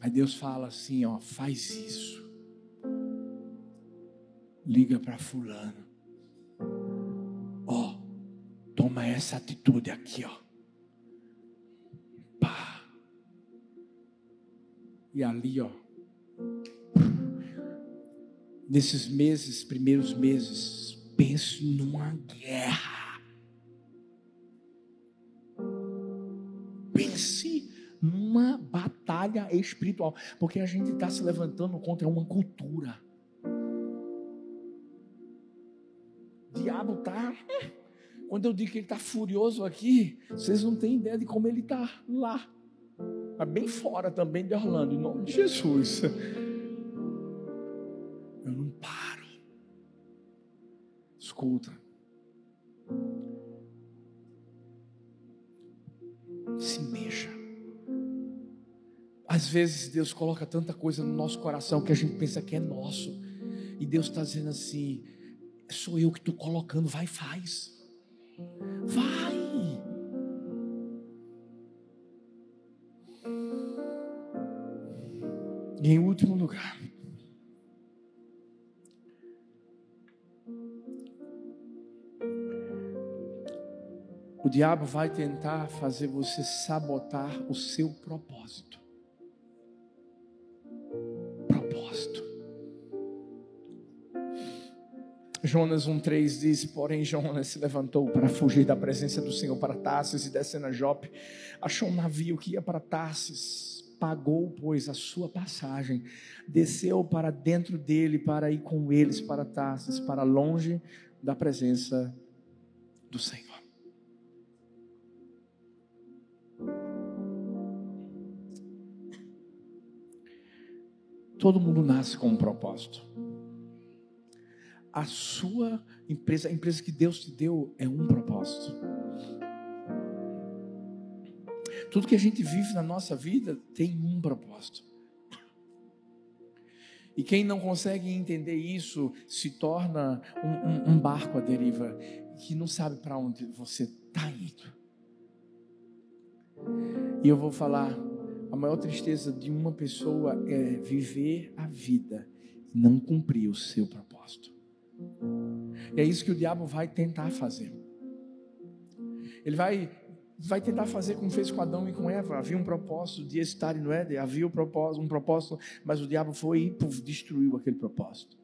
Aí 0.00 0.10
Deus 0.10 0.34
fala 0.34 0.66
assim, 0.66 1.04
ó, 1.04 1.20
faz 1.20 1.70
isso. 1.70 2.28
Liga 4.66 4.98
para 4.98 5.18
fulano. 5.18 5.86
Ó, 7.64 8.00
toma 8.74 9.06
essa 9.06 9.36
atitude 9.36 9.88
aqui, 9.88 10.24
ó. 10.24 10.45
E 15.16 15.24
ali, 15.24 15.62
ó, 15.62 15.70
nesses 18.68 19.08
meses, 19.08 19.64
primeiros 19.64 20.12
meses, 20.12 20.92
pense 21.16 21.64
numa 21.64 22.14
guerra. 22.26 23.18
Pense 26.92 27.72
numa 28.02 28.58
batalha 28.58 29.48
espiritual, 29.56 30.14
porque 30.38 30.60
a 30.60 30.66
gente 30.66 30.92
está 30.92 31.08
se 31.08 31.22
levantando 31.22 31.78
contra 31.78 32.06
uma 32.06 32.26
cultura. 32.26 33.00
O 36.50 36.62
diabo 36.62 36.98
está. 36.98 37.34
Quando 38.28 38.44
eu 38.44 38.52
digo 38.52 38.70
que 38.70 38.78
ele 38.80 38.84
está 38.84 38.98
furioso 38.98 39.64
aqui, 39.64 40.18
vocês 40.28 40.62
não 40.62 40.76
têm 40.76 40.96
ideia 40.96 41.16
de 41.16 41.24
como 41.24 41.48
ele 41.48 41.60
está 41.60 42.02
lá. 42.06 42.54
Mas 43.38 43.48
bem 43.48 43.68
fora 43.68 44.10
também 44.10 44.46
de 44.46 44.54
Orlando, 44.54 44.94
em 44.94 44.98
nome 44.98 45.24
de 45.24 45.32
Jesus. 45.32 46.02
escuta. 51.36 51.70
Se 56.58 56.80
mexa. 56.80 57.28
Às 59.28 59.48
vezes 59.48 59.90
Deus 59.90 60.12
coloca 60.14 60.46
tanta 60.46 60.72
coisa 60.72 61.04
no 61.04 61.12
nosso 61.12 61.38
coração 61.40 61.82
que 61.82 61.92
a 61.92 61.94
gente 61.94 62.16
pensa 62.16 62.40
que 62.40 62.56
é 62.56 62.60
nosso. 62.60 63.20
E 63.78 63.84
Deus 63.84 64.06
está 64.06 64.22
dizendo 64.22 64.48
assim: 64.48 65.04
sou 65.70 65.98
eu 65.98 66.10
que 66.10 66.18
estou 66.18 66.34
colocando, 66.34 66.88
vai, 66.88 67.06
faz. 67.06 67.76
Vai. 68.86 69.35
E 75.86 75.92
em 75.92 76.00
último 76.00 76.34
lugar, 76.34 76.76
o 84.42 84.48
diabo 84.48 84.84
vai 84.84 85.08
tentar 85.08 85.68
fazer 85.68 86.08
você 86.08 86.42
sabotar 86.42 87.40
o 87.48 87.54
seu 87.54 87.90
propósito. 87.90 88.80
Propósito. 91.46 92.24
Jonas 95.44 95.86
1,3 95.86 96.40
diz: 96.40 96.64
Porém, 96.64 97.04
Jonas 97.04 97.46
se 97.46 97.60
levantou 97.60 98.10
para 98.10 98.28
fugir 98.28 98.64
da 98.64 98.74
presença 98.74 99.22
do 99.22 99.30
Senhor 99.30 99.56
para 99.56 99.76
Tarsis 99.76 100.26
e 100.26 100.30
descendo 100.30 100.66
a 100.66 100.72
Jope, 100.72 101.12
achou 101.62 101.88
um 101.88 101.94
navio 101.94 102.36
que 102.36 102.54
ia 102.54 102.60
para 102.60 102.80
Tarsis, 102.80 103.75
pagou, 103.98 104.50
pois, 104.60 104.88
a 104.88 104.94
sua 104.94 105.28
passagem, 105.28 106.04
desceu 106.46 107.02
para 107.04 107.30
dentro 107.30 107.78
dele 107.78 108.18
para 108.18 108.50
ir 108.50 108.62
com 108.62 108.92
eles 108.92 109.20
para 109.20 109.44
Tarsis, 109.44 110.00
para 110.00 110.22
longe 110.22 110.80
da 111.22 111.34
presença 111.34 112.14
do 113.10 113.18
Senhor. 113.18 113.56
Todo 121.38 121.60
mundo 121.60 121.82
nasce 121.82 122.16
com 122.16 122.28
um 122.28 122.36
propósito. 122.36 123.06
A 124.92 125.04
sua 125.04 125.84
empresa, 126.08 126.48
a 126.48 126.52
empresa 126.52 126.82
que 126.82 126.90
Deus 126.90 127.20
te 127.20 127.30
deu, 127.30 127.74
é 127.78 127.86
um 127.86 128.06
propósito. 128.06 128.74
Tudo 131.90 132.06
que 132.06 132.14
a 132.14 132.18
gente 132.18 132.42
vive 132.42 132.72
na 132.74 132.82
nossa 132.82 133.14
vida 133.14 133.56
tem 133.74 133.98
um 134.02 134.20
propósito. 134.20 134.84
E 137.16 137.22
quem 137.22 137.44
não 137.44 137.58
consegue 137.58 138.10
entender 138.10 138.56
isso 138.56 139.12
se 139.26 139.58
torna 139.58 140.20
um, 140.44 140.92
um, 140.92 140.94
um 140.94 140.98
barco 140.98 141.38
à 141.38 141.40
deriva 141.40 141.96
que 142.38 142.54
não 142.54 142.66
sabe 142.66 142.96
para 142.96 143.16
onde 143.16 143.46
você 143.46 143.84
está 143.84 144.30
indo. 144.30 144.76
E 147.24 147.28
eu 147.28 147.36
vou 147.36 147.50
falar 147.50 147.96
a 148.50 148.56
maior 148.56 148.76
tristeza 148.76 149.32
de 149.32 149.50
uma 149.50 149.72
pessoa 149.72 150.34
é 150.46 150.76
viver 150.76 151.52
a 151.56 151.66
vida 151.66 152.28
e 152.74 152.78
não 152.78 153.00
cumprir 153.00 153.48
o 153.48 153.54
seu 153.54 153.86
propósito. 153.86 154.54
E 155.94 156.00
é 156.00 156.04
isso 156.04 156.24
que 156.24 156.30
o 156.30 156.34
diabo 156.34 156.66
vai 156.66 156.88
tentar 156.88 157.30
fazer. 157.30 157.72
Ele 159.44 159.56
vai, 159.56 159.90
vai 160.38 160.60
tentar 160.60 160.86
fazer 160.86 161.14
como 161.14 161.30
fez 161.30 161.50
com 161.50 161.60
Adão 161.60 161.88
e 161.88 161.92
com 161.92 162.10
Eva. 162.10 162.38
Havia 162.38 162.56
um 162.56 162.64
propósito 162.64 163.24
de 163.24 163.38
estarem 163.38 163.82
no 163.82 163.92
Éden, 163.92 164.18
havia 164.18 164.46
um 164.46 164.50
propósito, 164.50 165.02
um 165.02 165.08
propósito, 165.08 165.58
mas 165.84 166.00
o 166.00 166.06
diabo 166.06 166.32
foi 166.32 166.76
e 166.80 167.00
destruiu 167.02 167.56
aquele 167.56 167.76
propósito. 167.76 168.36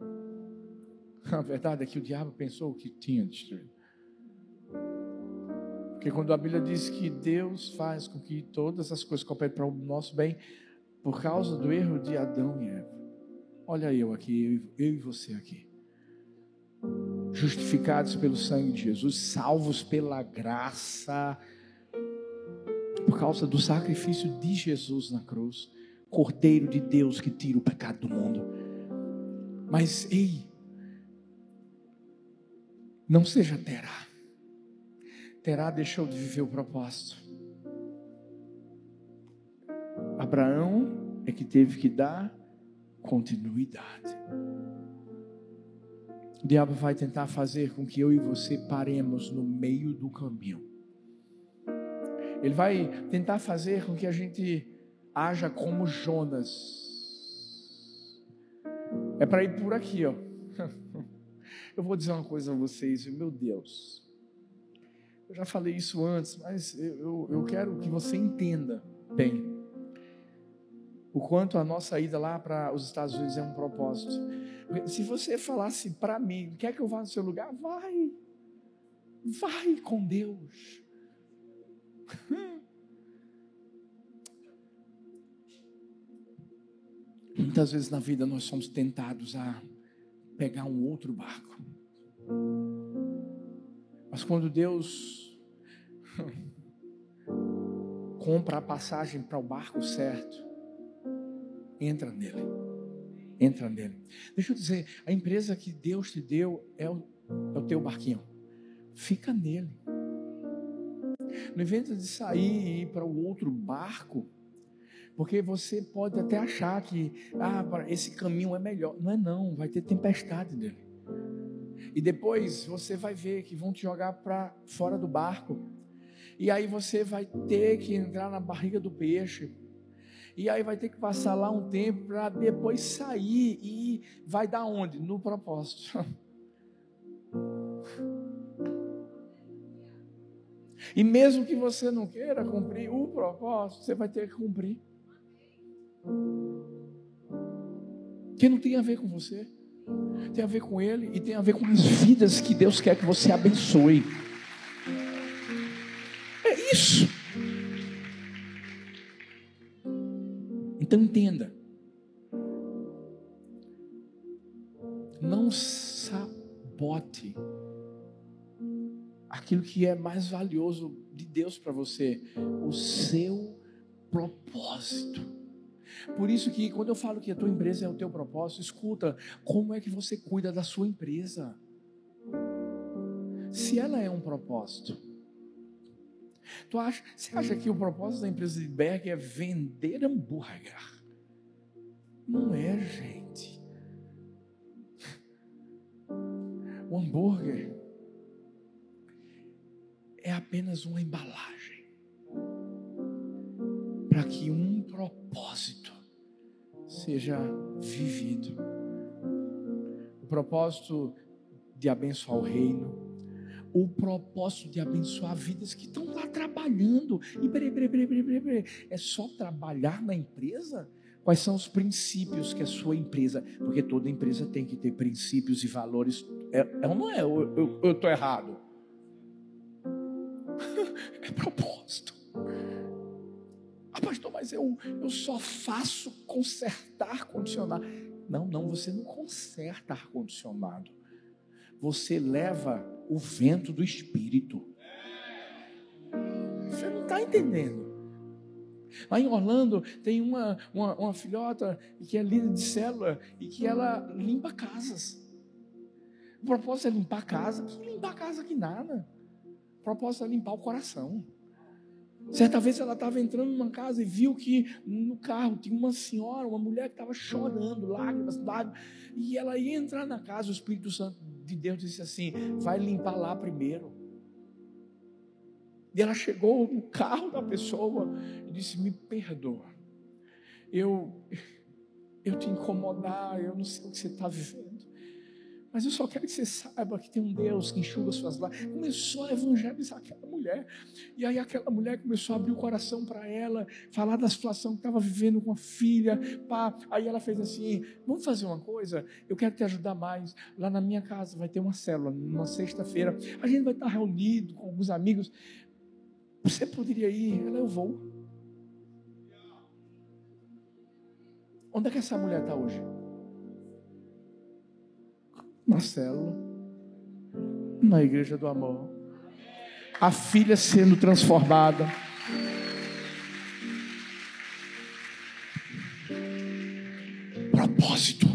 A 1.30 1.42
verdade 1.42 1.82
é 1.82 1.86
que 1.86 1.98
o 1.98 2.02
diabo 2.02 2.32
pensou 2.32 2.74
que 2.74 2.88
tinha 2.90 3.24
destruído. 3.24 3.70
Porque 5.92 6.10
quando 6.10 6.32
a 6.32 6.36
Bíblia 6.36 6.62
diz 6.62 6.88
que 6.88 7.10
Deus 7.10 7.74
faz 7.74 8.08
com 8.08 8.18
que 8.18 8.40
todas 8.40 8.90
as 8.90 9.04
coisas 9.04 9.22
cooperem 9.22 9.54
para 9.54 9.66
o 9.66 9.70
nosso 9.70 10.16
bem, 10.16 10.38
por 11.02 11.20
causa 11.20 11.58
do 11.58 11.70
erro 11.70 11.98
de 11.98 12.16
Adão 12.16 12.62
e 12.62 12.68
Eva. 12.68 12.90
Olha 13.66 13.92
eu 13.92 14.12
aqui, 14.12 14.62
eu, 14.78 14.86
eu 14.86 14.94
e 14.94 14.98
você 14.98 15.34
aqui. 15.34 15.69
Justificados 17.32 18.16
pelo 18.16 18.36
sangue 18.36 18.72
de 18.72 18.82
Jesus, 18.84 19.16
salvos 19.16 19.82
pela 19.82 20.22
graça, 20.22 21.38
por 23.06 23.18
causa 23.18 23.46
do 23.46 23.58
sacrifício 23.58 24.30
de 24.38 24.54
Jesus 24.54 25.10
na 25.10 25.20
cruz, 25.20 25.70
Cordeiro 26.08 26.68
de 26.68 26.80
Deus 26.80 27.20
que 27.20 27.30
tira 27.30 27.58
o 27.58 27.60
pecado 27.60 28.06
do 28.06 28.08
mundo. 28.08 28.42
Mas, 29.70 30.10
ei, 30.10 30.44
não 33.08 33.24
seja 33.24 33.56
terá 33.56 34.10
Terá 35.42 35.70
deixou 35.70 36.06
de 36.06 36.18
viver 36.18 36.42
o 36.42 36.46
propósito. 36.46 37.16
Abraão 40.18 41.22
é 41.24 41.32
que 41.32 41.44
teve 41.44 41.78
que 41.78 41.88
dar 41.88 42.32
continuidade. 43.00 44.16
O 46.42 46.46
diabo 46.46 46.72
vai 46.72 46.94
tentar 46.94 47.26
fazer 47.26 47.74
com 47.74 47.84
que 47.84 48.00
eu 48.00 48.12
e 48.12 48.18
você 48.18 48.56
paremos 48.56 49.30
no 49.30 49.42
meio 49.42 49.92
do 49.92 50.08
caminho. 50.08 50.62
Ele 52.42 52.54
vai 52.54 52.88
tentar 53.10 53.38
fazer 53.38 53.84
com 53.84 53.94
que 53.94 54.06
a 54.06 54.12
gente 54.12 54.66
haja 55.14 55.50
como 55.50 55.86
Jonas. 55.86 56.88
É 59.18 59.26
para 59.26 59.44
ir 59.44 59.60
por 59.60 59.74
aqui, 59.74 60.06
ó. 60.06 60.14
Eu 61.76 61.82
vou 61.82 61.96
dizer 61.96 62.12
uma 62.12 62.24
coisa 62.24 62.52
a 62.52 62.56
vocês, 62.56 63.06
meu 63.06 63.30
Deus. 63.30 64.08
Eu 65.28 65.34
já 65.34 65.44
falei 65.44 65.76
isso 65.76 66.04
antes, 66.04 66.36
mas 66.38 66.76
eu, 66.78 67.28
eu 67.30 67.44
quero 67.44 67.78
que 67.78 67.88
você 67.88 68.16
entenda 68.16 68.82
bem 69.14 69.49
o 71.12 71.20
quanto 71.20 71.58
a 71.58 71.64
nossa 71.64 71.98
ida 71.98 72.18
lá 72.18 72.38
para 72.38 72.72
os 72.72 72.84
Estados 72.84 73.14
Unidos 73.14 73.36
é 73.36 73.42
um 73.42 73.52
propósito. 73.52 74.12
Se 74.86 75.02
você 75.02 75.36
falasse 75.36 75.90
para 75.90 76.16
mim, 76.18 76.54
quer 76.56 76.74
que 76.74 76.80
eu 76.80 76.86
vá 76.86 77.00
no 77.00 77.06
seu 77.06 77.22
lugar? 77.22 77.52
Vai. 77.54 78.12
Vai 79.24 79.76
com 79.76 80.06
Deus. 80.06 80.84
Muitas 87.36 87.72
vezes 87.72 87.90
na 87.90 87.98
vida 87.98 88.24
nós 88.24 88.44
somos 88.44 88.68
tentados 88.68 89.34
a 89.34 89.60
pegar 90.36 90.64
um 90.64 90.86
outro 90.86 91.12
barco. 91.12 91.58
Mas 94.10 94.22
quando 94.22 94.48
Deus 94.48 95.36
compra 98.20 98.58
a 98.58 98.62
passagem 98.62 99.22
para 99.22 99.38
o 99.38 99.42
barco 99.42 99.82
certo, 99.82 100.49
entra 101.80 102.10
nele. 102.10 102.42
Entra 103.38 103.68
nele. 103.68 103.96
Deixa 104.34 104.52
eu 104.52 104.56
dizer, 104.56 104.86
a 105.06 105.12
empresa 105.12 105.56
que 105.56 105.72
Deus 105.72 106.12
te 106.12 106.20
deu 106.20 106.64
é 106.76 106.88
o, 106.88 107.02
é 107.54 107.58
o 107.58 107.62
teu 107.62 107.80
barquinho. 107.80 108.22
Fica 108.94 109.32
nele. 109.32 109.70
No 111.54 111.62
invés 111.62 111.84
de 111.84 112.06
sair 112.06 112.66
e 112.66 112.82
ir 112.82 112.92
para 112.92 113.04
o 113.04 113.24
outro 113.24 113.50
barco, 113.50 114.28
porque 115.16 115.42
você 115.42 115.82
pode 115.82 116.18
até 116.18 116.38
achar 116.38 116.80
que 116.82 117.12
ah, 117.38 117.64
esse 117.88 118.12
caminho 118.12 118.54
é 118.54 118.58
melhor. 118.58 118.96
Não 119.00 119.10
é 119.10 119.16
não, 119.16 119.54
vai 119.54 119.68
ter 119.68 119.82
tempestade 119.82 120.56
nele. 120.56 120.78
E 121.94 122.00
depois 122.00 122.64
você 122.64 122.96
vai 122.96 123.14
ver 123.14 123.42
que 123.42 123.56
vão 123.56 123.72
te 123.72 123.82
jogar 123.82 124.12
para 124.12 124.54
fora 124.66 124.98
do 124.98 125.08
barco. 125.08 125.58
E 126.38 126.50
aí 126.50 126.66
você 126.66 127.04
vai 127.04 127.26
ter 127.48 127.78
que 127.78 127.94
entrar 127.94 128.30
na 128.30 128.40
barriga 128.40 128.80
do 128.80 128.90
peixe. 128.90 129.52
E 130.36 130.48
aí 130.48 130.62
vai 130.62 130.76
ter 130.76 130.88
que 130.88 130.96
passar 130.96 131.34
lá 131.34 131.50
um 131.50 131.68
tempo 131.68 132.06
para 132.06 132.28
depois 132.28 132.80
sair 132.80 133.58
e 133.62 134.02
vai 134.26 134.46
dar 134.46 134.64
onde? 134.64 134.98
No 134.98 135.18
propósito. 135.18 136.04
E 140.94 141.04
mesmo 141.04 141.44
que 141.44 141.54
você 141.54 141.90
não 141.90 142.06
queira 142.06 142.44
cumprir 142.44 142.88
o 142.90 143.08
propósito, 143.08 143.84
você 143.84 143.94
vai 143.94 144.08
ter 144.08 144.28
que 144.28 144.34
cumprir. 144.34 144.78
Que 148.36 148.48
não 148.48 148.58
tem 148.58 148.76
a 148.76 148.82
ver 148.82 148.98
com 148.98 149.06
você, 149.06 149.46
tem 150.34 150.42
a 150.42 150.46
ver 150.46 150.60
com 150.60 150.80
Ele 150.80 151.10
e 151.12 151.20
tem 151.20 151.34
a 151.34 151.42
ver 151.42 151.52
com 151.52 151.66
as 151.66 151.82
vidas 151.82 152.40
que 152.40 152.54
Deus 152.54 152.80
quer 152.80 152.96
que 152.96 153.04
você 153.04 153.30
abençoe. 153.30 154.02
É 156.44 156.72
isso. 156.72 157.09
Então 160.90 161.02
entenda. 161.02 161.54
Não 165.22 165.48
sabote 165.48 167.32
aquilo 169.28 169.62
que 169.62 169.86
é 169.86 169.94
mais 169.94 170.26
valioso 170.26 170.98
de 171.14 171.24
Deus 171.26 171.56
para 171.56 171.70
você, 171.70 172.20
o 172.66 172.72
seu 172.72 173.56
propósito. 174.10 175.20
Por 176.16 176.28
isso 176.28 176.50
que 176.50 176.70
quando 176.70 176.88
eu 176.88 176.96
falo 176.96 177.20
que 177.20 177.30
a 177.30 177.36
tua 177.36 177.48
empresa 177.48 177.84
é 177.84 177.88
o 177.88 177.94
teu 177.94 178.10
propósito, 178.10 178.60
escuta, 178.60 179.16
como 179.44 179.72
é 179.72 179.80
que 179.80 179.90
você 179.90 180.16
cuida 180.16 180.50
da 180.50 180.64
sua 180.64 180.88
empresa? 180.88 181.56
Se 183.52 183.78
ela 183.78 184.00
é 184.00 184.10
um 184.10 184.20
propósito. 184.20 185.09
Tu 186.68 186.78
acha, 186.78 187.02
você 187.16 187.36
acha 187.36 187.56
que 187.56 187.70
o 187.70 187.74
propósito 187.74 188.22
da 188.22 188.28
empresa 188.28 188.60
de 188.60 188.68
Berg 188.68 189.08
é 189.08 189.16
vender 189.16 190.04
hambúrguer? 190.04 191.00
Não 192.26 192.54
é, 192.54 192.80
gente. 192.80 193.60
O 196.88 196.98
hambúrguer 196.98 197.72
é 200.22 200.32
apenas 200.32 200.84
uma 200.84 201.00
embalagem 201.00 201.86
para 204.08 204.24
que 204.24 204.50
um 204.50 204.82
propósito 204.82 205.92
seja 206.86 207.38
vivido. 207.80 208.56
O 210.22 210.26
propósito 210.26 211.14
de 211.76 211.88
abençoar 211.88 212.38
o 212.38 212.42
reino, 212.42 213.09
o 213.72 213.88
propósito 213.88 214.68
de 214.68 214.80
abençoar 214.80 215.34
vidas 215.34 215.74
que 215.74 215.86
estão 215.86 216.06
lá 216.06 216.26
trabalhando. 216.26 217.20
E 217.40 217.48
peraí, 217.48 217.70
peraí, 217.70 217.88
peraí, 217.88 218.06
peraí, 218.06 218.40
peraí, 218.40 218.64
é 218.88 218.96
só 218.96 219.28
trabalhar 219.28 220.02
na 220.02 220.14
empresa? 220.14 220.88
Quais 221.22 221.40
são 221.40 221.54
os 221.54 221.68
princípios 221.68 222.54
que 222.54 222.62
a 222.62 222.66
sua 222.66 222.96
empresa, 222.96 223.44
porque 223.58 223.82
toda 223.82 224.08
empresa 224.08 224.46
tem 224.46 224.64
que 224.64 224.74
ter 224.74 224.92
princípios 224.92 225.62
e 225.62 225.66
valores. 225.66 226.26
É, 226.50 226.60
é 226.60 226.88
não 226.88 227.10
é? 227.10 227.20
Eu 227.20 227.92
estou 227.92 228.10
errado? 228.10 228.56
é 231.22 231.30
propósito. 231.30 232.14
Ah, 233.92 234.00
pastor, 234.00 234.32
mas 234.32 234.52
eu, 234.52 234.78
eu 234.84 235.10
só 235.10 235.38
faço 235.38 236.10
consertar 236.26 237.10
ar-condicionado. 237.10 237.84
Não, 238.28 238.46
não, 238.46 238.70
você 238.70 238.90
não 238.90 239.04
conserta 239.04 239.92
ar-condicionado. 239.92 240.90
Você 241.80 242.18
leva 242.18 242.84
o 243.10 243.18
vento 243.18 243.72
do 243.72 243.82
Espírito. 243.82 244.64
Você 246.70 246.88
não 246.88 247.02
está 247.02 247.20
entendendo. 247.20 247.90
Lá 249.10 249.18
em 249.18 249.26
Orlando 249.26 249.82
tem 250.02 250.20
uma, 250.20 250.56
uma, 250.72 250.94
uma, 250.94 251.12
filhota 251.12 251.76
que 252.06 252.16
é 252.16 252.22
líder 252.22 252.52
de 252.52 252.60
célula 252.60 253.20
e 253.40 253.48
que 253.48 253.66
ela 253.66 253.98
limpa 254.14 254.52
casas. 254.52 255.20
O 256.40 256.46
propósito 256.46 256.86
é 256.86 256.90
limpar 256.90 257.18
a 257.18 257.22
casa. 257.22 257.66
Que 257.66 257.90
limpar 257.90 258.12
a 258.12 258.14
casa 258.14 258.44
que 258.44 258.54
nada. 258.54 259.08
O 259.80 259.82
propósito 259.82 260.24
é 260.24 260.28
limpar 260.28 260.52
o 260.52 260.58
coração. 260.58 261.24
Certa 262.32 262.60
vez 262.60 262.78
ela 262.78 262.92
estava 262.92 263.20
entrando 263.20 263.50
numa 263.50 263.70
casa 263.70 264.02
e 264.02 264.04
viu 264.04 264.34
que 264.34 264.66
no 264.86 265.16
carro 265.16 265.56
tinha 265.56 265.76
uma 265.76 265.92
senhora, 265.92 266.46
uma 266.46 266.58
mulher 266.58 266.88
que 266.88 266.94
estava 266.94 267.12
chorando, 267.12 267.86
lágrimas, 267.86 268.36
lágrimas. 268.36 268.80
E 269.16 269.36
ela 269.36 269.58
ia 269.58 269.76
entrar 269.76 270.06
na 270.06 270.18
casa, 270.18 270.48
o 270.48 270.52
Espírito 270.52 270.90
Santo 270.90 271.16
de 271.44 271.56
Deus 271.56 271.78
disse 271.78 272.00
assim: 272.00 272.32
vai 272.58 272.78
limpar 272.78 273.16
lá 273.16 273.34
primeiro. 273.34 273.92
E 275.94 276.00
ela 276.00 276.14
chegou 276.14 276.72
no 276.72 276.82
carro 276.82 277.30
da 277.30 277.42
pessoa 277.42 278.08
e 278.48 278.52
disse: 278.52 278.80
me 278.80 278.92
perdoa. 278.92 279.66
Eu, 280.72 281.12
eu 282.24 282.38
te 282.38 282.48
incomodar, 282.48 283.42
eu 283.42 283.56
não 283.56 283.64
sei 283.64 283.88
o 283.88 283.90
que 283.90 283.98
você 283.98 284.06
está 284.06 284.28
vivendo. 284.28 284.89
Mas 285.72 285.84
eu 285.84 285.90
só 285.90 286.06
quero 286.08 286.26
que 286.26 286.32
você 286.32 286.44
saiba 286.44 286.98
que 286.98 287.08
tem 287.08 287.22
um 287.22 287.32
Deus 287.32 287.70
que 287.70 287.78
enxuga 287.78 288.10
suas 288.10 288.38
lágrimas. 288.38 288.74
Começou 288.74 289.24
a 289.24 289.32
evangelizar 289.32 289.98
aquela 289.98 290.26
mulher. 290.26 290.66
E 291.16 291.24
aí 291.24 291.38
aquela 291.38 291.70
mulher 291.70 292.02
começou 292.02 292.34
a 292.34 292.36
abrir 292.38 292.50
o 292.50 292.56
coração 292.56 293.04
para 293.04 293.26
ela, 293.28 293.66
falar 293.92 294.16
da 294.16 294.28
situação 294.28 294.72
que 294.72 294.78
estava 294.78 294.98
vivendo 294.98 295.40
com 295.40 295.52
a 295.52 295.56
filha. 295.56 296.18
Pá. 296.48 296.76
Aí 296.90 297.06
ela 297.06 297.20
fez 297.20 297.40
assim: 297.40 297.84
vamos 298.04 298.24
fazer 298.24 298.46
uma 298.46 298.58
coisa? 298.58 299.06
Eu 299.28 299.36
quero 299.36 299.54
te 299.54 299.62
ajudar 299.62 299.94
mais. 299.94 300.34
Lá 300.58 300.68
na 300.68 300.80
minha 300.80 301.02
casa 301.02 301.38
vai 301.38 301.48
ter 301.48 301.60
uma 301.60 301.72
célula, 301.72 302.10
numa 302.10 302.46
sexta-feira. 302.46 303.16
A 303.40 303.46
gente 303.46 303.62
vai 303.62 303.72
estar 303.72 303.86
reunido 303.86 304.54
com 304.54 304.66
alguns 304.66 304.90
amigos. 304.90 305.30
Você 306.42 306.66
poderia 306.66 307.08
ir? 307.08 307.46
Ela, 307.46 307.58
eu 307.58 307.68
vou. 307.68 307.96
Onde 311.72 311.86
é 311.86 311.90
que 311.92 311.98
essa 311.98 312.18
mulher 312.18 312.40
está 312.40 312.56
hoje? 312.56 312.80
Marcelo, 315.66 316.34
na 317.82 318.02
igreja 318.02 318.36
do 318.36 318.46
amor. 318.46 318.88
A 320.00 320.10
filha 320.10 320.56
sendo 320.56 320.96
transformada. 320.96 321.86
Propósito. 327.50 328.26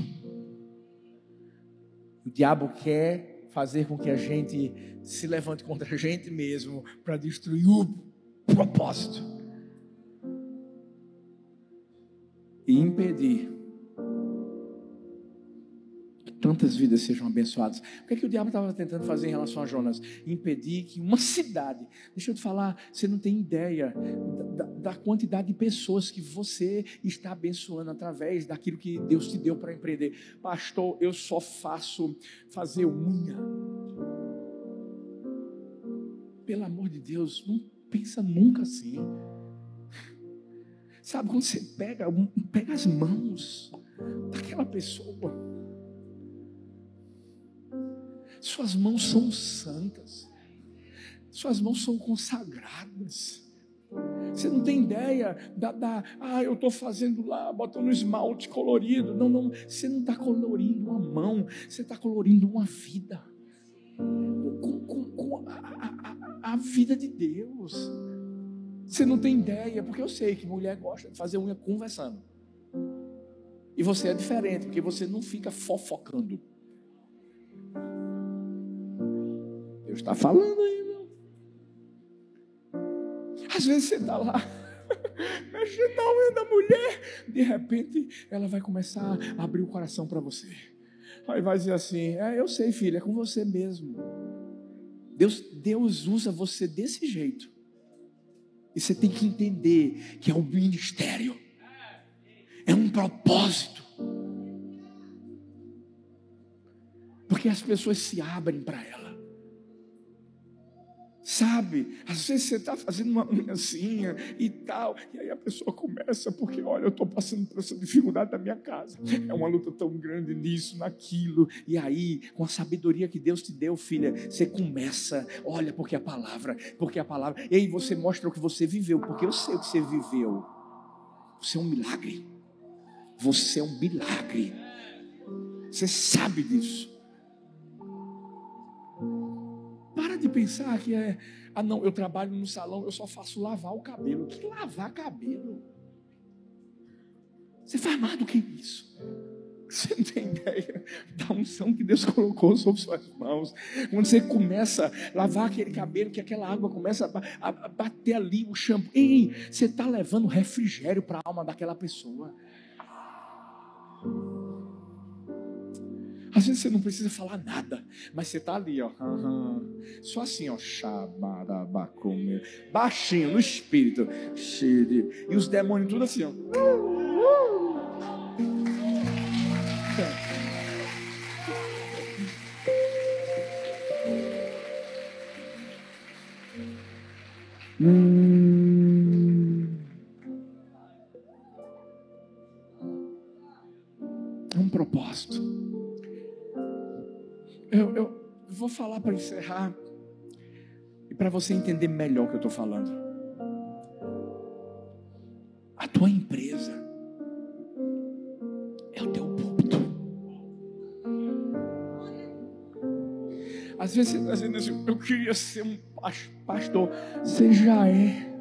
O 2.25 2.29
diabo 2.29 2.69
quer 2.69 3.47
fazer 3.49 3.87
com 3.87 3.97
que 3.97 4.09
a 4.09 4.15
gente 4.15 4.99
se 5.03 5.27
levante 5.27 5.63
contra 5.63 5.93
a 5.93 5.97
gente 5.97 6.29
mesmo 6.29 6.83
para 7.03 7.17
destruir 7.17 7.67
o 7.67 7.85
propósito 8.45 9.23
e 12.67 12.77
impedir 12.77 13.54
que 16.55 16.61
tantas 16.65 16.75
vidas 16.75 17.01
sejam 17.01 17.27
abençoadas. 17.27 17.79
O 17.79 18.07
que, 18.07 18.13
é 18.13 18.17
que 18.17 18.25
o 18.25 18.29
diabo 18.29 18.49
estava 18.49 18.73
tentando 18.73 19.03
fazer 19.03 19.27
em 19.27 19.31
relação 19.31 19.61
a 19.61 19.65
Jonas? 19.65 20.01
Impedir 20.25 20.85
que 20.85 20.99
uma 20.99 21.17
cidade, 21.17 21.85
deixa 22.15 22.31
eu 22.31 22.35
te 22.35 22.41
falar, 22.41 22.77
você 22.91 23.07
não 23.07 23.19
tem 23.19 23.39
ideia 23.39 23.93
da, 24.55 24.65
da 24.65 24.95
quantidade 24.95 25.47
de 25.47 25.53
pessoas 25.53 26.09
que 26.09 26.21
você 26.21 26.85
está 27.03 27.31
abençoando 27.31 27.91
através 27.91 28.45
daquilo 28.45 28.77
que 28.77 28.99
Deus 28.99 29.31
te 29.31 29.37
deu 29.37 29.55
para 29.55 29.73
empreender. 29.73 30.37
Pastor, 30.41 30.97
eu 31.01 31.13
só 31.13 31.39
faço 31.39 32.17
fazer 32.49 32.85
unha. 32.85 33.37
Pelo 36.45 36.63
amor 36.63 36.89
de 36.89 36.99
Deus, 36.99 37.43
não 37.47 37.59
pensa 37.89 38.21
nunca 38.21 38.61
assim. 38.61 38.97
Sabe 41.01 41.29
quando 41.29 41.43
você 41.43 41.59
pega, 41.59 42.05
pega 42.51 42.73
as 42.73 42.85
mãos 42.85 43.71
daquela 44.31 44.65
pessoa, 44.65 45.31
suas 48.45 48.75
mãos 48.75 49.09
são 49.09 49.31
santas, 49.31 50.29
suas 51.31 51.59
mãos 51.59 51.83
são 51.83 51.97
consagradas. 51.97 53.43
Você 54.33 54.49
não 54.49 54.61
tem 54.61 54.83
ideia 54.83 55.35
da, 55.55 55.71
da 55.71 56.03
ah, 56.19 56.43
eu 56.43 56.53
estou 56.53 56.69
fazendo 56.69 57.25
lá, 57.25 57.51
botando 57.51 57.89
esmalte 57.89 58.47
colorido. 58.47 59.15
Não, 59.15 59.29
não, 59.29 59.49
você 59.49 59.87
não 59.87 60.01
está 60.01 60.15
colorindo 60.15 60.89
uma 60.89 60.99
mão, 60.99 61.47
você 61.67 61.81
está 61.81 61.97
colorindo 61.97 62.47
uma 62.47 62.65
vida. 62.65 63.23
Com, 63.97 64.79
com, 64.85 65.03
com 65.11 65.49
a, 65.49 66.17
a, 66.41 66.53
a, 66.53 66.55
vida 66.57 66.95
de 66.95 67.07
Deus. 67.07 67.73
Você 68.85 69.05
não 69.05 69.17
tem 69.17 69.39
ideia, 69.39 69.81
porque 69.81 70.01
eu 70.01 70.09
sei 70.09 70.35
que 70.35 70.45
mulher 70.45 70.75
gosta 70.75 71.09
de 71.09 71.17
fazer 71.17 71.37
unha 71.37 71.55
conversando. 71.55 72.21
E 73.77 73.81
você 73.81 74.09
é 74.09 74.13
diferente, 74.13 74.65
porque 74.65 74.81
você 74.81 75.07
não 75.07 75.21
fica 75.21 75.49
fofocando. 75.49 76.39
Deus 79.95 80.01
está 80.01 80.13
falando 80.13 80.59
aí, 80.59 80.83
meu. 80.83 81.09
Às 83.55 83.65
vezes 83.65 83.85
você 83.85 83.95
está 83.95 84.17
lá, 84.17 84.35
mexendo 85.53 85.95
na 85.95 86.03
unha 86.03 86.31
da 86.33 86.43
mulher, 86.45 87.23
de 87.29 87.41
repente 87.41 88.27
ela 88.29 88.45
vai 88.47 88.59
começar 88.59 89.17
a 89.37 89.43
abrir 89.43 89.61
o 89.61 89.67
coração 89.67 90.05
para 90.05 90.19
você. 90.19 90.53
Aí 91.27 91.41
vai 91.41 91.57
dizer 91.57 91.71
assim: 91.71 92.17
É, 92.17 92.37
eu 92.37 92.47
sei, 92.47 92.73
filha, 92.73 92.97
é 92.97 93.01
com 93.01 93.13
você 93.13 93.45
mesmo. 93.45 93.95
Deus, 95.15 95.39
Deus 95.53 96.07
usa 96.07 96.29
você 96.29 96.67
desse 96.67 97.07
jeito 97.07 97.49
e 98.75 98.81
você 98.81 98.93
tem 98.93 99.09
que 99.09 99.25
entender 99.25 100.17
que 100.19 100.29
é 100.29 100.35
um 100.35 100.43
ministério, 100.43 101.39
é 102.65 102.73
um 102.73 102.89
propósito. 102.89 103.81
Porque 107.29 107.47
as 107.47 107.61
pessoas 107.61 107.97
se 107.97 108.19
abrem 108.19 108.61
para 108.61 108.85
ela. 108.85 109.04
Sabe, 111.27 111.97
às 112.05 112.27
vezes 112.27 112.43
você 112.43 112.57
está 112.57 112.77
fazendo 112.77 113.09
uma 113.09 113.27
unhazinha 113.27 114.15
e 114.37 114.47
tal, 114.47 114.95
e 115.11 115.17
aí 115.17 115.31
a 115.31 115.35
pessoa 115.35 115.73
começa, 115.73 116.31
porque 116.31 116.61
olha, 116.61 116.83
eu 116.83 116.89
estou 116.89 117.07
passando 117.07 117.47
por 117.47 117.57
essa 117.57 117.75
dificuldade 117.75 118.29
da 118.29 118.37
minha 118.37 118.55
casa, 118.55 118.99
é 119.27 119.33
uma 119.33 119.47
luta 119.47 119.71
tão 119.71 119.89
grande 119.97 120.35
nisso, 120.35 120.77
naquilo, 120.77 121.49
e 121.67 121.79
aí, 121.79 122.21
com 122.35 122.43
a 122.43 122.47
sabedoria 122.47 123.07
que 123.07 123.17
Deus 123.17 123.41
te 123.41 123.51
deu, 123.51 123.75
filha, 123.75 124.13
você 124.29 124.45
começa, 124.45 125.27
olha, 125.43 125.73
porque 125.73 125.95
a 125.95 125.99
palavra, 125.99 126.55
porque 126.77 126.99
a 126.99 127.03
palavra, 127.03 127.43
e 127.49 127.55
aí 127.55 127.67
você 127.67 127.95
mostra 127.95 128.29
o 128.29 128.31
que 128.31 128.39
você 128.39 128.67
viveu, 128.67 128.99
porque 128.99 129.25
eu 129.25 129.31
sei 129.31 129.55
o 129.55 129.59
que 129.59 129.65
você 129.65 129.81
viveu, 129.81 130.45
você 131.41 131.57
é 131.57 131.61
um 131.61 131.65
milagre, 131.65 132.23
você 133.17 133.61
é 133.61 133.63
um 133.63 133.79
milagre, 133.79 134.53
você 135.71 135.87
sabe 135.87 136.43
disso. 136.43 136.94
Pensar 140.35 140.77
que 140.79 140.93
é, 140.93 141.17
ah 141.55 141.63
não, 141.63 141.85
eu 141.85 141.91
trabalho 141.91 142.31
no 142.31 142.45
salão, 142.45 142.83
eu 142.83 142.91
só 142.91 143.07
faço 143.07 143.41
lavar 143.41 143.73
o 143.73 143.79
cabelo. 143.79 144.27
Que 144.27 144.45
lavar 144.45 144.93
cabelo? 144.93 145.63
Você 147.65 147.77
faz 147.77 147.97
mais 147.97 148.17
do 148.17 148.25
que 148.25 148.37
isso. 148.37 148.93
Você 149.67 149.95
não 149.95 150.03
tem 150.03 150.27
ideia 150.27 150.85
da 151.17 151.33
unção 151.33 151.73
que 151.73 151.83
Deus 151.83 152.05
colocou 152.05 152.55
sobre 152.55 152.79
suas 152.79 153.09
mãos. 153.17 153.51
Quando 153.89 154.05
você 154.05 154.21
começa 154.21 154.85
a 154.85 155.17
lavar 155.17 155.47
aquele 155.47 155.71
cabelo, 155.71 156.11
que 156.11 156.21
aquela 156.21 156.47
água 156.47 156.69
começa 156.69 157.11
a, 157.41 157.67
bater 157.67 158.13
ali 158.13 158.45
o 158.47 158.53
shampoo. 158.53 158.91
Ei, 158.93 159.33
você 159.49 159.65
está 159.65 159.87
levando 159.87 160.27
refrigério 160.27 161.01
para 161.01 161.17
a 161.17 161.21
alma 161.25 161.43
daquela 161.43 161.73
pessoa. 161.73 162.35
Às 166.35 166.47
vezes 166.47 166.61
você 166.61 166.69
não 166.69 166.81
precisa 166.81 167.09
falar 167.09 167.37
nada, 167.37 167.81
mas 168.13 168.27
você 168.27 168.37
está 168.37 168.55
ali, 168.55 168.81
ó. 168.81 168.91
Uhum. 168.99 169.81
Só 170.01 170.21
assim, 170.21 170.49
ó. 170.49 170.57
Xabarabacume. 170.57 172.41
Baixinho, 172.73 173.31
no 173.31 173.39
espírito. 173.39 174.07
E 175.29 175.35
os 175.35 175.47
demônios 175.47 175.89
tudo 175.89 176.03
assim, 176.03 176.23
ó. 176.25 176.94
Falar 198.75 198.99
para 198.99 199.13
encerrar 199.13 199.73
e 201.09 201.15
para 201.15 201.29
você 201.29 201.53
entender 201.53 201.87
melhor 201.87 202.25
o 202.25 202.27
que 202.27 202.33
eu 202.33 202.37
estou 202.37 202.51
falando. 202.51 202.91
A 205.77 205.87
tua 205.87 206.09
empresa 206.09 206.73
é 208.93 209.01
o 209.01 209.11
teu 209.11 209.27
púlpito. 209.35 209.77
Às 213.77 213.95
vezes 213.95 214.13
você 214.13 214.17
está 214.19 214.47
dizendo 214.57 214.89
eu 214.89 214.97
queria 214.97 215.33
ser 215.33 215.63
um 215.63 215.77
pastor. 216.45 216.89
Você 217.23 217.51
já 217.51 217.87
é. 217.87 218.33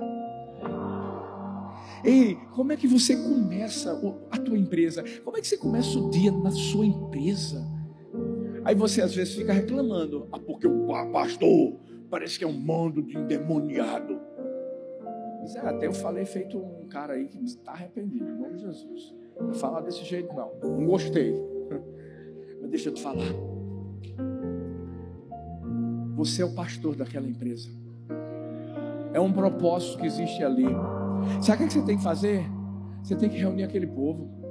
Ei, 2.05 2.37
como 2.53 2.73
é 2.73 2.77
que 2.77 2.87
você 2.87 3.17
começa 3.17 3.99
a 4.31 4.39
tua 4.39 4.59
empresa? 4.59 5.03
Como 5.25 5.37
é 5.37 5.41
que 5.41 5.47
você 5.47 5.57
começa 5.57 5.99
o 5.99 6.11
dia 6.11 6.31
na 6.31 6.51
sua 6.51 6.85
empresa? 6.85 7.74
Aí 8.65 8.75
você 8.75 9.03
às 9.03 9.15
vezes 9.15 9.35
fica 9.35 9.53
reclamando, 9.53 10.27
ah, 10.33 10.39
porque 10.39 10.67
o 10.67 10.87
pastor 11.13 11.77
parece 12.11 12.39
que 12.39 12.45
é 12.45 12.49
um 12.49 12.59
mando 12.59 13.03
de 13.03 13.17
endemoniado. 13.17 14.19
Mas 15.41 15.55
é, 15.57 15.61
até 15.61 15.87
eu 15.87 15.93
falei 15.93 16.25
feito 16.25 16.57
um 16.59 16.89
cara 16.89 17.13
aí 17.13 17.29
que 17.29 17.39
está 17.45 17.73
arrependido, 17.73 18.25
em 18.25 18.39
nome 18.39 18.55
de 18.55 18.63
Jesus. 18.63 19.15
Não 19.39 19.53
falar 19.53 19.83
desse 19.83 20.03
jeito 20.05 20.33
não, 20.35 20.51
não 20.63 20.87
gostei. 20.87 21.35
Mas 22.63 22.71
deixa 22.71 22.89
eu 22.89 22.95
te 22.95 23.03
falar. 23.03 23.27
Você 26.17 26.41
é 26.41 26.45
o 26.45 26.55
pastor 26.55 26.97
daquela 26.97 27.27
empresa. 27.27 27.69
É 29.13 29.21
um 29.21 29.33
propósito 29.33 29.99
que 29.99 30.07
existe 30.07 30.43
ali. 30.43 30.65
Sabe 31.43 31.65
o 31.65 31.67
que 31.67 31.73
você 31.75 31.83
tem 31.83 31.99
que 31.99 32.03
fazer? 32.03 32.45
Você 33.03 33.15
tem 33.15 33.29
que 33.29 33.37
reunir 33.37 33.65
aquele 33.65 33.87
povo. 33.87 34.44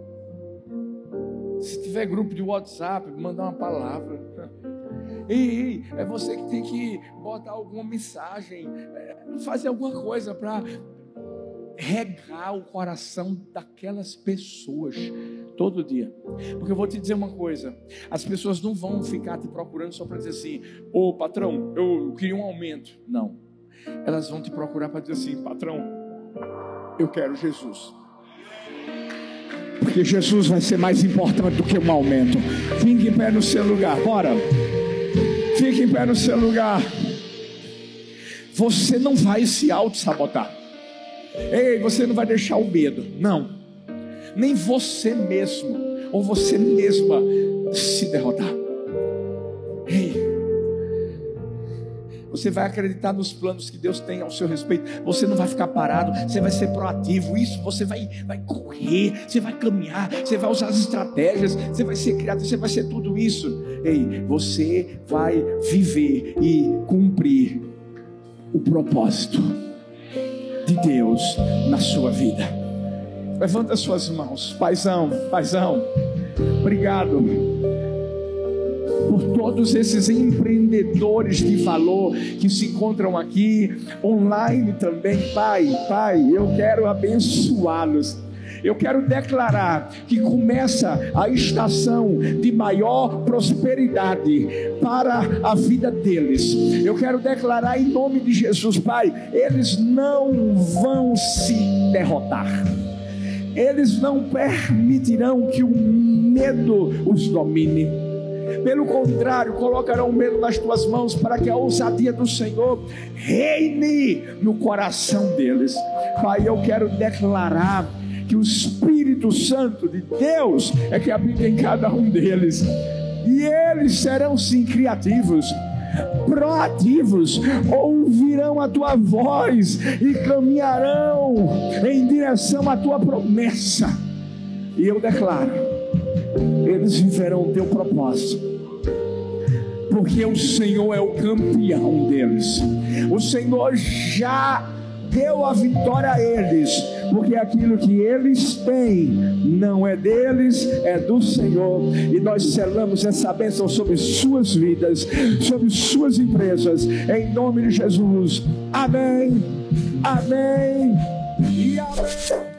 Tiver 1.93 2.07
grupo 2.07 2.33
de 2.33 2.41
WhatsApp, 2.41 3.11
mandar 3.11 3.43
uma 3.43 3.53
palavra. 3.53 4.19
Ei, 5.29 5.83
é 5.95 6.03
você 6.03 6.35
que 6.35 6.49
tem 6.49 6.63
que 6.63 6.99
botar 7.21 7.51
alguma 7.51 7.83
mensagem, 7.83 8.67
é, 8.67 9.37
fazer 9.45 9.67
alguma 9.67 9.91
coisa 10.01 10.33
para 10.33 10.63
regar 11.77 12.57
o 12.57 12.63
coração 12.63 13.39
daquelas 13.53 14.15
pessoas 14.15 14.95
todo 15.55 15.83
dia. 15.83 16.11
Porque 16.57 16.71
eu 16.71 16.75
vou 16.75 16.87
te 16.87 16.99
dizer 16.99 17.13
uma 17.13 17.29
coisa: 17.29 17.77
as 18.09 18.25
pessoas 18.25 18.59
não 18.59 18.73
vão 18.73 19.03
ficar 19.03 19.37
te 19.37 19.47
procurando 19.47 19.93
só 19.93 20.03
para 20.03 20.17
dizer 20.17 20.31
assim, 20.31 20.63
ô 20.91 21.09
oh, 21.09 21.13
patrão, 21.13 21.75
eu 21.77 22.15
queria 22.15 22.35
um 22.35 22.41
aumento. 22.41 22.99
Não. 23.07 23.37
Elas 24.03 24.31
vão 24.31 24.41
te 24.41 24.49
procurar 24.49 24.89
para 24.89 24.99
dizer 24.99 25.13
assim, 25.13 25.43
patrão, 25.43 25.77
eu 26.97 27.07
quero 27.07 27.35
Jesus. 27.35 27.93
Porque 29.83 30.03
Jesus 30.03 30.47
vai 30.47 30.61
ser 30.61 30.77
mais 30.77 31.03
importante 31.03 31.57
do 31.57 31.63
que 31.63 31.77
um 31.77 31.91
aumento. 31.91 32.37
Fique 32.79 33.09
em 33.09 33.13
pé 33.13 33.29
no 33.29 33.41
seu 33.41 33.63
lugar, 33.63 33.99
bora. 34.01 34.31
Fique 35.57 35.83
em 35.83 35.89
pé 35.89 36.05
no 36.05 36.15
seu 36.15 36.39
lugar. 36.39 36.81
Você 38.53 38.97
não 38.97 39.15
vai 39.15 39.45
se 39.45 39.71
auto-sabotar. 39.71 40.51
Ei, 41.51 41.79
você 41.79 42.05
não 42.05 42.15
vai 42.15 42.25
deixar 42.25 42.57
o 42.57 42.69
medo. 42.69 43.05
Não. 43.19 43.49
Nem 44.35 44.53
você 44.53 45.13
mesmo 45.13 45.77
ou 46.11 46.23
você 46.23 46.57
mesma 46.57 47.21
se 47.73 48.05
derrotar. 48.11 48.62
Você 52.43 52.51
vai 52.51 52.65
acreditar 52.65 53.13
nos 53.13 53.31
planos 53.31 53.69
que 53.69 53.77
Deus 53.77 54.01
tem 54.01 54.19
ao 54.19 54.29
seu 54.29 54.49
respeito. 54.49 54.83
Você 55.05 55.25
não 55.25 55.37
vai 55.37 55.47
ficar 55.47 55.69
parado, 55.69 56.11
você 56.29 56.41
vai 56.41 56.51
ser 56.51 56.67
proativo. 56.73 57.37
Isso 57.37 57.61
você 57.63 57.85
vai, 57.85 58.09
vai 58.25 58.37
correr, 58.39 59.13
você 59.25 59.39
vai 59.39 59.53
caminhar, 59.53 60.09
você 60.11 60.37
vai 60.37 60.51
usar 60.51 60.67
as 60.67 60.77
estratégias, 60.77 61.55
você 61.55 61.85
vai 61.85 61.95
ser 61.95 62.17
criativo, 62.17 62.45
você 62.45 62.57
vai 62.57 62.67
ser 62.67 62.83
tudo 62.89 63.17
isso. 63.17 63.63
Ei, 63.85 64.25
você 64.27 64.99
vai 65.07 65.41
viver 65.71 66.35
e 66.41 66.69
cumprir 66.85 67.61
o 68.53 68.59
propósito 68.59 69.41
de 70.67 70.75
Deus 70.81 71.21
na 71.69 71.79
sua 71.79 72.11
vida. 72.11 72.43
Levanta 73.39 73.73
suas 73.77 74.09
mãos, 74.09 74.51
paizão, 74.59 75.09
paizão. 75.31 75.81
Obrigado 76.59 77.52
por 79.13 79.37
todos 79.37 79.75
esses 79.75 80.09
empreendedores 80.09 81.37
de 81.37 81.57
valor 81.57 82.15
que 82.15 82.49
se 82.49 82.67
encontram 82.67 83.15
aqui, 83.15 83.75
online 84.03 84.73
também, 84.73 85.17
Pai, 85.33 85.69
Pai, 85.87 86.19
eu 86.31 86.47
quero 86.55 86.87
abençoá-los. 86.87 88.17
Eu 88.63 88.75
quero 88.75 89.05
declarar 89.05 89.93
que 90.07 90.19
começa 90.21 91.11
a 91.13 91.27
estação 91.27 92.17
de 92.17 92.51
maior 92.51 93.23
prosperidade 93.25 94.47
para 94.81 95.19
a 95.43 95.53
vida 95.53 95.91
deles. 95.91 96.55
Eu 96.83 96.95
quero 96.95 97.19
declarar 97.19 97.79
em 97.79 97.89
nome 97.89 98.21
de 98.21 98.31
Jesus, 98.31 98.79
Pai, 98.79 99.13
eles 99.33 99.77
não 99.77 100.55
vão 100.55 101.13
se 101.15 101.55
derrotar. 101.91 102.47
Eles 103.53 104.01
não 104.01 104.23
permitirão 104.23 105.47
que 105.47 105.61
o 105.61 105.69
medo 105.69 106.89
os 107.05 107.27
domine 107.27 108.02
pelo 108.63 108.85
contrário, 108.85 109.53
colocarão 109.53 110.11
medo 110.11 110.39
nas 110.39 110.57
tuas 110.57 110.85
mãos 110.85 111.15
para 111.15 111.37
que 111.37 111.49
a 111.49 111.55
ousadia 111.55 112.13
do 112.13 112.27
Senhor 112.27 112.83
reine 113.15 114.23
no 114.41 114.55
coração 114.55 115.35
deles. 115.35 115.75
Pai, 116.21 116.43
eu 116.45 116.61
quero 116.61 116.89
declarar 116.89 117.87
que 118.27 118.35
o 118.35 118.41
Espírito 118.41 119.31
Santo 119.31 119.87
de 119.87 120.01
Deus 120.01 120.71
é 120.91 120.99
que 120.99 121.11
habita 121.11 121.47
em 121.47 121.55
cada 121.55 121.91
um 121.91 122.09
deles. 122.09 122.63
E 123.25 123.43
eles 123.43 123.99
serão 123.99 124.37
sim 124.37 124.65
criativos, 124.65 125.45
proativos, 126.25 127.39
ouvirão 127.71 128.59
a 128.59 128.67
tua 128.67 128.95
voz 128.95 129.79
e 130.01 130.13
caminharão 130.25 131.49
em 131.89 132.07
direção 132.07 132.69
à 132.69 132.75
tua 132.75 132.99
promessa. 132.99 133.89
E 134.77 134.87
eu 134.87 134.99
declaro 134.99 135.72
eles 136.65 136.99
viverão 136.99 137.49
o 137.49 137.53
teu 137.53 137.65
propósito. 137.65 138.53
Porque 139.89 140.25
o 140.25 140.35
Senhor 140.35 140.93
é 140.93 140.99
o 140.99 141.13
campeão 141.13 142.09
deles. 142.09 142.59
O 143.11 143.19
Senhor 143.19 143.75
já 143.75 144.67
deu 145.13 145.45
a 145.45 145.53
vitória 145.53 146.11
a 146.11 146.19
eles, 146.19 146.71
porque 147.11 147.35
aquilo 147.35 147.77
que 147.77 147.99
eles 147.99 148.55
têm 148.55 149.05
não 149.05 149.85
é 149.85 149.95
deles, 149.95 150.67
é 150.83 150.97
do 150.97 151.21
Senhor. 151.21 151.95
E 151.95 152.19
nós 152.19 152.53
selamos 152.53 153.05
essa 153.05 153.31
bênção 153.31 153.69
sobre 153.69 153.95
suas 153.95 154.55
vidas, 154.55 155.07
sobre 155.41 155.69
suas 155.69 156.17
empresas, 156.17 156.85
em 156.85 157.31
nome 157.31 157.61
de 157.63 157.71
Jesus. 157.71 158.43
Amém, 158.71 159.43
amém 160.03 160.95
e 161.51 161.79
amém. 161.79 162.52